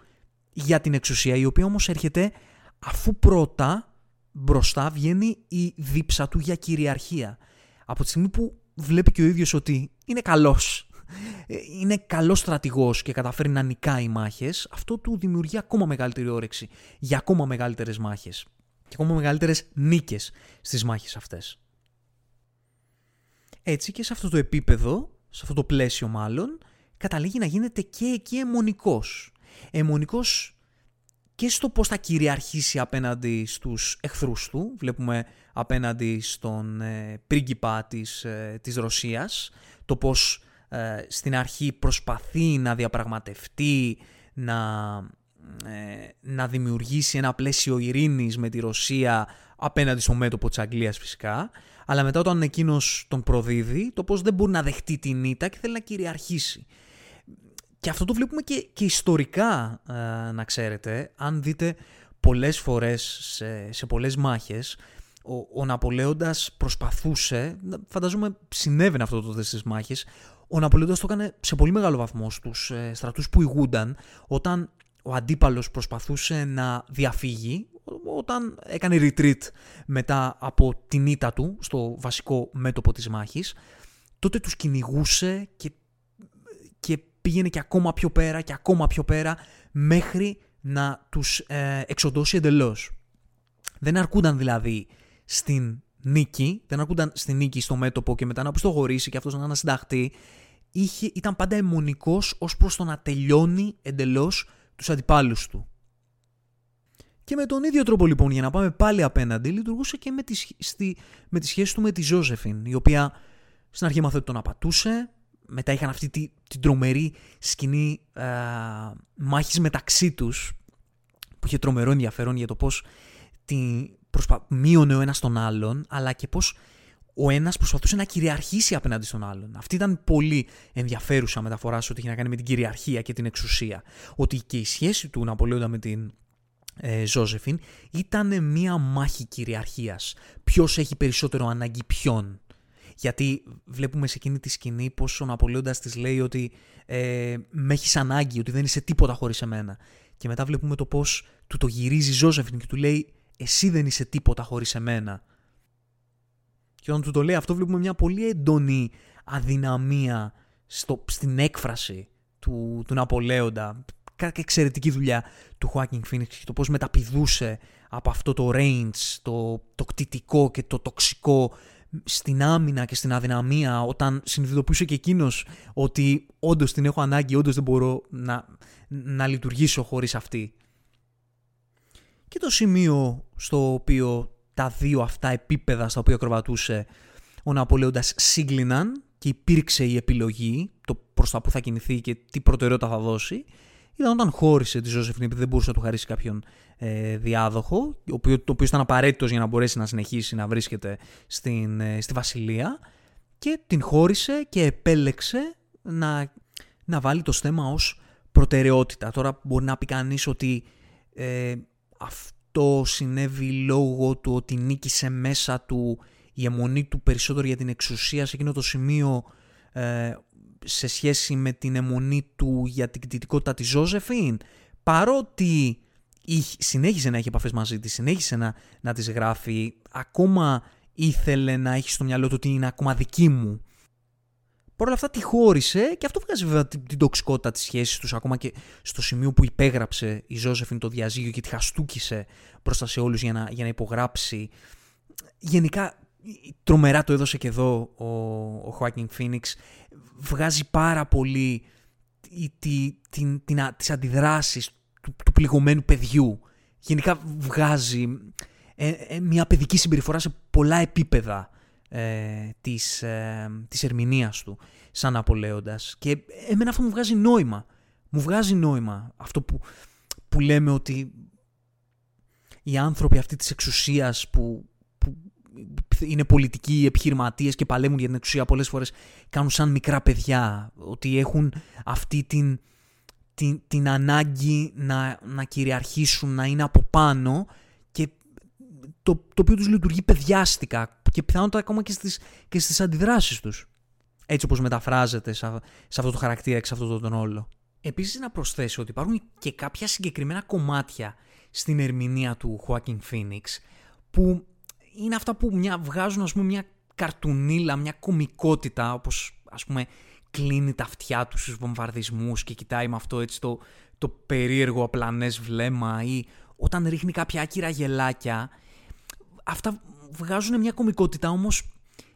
για 0.54 0.82
την 0.82 0.94
εξουσία, 0.94 1.36
η 1.36 1.46
οποία 1.46 1.66
όμως 1.66 1.90
έρχεται 1.90 2.32
αφού 2.80 3.16
πρώτα 3.16 3.94
μπροστά 4.32 4.90
βγαίνει 4.90 5.38
η 5.48 5.74
δίψα 5.78 6.28
του 6.28 6.40
για 6.40 6.56
κυριαρχία. 6.56 7.38
Από 7.86 8.04
τη 8.04 8.10
στιγμή 8.10 8.30
που 8.30 8.60
βλέπει 8.74 9.12
και 9.12 9.22
ο 9.22 9.26
ίδιος 9.26 9.54
ότι 9.54 9.92
είναι 10.06 10.22
καλός, 10.22 10.90
είναι 11.82 11.98
καλός 11.98 12.40
στρατηγός 12.40 13.02
και 13.02 13.12
καταφέρει 13.12 13.50
να 13.50 13.62
νικάει 13.62 14.08
μάχες, 14.08 14.68
αυτό 14.72 14.98
του 14.98 15.18
δημιουργεί 15.18 15.58
ακόμα 15.58 15.86
μεγαλύτερη 15.86 16.28
όρεξη 16.28 16.70
για 17.00 17.18
ακόμα 17.18 17.46
μεγαλύτερες 17.46 17.98
μάχες 17.98 18.46
και 18.88 18.96
ακόμα 19.00 19.14
μεγαλύτερες 19.14 19.64
νίκες 19.74 20.32
στις 20.62 20.84
μάχες 20.84 21.16
αυτές. 21.16 21.60
Έτσι 23.64 23.92
και 23.92 24.04
σε 24.04 24.14
αυτό 24.14 24.30
το 24.30 24.38
επίπεδο, 24.38 25.10
σε 25.30 25.40
αυτό 25.42 25.54
το 25.54 25.64
πλαίσιο 25.64 26.08
μάλλον, 26.08 26.58
καταλήγει 26.98 27.40
να 27.40 27.46
γίνεται 27.46 27.82
και 27.82 28.06
εκεί 28.06 28.38
αιμονικός. 28.38 29.32
Αιμονικός 29.72 30.56
και 31.36 31.50
στο 31.50 31.70
πώς 31.70 31.88
θα 31.88 31.98
κυριαρχήσει 31.98 32.80
απέναντι 32.80 33.46
στους 33.46 33.98
εχθρούς 34.02 34.50
του. 34.50 34.76
Βλέπουμε 34.78 35.26
απέναντι 35.54 36.20
στον 36.20 36.82
ε, 36.82 37.22
πρίγκιπα 37.28 37.86
της, 37.86 38.24
ε, 38.24 38.60
της 38.62 38.76
Ρωσίας, 38.76 39.52
το 39.86 39.98
πώς 39.98 40.44
ε, 40.70 41.06
στην 41.08 41.36
αρχή 41.36 41.72
προσπαθεί 41.72 42.58
να 42.58 42.76
διαπραγματευτεί, 42.76 43.98
να 44.34 44.58
ε, 44.98 45.25
να 46.22 46.48
δημιουργήσει 46.48 47.18
ένα 47.18 47.34
πλαίσιο 47.34 47.78
ειρήνης 47.78 48.38
με 48.38 48.50
τη 48.50 48.60
Ρωσία 48.60 49.28
απέναντι 49.56 50.02
στο 50.02 50.14
μέτωπο 50.14 50.50
της 50.50 50.60
Αγγλίας 50.60 50.98
φυσικά, 50.98 51.50
αλλά 51.86 52.04
μετά 52.04 52.20
όταν 52.20 52.42
εκείνος 52.42 53.06
τον 53.08 53.24
προδίδει, 53.24 53.92
το 53.94 54.04
πώς 54.04 54.22
δεν 54.22 54.34
μπορεί 54.34 54.52
να 54.52 54.62
δεχτεί 54.62 54.98
την 54.98 55.24
ήττα 55.24 55.48
και 55.48 55.58
θέλει 55.62 55.74
να 55.74 55.80
κυριαρχήσει. 55.80 56.66
Και 57.80 57.90
αυτό 57.90 58.06
το 58.06 58.14
βλέπουμε 58.14 58.42
και, 58.42 58.68
και 58.74 58.86
ιστορικά, 58.86 59.82
ε, 59.90 60.32
να 60.32 60.44
ξέρετε, 60.44 61.12
αν 61.16 61.42
δείτε 61.42 61.76
πολλές 62.20 62.60
φορές 62.60 63.20
σε, 63.22 63.72
σε 63.72 63.86
πολλές 63.86 64.16
μάχες, 64.16 64.78
ο, 65.24 65.62
ο 65.62 65.66
Ναπολέοντας 65.66 66.52
προσπαθούσε, 66.58 67.60
φανταζόμαι 67.88 68.38
συνέβαινε 68.50 69.04
αυτό 69.04 69.22
το 69.22 69.44
στις 69.44 69.64
μάχες, 69.64 70.06
ο 70.48 70.60
Ναπολέοντας 70.60 71.00
το 71.00 71.08
έκανε 71.12 71.36
σε 71.40 71.56
πολύ 71.56 71.72
μεγάλο 71.72 71.98
βαθμό 71.98 72.30
στους 72.30 72.72
ε, 72.72 72.92
στρατούς 72.94 73.30
που 73.30 73.42
ηγούνταν 73.42 73.98
όταν 74.28 74.70
ο 75.08 75.14
αντίπαλος 75.14 75.72
προσπαθούσε 75.72 76.46
να 76.46 76.86
διαφύγει, 76.90 77.68
όταν 78.18 78.60
έκανε 78.66 78.98
retreat 79.00 79.38
μετά 79.86 80.38
από 80.40 80.84
την 80.88 81.06
ήττα 81.06 81.34
του 81.34 81.58
στο 81.60 81.96
βασικό 82.00 82.50
μέτωπο 82.54 82.92
της 82.92 83.10
μάχης, 83.10 83.54
τότε 84.20 84.40
τους 84.40 84.56
κυνηγούσε 84.56 85.50
και, 85.58 85.72
και 86.80 86.98
πήγαινε 87.22 87.50
και 87.50 87.60
ακόμα 87.60 87.94
πιο 87.94 88.12
πέρα 88.12 88.42
και 88.42 88.54
ακόμα 88.54 88.88
πιο 88.88 89.04
πέρα 89.04 89.38
μέχρι 89.72 90.38
να 90.62 91.08
τους 91.10 91.40
ε, 91.40 91.84
εξοντώσει 91.88 92.38
εντελώς. 92.38 92.92
Δεν 93.80 93.98
αρκούνταν 93.98 94.38
δηλαδή 94.38 94.88
στην 95.26 95.82
νίκη, 96.02 96.62
δεν 96.68 96.80
αρκούνταν 96.80 97.12
στην 97.16 97.38
νίκη 97.38 97.62
στο 97.62 97.76
μέτωπο 97.76 98.16
και 98.16 98.26
μετά 98.26 98.44
να 98.44 98.52
πιστοχωρήσει 98.52 99.10
και 99.10 99.18
αυτός 99.18 99.34
να 99.34 99.44
ανασυνταχτεί, 99.44 100.12
είχε, 100.72 101.12
ήταν 101.14 101.36
πάντα 101.36 101.56
αιμονικός 101.56 102.36
ως 102.38 102.58
προς 102.58 102.76
το 102.76 102.84
να 102.84 103.00
τελειώνει 103.00 103.76
εντελώς 103.82 104.50
τους 104.76 104.90
αντιπάλους 104.90 105.48
του. 105.48 105.68
Και 107.24 107.36
με 107.36 107.46
τον 107.46 107.64
ίδιο 107.64 107.84
τρόπο 107.84 108.08
λοιπόν 108.08 108.32
για 108.32 108.42
να 108.42 108.50
πάμε 108.50 108.72
πάλι 108.72 109.04
απέναντι 109.04 109.50
λειτουργούσε 109.50 109.98
και 109.98 110.12
με 110.12 110.24
τη, 110.24 110.36
στη, 110.58 110.98
με 111.30 111.40
τη 111.40 111.48
σχέση 111.48 111.74
του 111.74 111.82
με 111.82 111.92
τη 111.92 112.02
Ζώζεφιν 112.02 112.66
η 112.66 112.74
οποία 112.74 113.14
στην 113.70 113.88
αρχή 113.88 114.02
μάθε 114.02 114.18
ότι 114.18 114.26
τον 114.26 114.38
απατούσε 114.38 115.10
μετά 115.48 115.72
είχαν 115.72 115.90
αυτή 115.90 116.10
τη, 116.10 116.32
την 116.50 116.62
τρομερή 116.62 117.14
σκηνή 117.40 118.00
α, 118.14 118.24
μάχης 119.16 119.60
μεταξύ 119.60 120.12
τους 120.12 120.54
που 121.40 121.48
είχε 121.48 121.58
τρομερό 121.58 121.92
ενδιαφέρον 121.92 122.36
για 122.36 122.48
το 122.48 122.56
πώς 122.56 122.84
τη 123.46 123.90
προσπα... 124.10 124.46
μείωνε 124.48 124.96
ο 124.96 125.02
ένας 125.02 125.20
τον 125.20 125.38
άλλον 125.38 125.86
αλλά 125.90 126.14
και 126.14 126.28
πώς 126.28 126.58
ο 127.16 127.30
ένας 127.30 127.58
προσπαθούσε 127.58 127.96
να 127.96 128.04
κυριαρχήσει 128.04 128.76
απέναντι 128.76 129.06
στον 129.06 129.24
άλλον. 129.24 129.56
Αυτή 129.56 129.76
ήταν 129.76 130.04
πολύ 130.04 130.48
ενδιαφέρουσα 130.74 131.42
μεταφορά 131.42 131.82
σε 131.82 131.92
ό,τι 131.92 132.02
είχε 132.02 132.10
να 132.10 132.16
κάνει 132.16 132.30
με 132.30 132.36
την 132.36 132.46
κυριαρχία 132.46 133.02
και 133.02 133.14
την 133.14 133.26
εξουσία. 133.26 133.84
Ότι 134.16 134.38
και 134.38 134.58
η 134.58 134.66
σχέση 134.66 135.10
του 135.10 135.26
Ναπολέοντα 135.26 135.68
με 135.68 135.78
την 135.78 136.12
ε, 136.76 137.06
Ζώζεφιν 137.06 137.60
ήταν 137.92 138.44
μία 138.44 138.78
μάχη 138.78 139.26
κυριαρχίας. 139.26 140.14
Ποιος 140.44 140.78
έχει 140.78 140.96
περισσότερο 140.96 141.48
ανάγκη 141.48 141.84
ποιον. 141.88 142.40
Γιατί 142.98 143.44
βλέπουμε 143.66 144.08
σε 144.08 144.14
εκείνη 144.16 144.40
τη 144.40 144.50
σκηνή 144.50 144.90
πως 144.90 145.22
ο 145.22 145.26
Ναπολέοντας 145.26 145.80
της 145.80 145.96
λέει 145.96 146.20
ότι 146.20 146.52
ε, 146.86 147.36
με 147.50 147.74
έχεις 147.74 147.96
ανάγκη, 147.96 148.40
ότι 148.40 148.52
δεν 148.52 148.64
είσαι 148.64 148.82
τίποτα 148.82 149.14
χωρίς 149.14 149.42
εμένα. 149.42 149.78
Και 150.18 150.28
μετά 150.28 150.46
βλέπουμε 150.46 150.76
το 150.76 150.86
πως 150.86 151.28
του 151.48 151.58
το 151.58 151.68
γυρίζει 151.68 152.10
η 152.10 152.14
Ζώζεφιν 152.14 152.60
και 152.60 152.66
του 152.66 152.76
λέει 152.76 153.14
εσύ 153.38 153.70
δεν 153.70 153.86
είσαι 153.86 154.06
τίποτα 154.06 154.44
χωρίς 154.44 154.76
εμένα. 154.76 155.24
Και 156.86 156.92
όταν 156.92 157.04
του 157.04 157.12
το 157.12 157.24
λέει 157.24 157.36
αυτό 157.36 157.56
βλέπουμε 157.56 157.78
μια 157.78 157.94
πολύ 157.94 158.28
έντονη 158.28 158.90
αδυναμία 159.24 160.34
στο, 160.66 161.04
στην 161.12 161.40
έκφραση 161.40 162.08
του, 162.40 162.84
του 162.88 162.94
Ναπολέοντα 162.94 163.86
κάποια 164.16 164.44
εξαιρετική 164.44 164.92
δουλειά 164.92 165.24
του 165.58 165.72
Joaquin 165.74 166.00
Phoenix 166.12 166.28
και 166.28 166.44
το 166.46 166.54
πώς 166.54 166.70
μεταπηδούσε 166.70 167.60
από 167.90 168.10
αυτό 168.10 168.34
το 168.34 168.52
range, 168.54 169.18
το, 169.22 169.64
το 169.76 169.86
κτητικό 169.86 170.52
και 170.52 170.64
το 170.64 170.80
τοξικό 170.80 171.54
στην 172.04 172.44
άμυνα 172.44 172.86
και 172.86 172.96
στην 172.96 173.14
αδυναμία 173.14 173.82
όταν 173.82 174.22
συνειδητοποιούσε 174.26 174.86
και 174.86 174.94
εκείνος 174.94 175.46
ότι 175.74 176.28
όντως 176.40 176.74
την 176.74 176.86
έχω 176.86 177.02
ανάγκη, 177.02 177.36
όντως 177.36 177.56
δεν 177.56 177.64
μπορώ 177.64 178.02
να, 178.10 178.46
να 178.88 179.28
λειτουργήσω 179.28 179.84
χωρίς 179.84 180.16
αυτή. 180.16 180.54
Και 182.28 182.40
το 182.40 182.50
σημείο 182.50 183.26
στο 183.36 183.74
οποίο 183.74 184.35
τα 184.56 184.74
δύο 184.80 185.02
αυτά 185.02 185.30
επίπεδα 185.30 185.90
στα 185.90 186.00
οποία 186.00 186.18
κροβατούσε 186.18 186.86
ο 187.44 187.54
Ναπολέοντας 187.54 188.14
σύγκλιναν 188.16 189.04
και 189.18 189.30
υπήρξε 189.30 189.86
η 189.86 189.96
επιλογή 189.96 190.72
το 190.88 191.00
προς 191.14 191.32
τα 191.32 191.42
που 191.42 191.52
θα 191.52 191.60
κινηθεί 191.60 192.02
και 192.02 192.16
τι 192.32 192.42
προτεραιότητα 192.42 192.90
θα 192.90 192.98
δώσει 192.98 193.46
ήταν 193.96 194.12
όταν 194.12 194.32
χώρισε 194.32 194.82
τη 194.82 194.90
Ζώσεφιν 194.90 195.24
επειδή 195.24 195.40
δεν 195.40 195.50
μπορούσε 195.50 195.70
να 195.70 195.76
του 195.76 195.82
χαρίσει 195.82 196.06
κάποιον 196.06 196.44
ε, 196.78 197.18
διάδοχο, 197.18 197.78
ο 197.78 198.14
οποίο, 198.14 198.40
το 198.40 198.52
οποίο 198.52 198.66
ήταν 198.66 198.82
απαραίτητος 198.82 199.30
για 199.30 199.40
να 199.40 199.46
μπορέσει 199.46 199.78
να 199.78 199.86
συνεχίσει 199.86 200.36
να 200.36 200.48
βρίσκεται 200.48 200.98
στην, 201.28 201.80
ε, 201.80 202.02
στη 202.02 202.14
Βασιλεία 202.14 202.80
και 203.38 203.60
την 203.68 203.82
χώρισε 203.82 204.46
και 204.50 204.64
επέλεξε 204.64 205.56
να, 205.82 206.34
να 206.86 207.00
βάλει 207.00 207.22
το 207.22 207.32
στέμα 207.32 207.72
ως 207.72 208.02
προτεραιότητα. 208.32 209.12
Τώρα 209.12 209.40
μπορεί 209.44 209.66
να 209.66 209.78
πει 209.78 209.86
κανείς 209.86 210.28
ότι 210.28 210.64
ε, 211.14 211.56
αυτό 212.56 212.84
συνέβη 212.86 213.52
λόγω 213.52 214.18
του 214.18 214.34
ότι 214.34 214.56
νίκησε 214.56 215.10
μέσα 215.10 215.62
του 215.62 216.00
η 216.34 216.46
αιμονή 216.46 216.84
του 216.84 217.02
περισσότερο 217.02 217.48
για 217.48 217.56
την 217.56 217.70
εξουσία 217.70 218.26
σε 218.26 218.36
εκείνο 218.36 218.52
το 218.52 218.62
σημείο 218.62 219.24
ε, 219.72 220.14
σε 220.66 220.88
σχέση 220.88 221.36
με 221.36 221.52
την 221.52 221.76
αιμονή 221.76 222.28
του 222.36 222.64
για 222.66 222.90
την 222.90 223.02
κτητικότητα 223.02 223.54
της 223.54 223.68
Ζώζεφιν, 223.68 224.38
παρότι 224.84 225.78
συνέχισε 226.58 227.10
να 227.10 227.18
έχει 227.18 227.28
επαφές 227.28 227.52
μαζί 227.52 227.80
της, 227.80 227.94
συνέχισε 227.94 228.36
να, 228.36 228.56
να 228.82 228.94
τις 228.94 229.12
γράφει, 229.12 229.74
ακόμα 229.92 230.64
ήθελε 230.94 231.58
να 231.58 231.74
έχει 231.74 231.90
στο 231.90 232.04
μυαλό 232.04 232.28
του 232.28 232.34
ότι 232.36 232.50
είναι 232.50 232.68
ακόμα 232.68 232.94
δική 232.94 233.30
μου. 233.30 233.62
Παρ' 234.76 234.88
όλα 234.88 234.96
αυτά 234.96 235.10
τη 235.10 235.24
χώρισε 235.24 235.96
και 235.98 236.06
αυτό 236.06 236.20
βγάζει 236.20 236.46
βέβαια 236.46 236.68
την, 236.68 236.86
την 236.88 236.98
τοξικότητα 236.98 237.52
της 237.52 237.62
σχέσης 237.62 237.98
τους 237.98 238.14
ακόμα 238.14 238.38
και 238.38 238.54
στο 238.82 239.02
σημείο 239.02 239.34
που 239.34 239.46
υπέγραψε 239.46 240.24
η 240.28 240.38
Ζώζεφιν 240.38 240.80
το 240.80 240.88
διαζύγιο 240.88 241.32
και 241.32 241.42
τη 241.42 241.50
χαστούκησε 241.50 242.26
μπροστά 242.64 242.86
σε 242.86 243.00
όλους 243.00 243.22
για 243.22 243.34
να, 243.34 243.48
για 243.52 243.64
να 243.64 243.70
υπογράψει. 243.70 244.50
Γενικά 245.38 246.00
τρομερά 246.64 247.04
το 247.04 247.14
έδωσε 247.14 247.38
και 247.38 247.48
εδώ 247.48 247.90
ο, 247.96 248.06
ο 248.70 248.78
Joaquin 248.80 249.06
Phoenix 249.18 249.40
βγάζει 250.18 250.70
πάρα 250.70 251.06
πολύ 251.06 251.64
τη, 252.20 252.50
τη, 252.60 252.96
την, 253.10 253.42
την, 253.46 253.60
τις 253.78 253.90
αντιδράσεις 253.90 254.70
του, 255.02 255.16
του 255.26 255.32
πληγωμένου 255.32 255.84
παιδιού. 255.84 256.40
Γενικά 256.80 257.20
βγάζει 257.38 258.08
ε, 258.76 258.90
ε, 258.90 259.20
μια 259.20 259.46
παιδική 259.46 259.78
συμπεριφορά 259.78 260.20
σε 260.20 260.36
πολλά 260.50 260.78
επίπεδα 260.78 261.50
ε, 261.90 262.50
της, 262.62 263.02
ε, 263.02 263.50
της 263.68 263.84
ερμηνείας 263.84 264.44
του 264.44 264.58
σαν 264.92 265.16
απολέοντας. 265.16 265.96
Και 266.00 266.18
εμένα 266.50 266.70
αυτό 266.70 266.82
μου 266.82 266.90
βγάζει 266.90 267.16
νόημα. 267.16 267.66
Μου 268.10 268.22
βγάζει 268.22 268.56
νόημα 268.56 269.12
αυτό 269.18 269.42
που, 269.42 269.60
που 270.30 270.40
λέμε 270.40 270.72
ότι 270.72 271.12
οι 272.64 272.78
άνθρωποι 272.78 273.18
αυτή 273.18 273.36
της 273.36 273.52
εξουσίας 273.52 274.30
που 274.30 274.70
είναι 276.00 276.24
πολιτικοί 276.24 276.86
επιχειρηματίες 276.86 277.56
και 277.56 277.66
παλέμουν 277.66 277.98
για 277.98 278.08
την 278.08 278.16
εξουσία 278.16 278.46
πολλές 278.46 278.70
φορές 278.70 278.92
κάνουν 279.30 279.50
σαν 279.50 279.72
μικρά 279.72 280.02
παιδιά. 280.02 280.72
Ότι 280.76 281.20
έχουν 281.20 281.54
αυτή 281.86 282.24
την, 282.24 282.60
την, 283.34 283.62
την 283.68 283.90
ανάγκη 283.90 284.74
να, 284.76 285.20
να 285.24 285.44
κυριαρχήσουν, 285.44 286.30
να 286.30 286.46
είναι 286.46 286.64
από 286.64 286.84
πάνω 286.84 287.48
και 287.92 288.10
το, 289.04 289.16
το 289.16 289.42
οποίο 289.42 289.56
τους 289.56 289.68
λειτουργεί 289.68 290.02
παιδιάστικα 290.02 291.02
και 291.16 291.24
πιθανότατα 291.24 291.58
ακόμα 291.58 291.84
και 291.84 291.92
στις, 291.92 292.20
και 292.50 292.60
στις 292.60 292.82
αντιδράσεις 292.82 293.40
τους. 293.40 293.70
Έτσι 294.26 294.46
όπως 294.46 294.60
μεταφράζεται 294.60 295.34
σε, 295.34 295.60
σε 295.88 296.00
αυτό 296.00 296.12
το 296.12 296.18
χαρακτήρα 296.18 296.60
και 296.60 296.66
σε 296.66 296.74
αυτό 296.74 297.00
τον 297.00 297.14
όλο. 297.14 297.50
Επίσης 297.82 298.20
να 298.20 298.30
προσθέσω 298.30 298.82
ότι 298.82 298.92
υπάρχουν 298.92 299.22
και 299.40 299.52
κάποια 299.52 299.88
συγκεκριμένα 299.88 300.42
κομμάτια 300.42 301.16
στην 301.50 301.80
ερμηνεία 301.80 302.36
του 302.36 302.60
Joaquin 302.68 302.98
Phoenix 303.12 303.42
που 304.12 304.46
είναι 304.96 305.16
αυτά 305.16 305.36
που 305.36 305.50
μια, 305.54 305.78
βγάζουν 305.78 306.24
ας 306.24 306.34
πούμε, 306.34 306.46
μια 306.46 306.64
καρτουνίλα, 306.96 307.76
μια 307.76 307.92
κομικότητα, 307.92 308.94
όπως 308.94 309.42
ας 309.50 309.66
πούμε 309.66 309.86
κλείνει 310.32 310.74
τα 310.74 310.84
αυτιά 310.84 311.28
τους 311.28 311.42
στους 311.42 311.56
βομβαρδισμούς 311.56 312.44
και 312.44 312.54
κοιτάει 312.54 312.88
με 312.88 312.96
αυτό 312.96 313.20
έτσι 313.20 313.42
το, 313.42 313.60
το 313.98 314.10
περίεργο 314.10 314.84
απλανές 314.84 315.40
βλέμμα 315.40 316.04
ή 316.04 316.24
όταν 316.56 316.88
ρίχνει 316.88 317.12
κάποια 317.12 317.42
άκυρα 317.42 317.70
γελάκια. 317.70 318.50
Αυτά 319.44 319.82
βγάζουν 320.12 320.60
μια 320.60 320.72
κομικότητα 320.72 321.30
όμως 321.30 321.70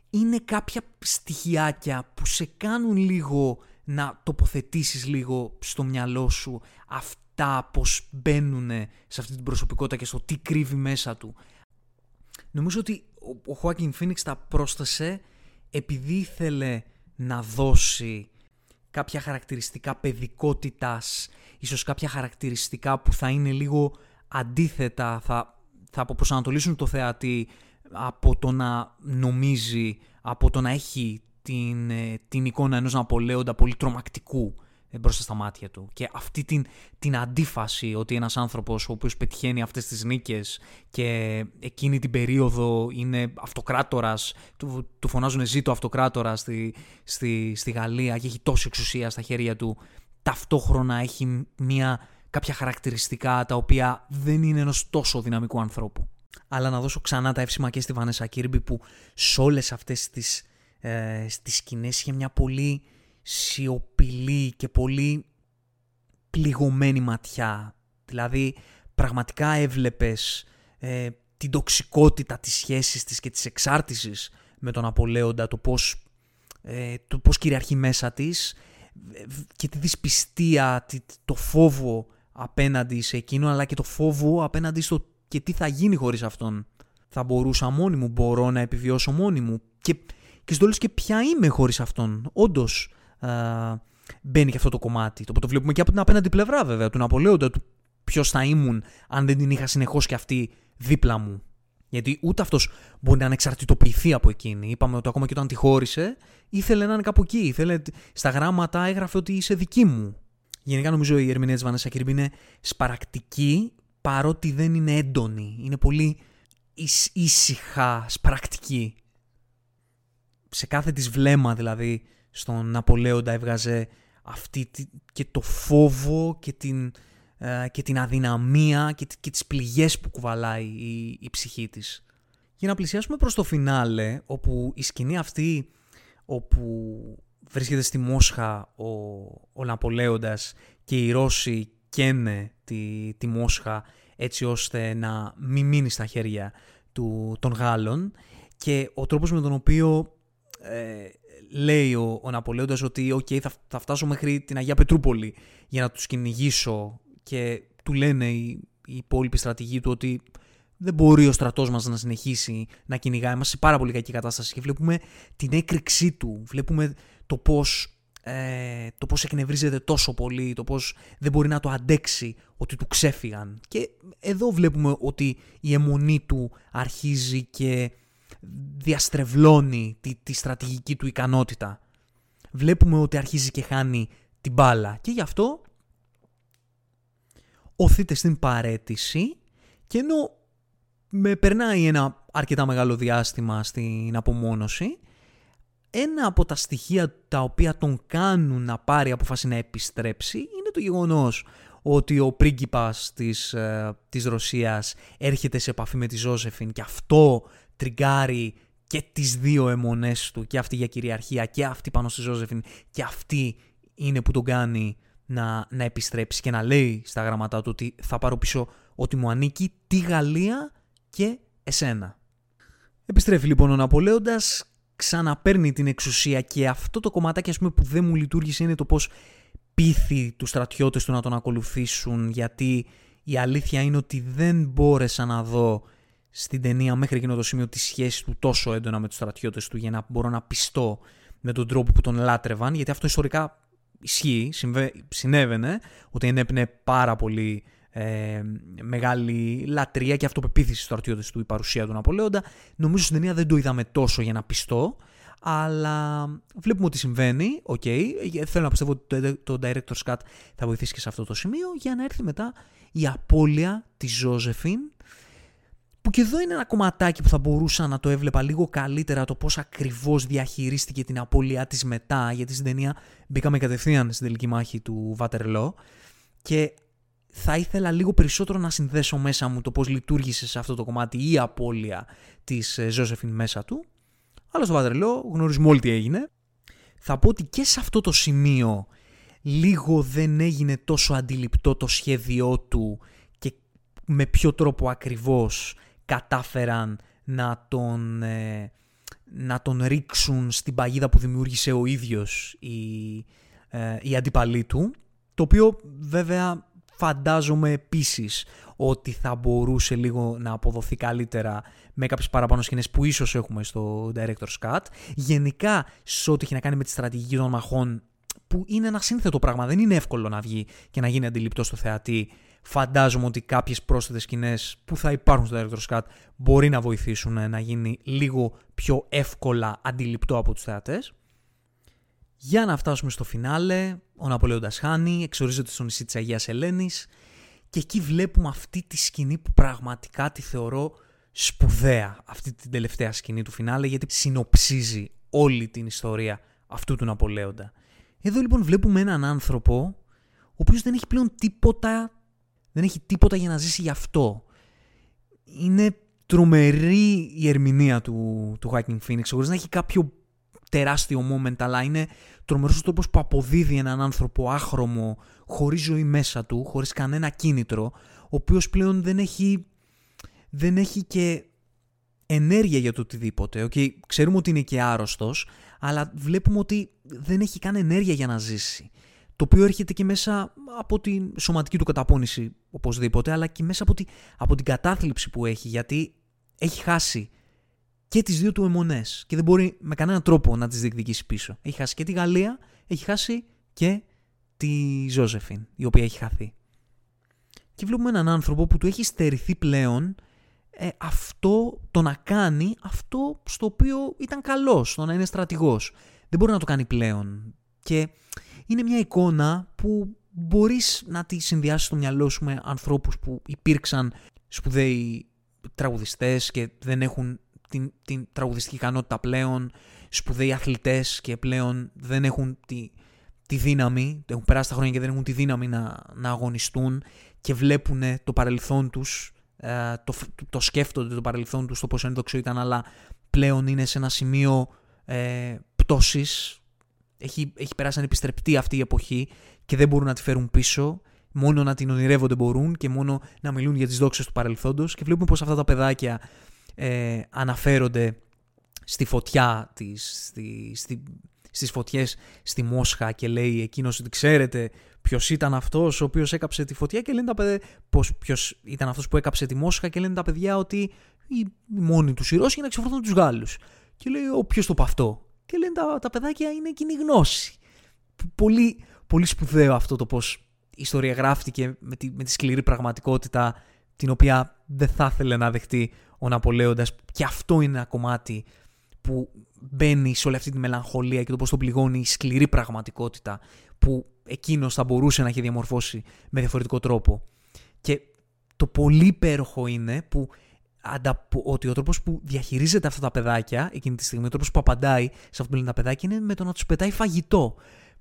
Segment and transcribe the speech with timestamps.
[0.10, 8.08] είναι κάποια στοιχειάκια που σε κάνουν λίγο να τοποθετήσεις λίγο στο μυαλό σου αυτά πως
[8.12, 8.70] μπαίνουν
[9.08, 11.36] σε αυτή την προσωπικότητα και στο τι κρύβει μέσα του.
[12.52, 13.04] Νομίζω ότι
[13.48, 15.22] ο Joaquin Phoenix τα πρόσθεσε
[15.70, 16.82] επειδή ήθελε
[17.16, 18.30] να δώσει
[18.92, 21.30] κάποια χαρακτηριστικά παιδικότητας,
[21.60, 23.92] ίσως κάποια χαρακτηριστικά που θα είναι λίγο
[24.28, 25.60] αντίθετα, θα,
[25.92, 27.48] θα αποπροσανατολίσουν το θεατή
[27.92, 33.76] από το να νομίζει, από το να έχει την, ε, την εικόνα ενός Ναπολέοντα πολύ
[33.76, 34.56] τρομακτικού
[34.98, 35.90] μπροστά στα μάτια του.
[35.94, 36.66] Και αυτή την,
[37.00, 40.60] την αντίφαση ότι ένας άνθρωπος ο οποίος πετυχαίνει αυτές τις νίκες
[40.90, 48.18] και εκείνη την περίοδο είναι αυτοκράτορας, του, του φωνάζουν ζήτο αυτοκράτορα στη, στη, στη Γαλλία
[48.18, 49.78] και έχει τόση εξουσία στα χέρια του,
[50.22, 56.08] ταυτόχρονα έχει μια, κάποια χαρακτηριστικά τα οποία δεν είναι ενός τόσο δυναμικού ανθρώπου.
[56.48, 58.82] Αλλά να δώσω ξανά τα εύσημα και στη Βανέσα Κίρμπι που
[59.14, 60.44] σε όλες αυτές τις,
[60.80, 62.82] ε, τις σκηνές είχε μια πολύ
[63.22, 65.26] σιωπηλή και πολύ
[66.30, 67.76] πληγωμένη ματιά.
[68.06, 68.56] Δηλαδή
[68.96, 70.46] πραγματικά έβλεπες
[70.80, 74.30] ε, την τοξικότητα της σχέσης της και της εξάρτησης
[74.60, 76.04] με τον Απολέοντα, το πώς,
[76.62, 78.56] ε, το πώς κυριαρχεί μέσα της
[79.56, 80.86] και τη δυσπιστία,
[81.26, 85.96] το φόβο απέναντι σε εκείνο, αλλά και το φόβο απέναντι στο και τι θα γίνει
[85.96, 86.66] χωρίς αυτόν;
[87.10, 89.96] Θα μπορούσα μόνη μου, μπορώ να επιβιώσω μόνη μου και,
[90.46, 92.94] και στο και ποια είμαι χωρίς αυτόν; Όντως,
[94.22, 95.24] μπαίνει και αυτό το κομμάτι.
[95.24, 97.64] Το, το βλέπουμε και από την απέναντι πλευρά βέβαια του Ναπολέοντα, του
[98.04, 101.42] ποιος θα ήμουν αν δεν την είχα συνεχώς και αυτή δίπλα μου.
[101.90, 102.70] Γιατί ούτε αυτός
[103.00, 104.70] μπορεί να ανεξαρτητοποιηθεί από εκείνη.
[104.70, 106.18] Είπαμε ότι ακόμα και όταν τη χώρισε,
[106.50, 107.38] ήθελε να είναι κάπου εκεί.
[107.38, 107.82] Ήθελε,
[108.14, 110.16] στα γράμματα έγραφε ότι είσαι δική μου.
[110.64, 113.72] Γενικά νομίζω η ερμηνεία της Βανέσα Κίρμπι είναι σπαρακτική,
[114.02, 115.58] παρότι δεν είναι έντονη.
[115.60, 116.18] Είναι πολύ
[117.14, 118.96] ήσυχα σπαρακτική.
[120.50, 123.88] Σε κάθε της βλέμμα δηλαδή στον Ναπολέοντα έβγαζε
[124.24, 124.70] αυτή
[125.12, 126.92] και το φόβο και την,
[127.38, 132.06] ε, και την αδυναμία και, και τις πληγές που κουβαλάει η, η ψυχή της.
[132.56, 135.70] Για να πλησιάσουμε προς το φινάλε, όπου η σκηνή αυτή
[136.26, 138.86] όπου βρίσκεται στη Μόσχα ο,
[139.54, 143.84] ο Ναπολέοντας και οι Ρώσοι καίνε τη, τη Μόσχα
[144.16, 146.54] έτσι ώστε να μην μείνει στα χέρια
[146.92, 148.12] του, των Γάλλων.
[148.58, 150.14] Και ο τρόπος με τον οποίο
[150.62, 151.10] ε,
[151.52, 155.36] λέει ο, ο Ναπολέοντας ότι okay, θα, θα φτάσω μέχρι την Αγία Πετρούπολη
[155.68, 160.22] για να τους κυνηγήσω και του λένε οι, οι υπόλοιποι στρατηγοί του ότι
[160.78, 163.34] δεν μπορεί ο στρατός μας να συνεχίσει να κυνηγάει.
[163.34, 165.00] Είμαστε σε πάρα πολύ κακή κατάσταση και βλέπουμε
[165.36, 166.94] την έκρηξή του, βλέπουμε
[167.26, 167.99] το πώς
[168.30, 172.88] ε, το πώς εκνευρίζεται τόσο πολύ, το πώς δεν μπορεί να το αντέξει ότι του
[172.88, 173.60] ξέφυγαν.
[173.68, 177.92] Και εδώ βλέπουμε ότι η αιμονή του αρχίζει και
[178.78, 181.80] διαστρεβλώνει τη, τη στρατηγική του ικανότητα.
[182.52, 184.08] Βλέπουμε ότι αρχίζει και χάνει
[184.42, 185.62] την μπάλα και γι' αυτό
[187.76, 189.38] οθείται στην παρέτηση
[189.88, 190.32] και ενώ
[191.10, 195.00] με περνάει ένα αρκετά μεγάλο διάστημα στην απομόνωση
[195.90, 200.80] ένα από τα στοιχεία τα οποία τον κάνουν να πάρει αποφάση να επιστρέψει είναι το
[200.80, 201.46] γεγονός
[201.82, 207.44] ότι ο πρίγκιπας της, ε, της Ρωσίας έρχεται σε επαφή με τη Ζώσεφιν και αυτό
[207.76, 208.54] τριγκάρει
[208.88, 213.04] και τις δύο αιμονές του και αυτή για κυριαρχία και αυτή πάνω στη Ζώσεφιν και
[213.04, 213.56] αυτή
[213.96, 218.18] είναι που τον κάνει να, να επιστρέψει και να λέει στα γραμματά του ότι θα
[218.18, 220.72] πάρω πίσω ότι μου ανήκει τη Γαλλία
[221.10, 222.18] και εσένα.
[223.06, 224.64] Επιστρέφει λοιπόν ο Ναπολέοντας
[225.00, 228.86] ξαναπαίρνει την εξουσία και αυτό το κομματάκι ας πούμε, που δεν μου λειτουργήσε είναι το
[228.86, 229.10] πώς
[229.74, 232.86] πείθει τους στρατιώτες του να τον ακολουθήσουν γιατί
[233.24, 235.84] η αλήθεια είναι ότι δεν μπόρεσα να δω
[236.30, 239.78] στην ταινία μέχρι εκείνο το σημείο τη σχέση του τόσο έντονα με τους στρατιώτες του
[239.78, 241.00] για να μπορώ να πιστώ
[241.40, 243.60] με τον τρόπο που τον λάτρευαν γιατί αυτό ιστορικά
[244.02, 244.52] ισχύει,
[245.10, 245.80] συνέβαινε
[246.10, 248.42] ότι ενέπνεε πάρα πολύ ε,
[248.82, 252.44] μεγάλη λατρεία και αυτοπεποίθηση στους στρατιώτες του η παρουσία του Ναπολέοντα.
[252.76, 254.96] Νομίζω στην ταινία δεν το είδαμε τόσο για να πειστώ,
[255.42, 257.82] αλλά βλέπουμε ότι συμβαίνει, OK.
[257.86, 258.12] Okay.
[258.46, 260.16] Θέλω να πιστεύω ότι το director's cut
[260.56, 262.54] θα βοηθήσει και σε αυτό το σημείο για να έρθει μετά
[262.92, 264.80] η απώλεια της Ζοζεφίν
[266.02, 269.36] που και εδώ είναι ένα κομματάκι που θα μπορούσα να το έβλεπα λίγο καλύτερα το
[269.36, 272.96] πώς ακριβώς διαχειρίστηκε την απώλειά της μετά γιατί στην ταινία
[273.28, 275.76] μπήκαμε κατευθείαν στην τελική μάχη του Βάτερλό
[276.42, 276.74] και
[277.30, 281.32] θα ήθελα λίγο περισσότερο να συνδέσω μέσα μου το πώς λειτουργήσε σε αυτό το κομμάτι
[281.32, 282.08] η απώλεια
[282.44, 283.86] της Ζώσεφιν μέσα του.
[284.52, 286.30] Αλλά στο Βατρελό γνωρίζουμε όλοι τι έγινε.
[287.00, 288.88] Θα πω ότι και σε αυτό το σημείο
[289.42, 293.00] λίγο δεν έγινε τόσο αντιληπτό το σχέδιό του
[293.40, 293.54] και
[294.06, 295.76] με ποιο τρόπο ακριβώς
[296.06, 298.72] κατάφεραν να τον, ε,
[299.32, 303.18] να τον ρίξουν στην παγίδα που δημιούργησε ο ίδιος η,
[303.70, 304.94] ε, η αντιπαλή του.
[305.34, 306.69] Το οποίο βέβαια
[307.00, 308.46] φαντάζομαι επίσης
[308.76, 311.62] ότι θα μπορούσε λίγο να αποδοθεί καλύτερα
[311.94, 314.80] με κάποιες παραπάνω σκηνές που ίσως έχουμε στο Director's Cut.
[315.16, 318.02] Γενικά, σε ό,τι έχει να κάνει με τη στρατηγική των μαχών,
[318.48, 321.76] που είναι ένα σύνθετο πράγμα, δεν είναι εύκολο να βγει και να γίνει αντιληπτό στο
[321.76, 322.32] θεατή.
[322.62, 326.02] Φαντάζομαι ότι κάποιες πρόσθετες σκηνές που θα υπάρχουν στο Director's Cut
[326.36, 331.14] μπορεί να βοηθήσουν να γίνει λίγο πιο εύκολα αντιληπτό από τους θεατές.
[332.42, 337.08] Για να φτάσουμε στο φινάλε, ο Ναπολέοντας χάνει, εξορίζεται στο νησί της Αγίας Ελένης
[337.70, 340.92] και εκεί βλέπουμε αυτή τη σκηνή που πραγματικά τη θεωρώ
[341.32, 347.72] σπουδαία, αυτή την τελευταία σκηνή του φινάλε, γιατί συνοψίζει όλη την ιστορία αυτού του Ναπολέοντα.
[348.22, 349.96] Εδώ λοιπόν βλέπουμε έναν άνθρωπο,
[350.46, 352.12] ο οποίος δεν έχει πλέον τίποτα,
[352.72, 354.44] δεν έχει τίποτα για να ζήσει γι' αυτό.
[355.44, 360.12] Είναι τρομερή η ερμηνεία του, του Hacking Phoenix, χωρίς να έχει κάποιο
[360.70, 362.08] τεράστιο moment, αλλά είναι
[362.46, 367.92] τρομερός ο τρόπος που αποδίδει έναν άνθρωπο άχρωμο, χωρίς ζωή μέσα του, χωρίς κανένα κίνητρο,
[368.24, 369.66] ο οποίος πλέον δεν έχει,
[370.50, 371.44] δεν έχει και
[372.26, 373.64] ενέργεια για το οτιδήποτε.
[373.64, 375.48] Okay, ξέρουμε ότι είναι και άρρωστος,
[375.80, 378.92] αλλά βλέπουμε ότι δεν έχει καν ενέργεια για να ζήσει.
[379.36, 383.94] Το οποίο έρχεται και μέσα από τη σωματική του καταπώνηση οπωσδήποτε, αλλά και μέσα από,
[383.94, 384.04] τη,
[384.38, 386.14] από την κατάθλιψη που έχει, γιατί
[386.58, 387.30] έχει χάσει
[388.10, 391.58] και τις δύο του αιμονές και δεν μπορεί με κανέναν τρόπο να τις διεκδικήσει πίσω.
[391.62, 393.44] Έχει χάσει και τη Γαλλία, έχει χάσει
[393.74, 394.02] και
[394.58, 396.54] τη Ζώζεφιν, η οποία έχει χαθεί.
[397.76, 400.16] Και βλέπουμε έναν άνθρωπο που του έχει στερηθεί πλέον
[400.70, 405.94] ε, αυτό το να κάνει αυτό στο οποίο ήταν καλός, το να είναι στρατηγός.
[406.30, 407.56] Δεν μπορεί να το κάνει πλέον.
[407.84, 408.10] Και
[408.66, 414.14] είναι μια εικόνα που μπορείς να τη συνδυάσεις στο μυαλό σου με ανθρώπους που υπήρξαν
[414.48, 415.26] σπουδαίοι
[415.76, 417.40] τραγουδιστές και δεν έχουν
[417.70, 419.72] την, την τραγουδιστική ικανότητα πλέον,
[420.10, 422.92] σπουδαίοι αθλητές και πλέον δεν έχουν τη,
[423.48, 427.04] τη δύναμη, έχουν περάσει τα χρόνια και δεν έχουν τη δύναμη να, να αγωνιστούν
[427.42, 430.14] και βλέπουν το παρελθόν τους, ε, το,
[430.50, 432.86] το σκέφτονται το παρελθόν τους, το πόσο ένδοξο ήταν, αλλά
[433.30, 434.68] πλέον είναι σε ένα σημείο
[435.06, 436.60] ε, πτώσης,
[437.18, 439.30] έχει, έχει περάσει ανεπιστρεπτή αυτή η εποχή
[439.66, 441.02] και δεν μπορούν να τη φέρουν πίσω.
[441.32, 445.04] Μόνο να την ονειρεύονται μπορούν και μόνο να μιλούν για τις δόξες του παρελθόντος και
[445.04, 446.22] βλέπουμε πως αυτά τα παιδάκια
[446.80, 448.18] ε, αναφέρονται
[448.84, 451.04] στη φωτιά της, στη, στη,
[451.52, 454.70] στις φωτιές στη Μόσχα και λέει εκείνος ότι ξέρετε
[455.02, 457.60] ποιος ήταν αυτός ο οποίος έκαψε τη φωτιά και λένε τα παιδιά
[457.90, 460.92] πως ποιος ήταν αυτός που έκαψε τη Μόσχα και λένε τα παιδιά ότι
[461.28, 463.58] οι μόνοι τους οι Ρώσοι για να ξεφορθούν τους Γάλλους.
[463.96, 467.60] Και λέει ο ποιος το πω αυτό; Και λένε τα, τα παιδάκια είναι κοινή γνώση
[468.36, 470.34] πολύ, πολύ σπουδαίο αυτό το πως
[470.70, 473.56] η ιστορία γράφτηκε με τη, με τη σκληρή πραγματικότητα
[474.00, 478.46] την οποία δεν θα ήθελε να δεχτεί ο Ναπολέοντας και αυτό είναι ένα κομμάτι
[479.02, 479.30] που
[479.60, 483.40] μπαίνει σε όλη αυτή τη μελαγχολία και το πώς το πληγώνει η σκληρή πραγματικότητα
[483.80, 487.22] που εκείνος θα μπορούσε να έχει διαμορφώσει με διαφορετικό τρόπο.
[487.82, 488.02] Και
[488.56, 490.30] το πολύ υπέροχο είναι που
[491.44, 495.06] ότι ο τρόπος που διαχειρίζεται αυτά τα παιδάκια εκείνη τη στιγμή, ο τρόπος που απαντάει
[495.06, 497.56] σε αυτό που λένε τα παιδάκια είναι με το να τους πετάει φαγητό.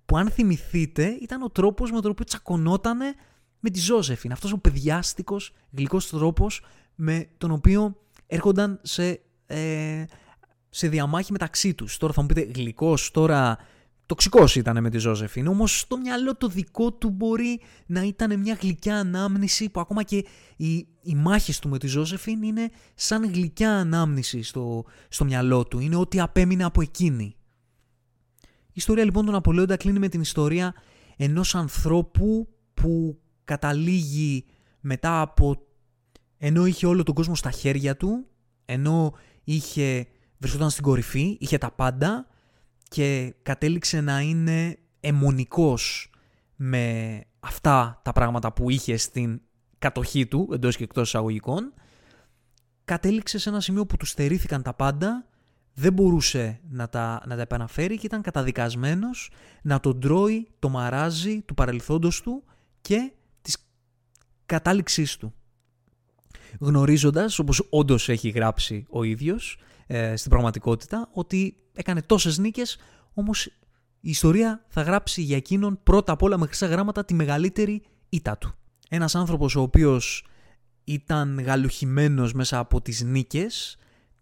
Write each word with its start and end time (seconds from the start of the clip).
Που 0.07 0.17
αν 0.17 0.31
θυμηθείτε 0.31 1.07
ήταν 1.07 1.43
ο 1.43 1.51
τρόπος 1.51 1.91
με 1.91 2.01
τον 2.01 2.11
οποίο 2.11 2.25
τσακωνότανε 2.25 3.15
με 3.61 3.71
τη 3.71 3.81
Ζώζεφιν. 3.81 4.33
Αυτός 4.33 4.53
ο 4.53 4.59
παιδιάστικος, 4.59 5.53
γλυκός 5.77 6.09
τρόπος 6.09 6.63
με 6.95 7.29
τον 7.39 7.51
οποίο 7.51 7.97
έρχονταν 8.27 8.81
σε, 8.83 9.21
ε, 9.47 10.05
σε 10.69 10.89
διαμάχη 10.89 11.33
μεταξύ 11.33 11.75
τους. 11.75 11.97
Τώρα 11.97 12.13
θα 12.13 12.21
μου 12.21 12.27
πείτε 12.27 12.51
γλυκός, 12.55 13.11
τώρα 13.11 13.59
τοξικός 14.07 14.57
ήταν 14.57 14.83
με 14.83 14.91
τη 14.91 14.99
Ζώζεφιν, 14.99 15.47
όμως 15.47 15.79
στο 15.79 15.99
μυαλό 15.99 16.37
το 16.37 16.49
δικό 16.49 16.93
του 16.93 17.11
μπορεί 17.11 17.61
να 17.87 18.03
ήταν 18.03 18.41
μια 18.41 18.59
γλυκιά 18.61 18.99
ανάμνηση 18.99 19.69
που 19.69 19.81
ακόμα 19.81 20.03
και 20.03 20.25
οι, 20.57 20.77
οι 21.03 21.15
μάχες 21.15 21.59
του 21.59 21.69
με 21.69 21.79
τη 21.79 21.87
Ζώζεφιν 21.87 22.43
είναι 22.43 22.71
σαν 22.95 23.33
γλυκιά 23.33 23.77
ανάμνηση 23.77 24.43
στο, 24.43 24.85
στο 25.09 25.25
μυαλό 25.25 25.65
του. 25.65 25.79
Είναι 25.79 25.97
ό,τι 25.97 26.21
απέμεινε 26.21 26.65
από 26.65 26.81
εκείνη. 26.81 27.37
Η 28.45 28.81
ιστορία 28.81 29.05
λοιπόν 29.05 29.27
του 29.27 29.33
Ναπολέοντα 29.33 29.77
κλείνει 29.77 29.99
με 29.99 30.09
την 30.09 30.21
ιστορία 30.21 30.75
ενός 31.17 31.55
ανθρώπου 31.55 32.49
που 32.75 33.21
καταλήγει 33.49 34.45
μετά 34.81 35.21
από 35.21 35.57
ενώ 36.39 36.67
είχε 36.67 36.87
όλο 36.87 37.03
τον 37.03 37.15
κόσμο 37.15 37.35
στα 37.35 37.51
χέρια 37.51 37.97
του, 37.97 38.27
ενώ 38.65 39.15
είχε, 39.45 40.07
βρισκόταν 40.39 40.71
στην 40.71 40.83
κορυφή, 40.83 41.37
είχε 41.41 41.59
τα 41.59 41.71
πάντα 41.71 42.27
και 42.89 43.35
κατέληξε 43.43 44.01
να 44.01 44.21
είναι 44.21 44.79
αιμονικός 45.01 46.11
με 46.57 47.25
αυτά 47.41 48.01
τα 48.05 48.13
πράγματα 48.13 48.53
που 48.53 48.71
είχε 48.71 48.97
στην 48.97 49.41
κατοχή 49.79 50.27
του, 50.27 50.49
εντός 50.53 50.77
και 50.77 50.85
εκτός 50.85 51.09
εισαγωγικών, 51.09 51.73
κατέληξε 52.85 53.39
σε 53.39 53.49
ένα 53.49 53.61
σημείο 53.61 53.87
που 53.87 53.97
του 53.97 54.07
στερήθηκαν 54.07 54.63
τα 54.63 54.75
πάντα, 54.75 55.27
δεν 55.75 55.93
μπορούσε 55.93 56.61
να 56.71 56.89
τα, 56.89 57.23
να 57.27 57.37
τα 57.37 57.43
επαναφέρει 57.43 57.99
και 57.99 58.07
ήταν 58.07 58.23
καταδικασμένος 58.23 59.31
να 59.63 59.81
τον 59.81 60.01
τρώει 60.01 60.49
το 60.59 60.69
μαράζι 60.69 61.43
του 61.43 61.55
παρελθόντος 61.55 62.23
του 62.23 62.45
και 62.81 63.13
της 63.13 63.18
κατάληξής 64.49 65.17
του 65.17 65.35
γνωρίζοντας, 66.59 67.39
όπως 67.39 67.67
όντως 67.71 68.09
έχει 68.09 68.29
γράψει 68.29 68.87
ο 68.89 69.03
ίδιος 69.03 69.59
ε, 69.87 70.17
στην 70.17 70.31
πραγματικότητα, 70.31 71.09
ότι 71.13 71.57
έκανε 71.73 72.03
τόσες 72.03 72.39
νίκες, 72.39 72.79
όμως 73.15 73.47
η 74.01 74.11
ιστορία 74.11 74.65
θα 74.69 74.83
γράψει 74.83 75.23
για 75.23 75.37
εκείνον 75.37 75.81
πρώτα 75.83 76.13
απ' 76.13 76.23
όλα 76.23 76.39
με 76.39 76.47
χρυσά 76.47 76.67
γράμματα 76.67 77.05
τη 77.05 77.15
μεγαλύτερη 77.15 77.83
ήττα 78.09 78.39
του. 78.39 78.53
Ένας 78.89 79.15
άνθρωπος 79.15 79.57
ο 79.57 79.61
οποίος 79.61 80.27
ήταν 80.85 81.41
γαλουχημένος 81.41 82.33
μέσα 82.33 82.59
από 82.59 82.81
τις 82.81 83.03
νίκες, 83.03 83.77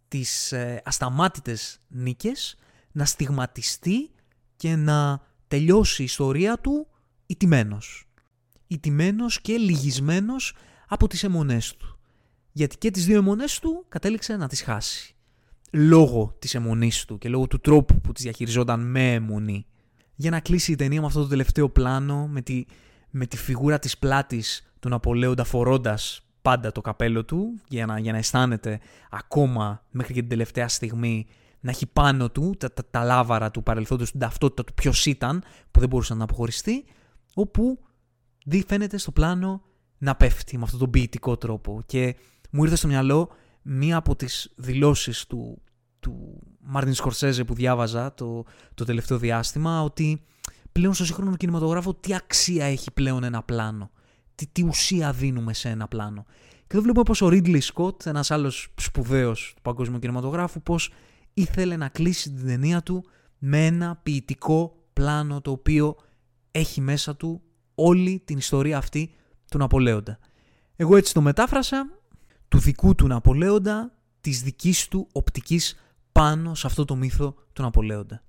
τις 0.08 0.52
ε, 0.52 0.82
ασταμάτητες 0.84 1.80
νίκες, 1.88 2.56
να 2.92 3.04
στιγματιστεί 3.04 4.10
και 4.56 4.76
να 4.76 5.20
τελειώσει 5.48 6.02
η 6.02 6.04
ιστορία 6.04 6.58
του 6.58 6.86
ιτημένος. 7.26 8.05
Ιτημένος 8.66 9.40
και 9.40 9.56
λυγισμένος 9.56 10.54
από 10.88 11.06
τις 11.06 11.24
αιμονές 11.24 11.76
του 11.76 11.96
γιατί 12.56 12.76
και 12.78 12.90
τις 12.90 13.06
δύο 13.06 13.16
αιμονές 13.16 13.58
του 13.58 13.84
κατέληξε 13.88 14.36
να 14.36 14.48
τις 14.48 14.62
χάσει. 14.62 15.14
Λόγω 15.72 16.36
της 16.38 16.54
αιμονής 16.54 17.04
του 17.04 17.18
και 17.18 17.28
λόγω 17.28 17.46
του 17.46 17.60
τρόπου 17.60 18.00
που 18.00 18.12
τις 18.12 18.22
διαχειριζόταν 18.22 18.90
με 18.90 19.12
αιμονή. 19.12 19.66
Για 20.14 20.30
να 20.30 20.40
κλείσει 20.40 20.72
η 20.72 20.76
ταινία 20.76 21.00
με 21.00 21.06
αυτό 21.06 21.22
το 21.22 21.28
τελευταίο 21.28 21.68
πλάνο, 21.68 22.26
με 22.26 22.40
τη, 22.40 22.64
με 23.10 23.26
τη 23.26 23.36
φιγούρα 23.36 23.78
της 23.78 23.98
πλάτης 23.98 24.72
του 24.80 24.88
Ναπολέοντα 24.88 25.44
φορώντας 25.44 26.26
πάντα 26.42 26.72
το 26.72 26.80
καπέλο 26.80 27.24
του, 27.24 27.60
για 27.68 27.86
να, 27.86 27.98
για 27.98 28.12
να 28.12 28.18
αισθάνεται 28.18 28.80
ακόμα 29.10 29.82
μέχρι 29.90 30.12
και 30.12 30.20
την 30.20 30.28
τελευταία 30.28 30.68
στιγμή 30.68 31.26
να 31.60 31.70
έχει 31.70 31.86
πάνω 31.86 32.30
του 32.30 32.54
τα, 32.58 32.72
τα, 32.72 32.84
τα 32.90 33.04
λάβαρα 33.04 33.50
του 33.50 33.62
παρελθόντος, 33.62 34.10
την 34.10 34.20
ταυτότητα 34.20 34.64
του 34.64 34.74
ποιος 34.74 35.06
ήταν, 35.06 35.42
που 35.70 35.80
δεν 35.80 35.88
μπορούσε 35.88 36.14
να 36.14 36.24
αποχωριστεί, 36.24 36.84
όπου 37.34 37.78
δει 38.48 38.64
φαίνεται 38.68 38.96
στο 38.98 39.12
πλάνο 39.12 39.62
να 39.98 40.14
πέφτει 40.14 40.56
με 40.58 40.62
αυτόν 40.64 40.78
τον 40.78 40.90
ποιητικό 40.90 41.36
τρόπο. 41.36 41.82
Και 41.86 42.16
μου 42.50 42.64
ήρθε 42.64 42.76
στο 42.76 42.88
μυαλό 42.88 43.28
μία 43.62 43.96
από 43.96 44.16
τις 44.16 44.52
δηλώσεις 44.56 45.26
του, 45.26 45.62
του 46.00 46.42
Μάρτιν 46.60 46.94
Σκορσέζε 46.94 47.44
που 47.44 47.54
διάβαζα 47.54 48.14
το, 48.14 48.44
το 48.74 48.84
τελευταίο 48.84 49.18
διάστημα 49.18 49.82
ότι 49.82 50.22
πλέον 50.72 50.94
στο 50.94 51.04
σύγχρονο 51.04 51.36
κινηματογράφο 51.36 51.94
τι 51.94 52.14
αξία 52.14 52.64
έχει 52.64 52.90
πλέον 52.90 53.24
ένα 53.24 53.42
πλάνο; 53.42 53.90
Τι, 54.34 54.46
τι 54.46 54.64
ουσία 54.64 55.12
δίνουμε 55.12 55.54
σε 55.54 55.68
ένα 55.68 55.88
πλάνο; 55.88 56.24
Και 56.66 56.66
εδώ 56.72 56.80
βλέπουμε 56.80 57.04
πως 57.04 57.22
ο 57.22 57.28
Ridley 57.30 57.60
Scott, 57.74 58.06
ένας 58.06 58.30
άλλος 58.30 58.72
σπουδαίος 58.80 59.52
του 59.56 59.62
παγκόσμιου 59.62 59.98
κινηματογράφου, 59.98 60.62
πως 60.62 60.92
ήθελε 61.34 61.76
να 61.76 61.88
κλείσει 61.88 62.32
την 62.32 62.46
ταινία 62.46 62.82
του 62.82 63.04
με 63.38 63.66
ένα 63.66 64.00
ποιητικό 64.02 64.76
πλάνο 64.92 65.40
το 65.40 65.50
οποίο 65.50 65.96
έχει 66.50 66.80
μέσα 66.80 67.16
του 67.16 67.40
όλη 67.76 68.22
την 68.24 68.38
ιστορία 68.38 68.78
αυτή 68.78 69.10
του 69.50 69.58
Ναπολέοντα. 69.58 70.18
Εγώ 70.76 70.96
έτσι 70.96 71.14
το 71.14 71.20
μετάφρασα, 71.20 71.90
του 72.48 72.58
δικού 72.58 72.94
του 72.94 73.06
Ναπολέοντα, 73.06 73.92
της 74.20 74.42
δικής 74.42 74.88
του 74.88 75.08
οπτικής 75.12 75.76
πάνω 76.12 76.54
σε 76.54 76.66
αυτό 76.66 76.84
το 76.84 76.96
μύθο 76.96 77.34
του 77.52 77.62
Ναπολέοντα. 77.62 78.22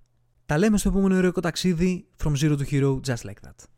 Τα 0.45 0.58
λέμε 0.58 0.78
στο 0.78 0.89
επόμενο 0.89 1.18
ηρωικό 1.18 1.39
ταξίδι 1.39 2.08
From 2.24 2.32
Zero 2.38 2.58
to 2.58 2.64
Hero 2.72 3.00
Just 3.06 3.24
Like 3.26 3.48
That. 3.48 3.76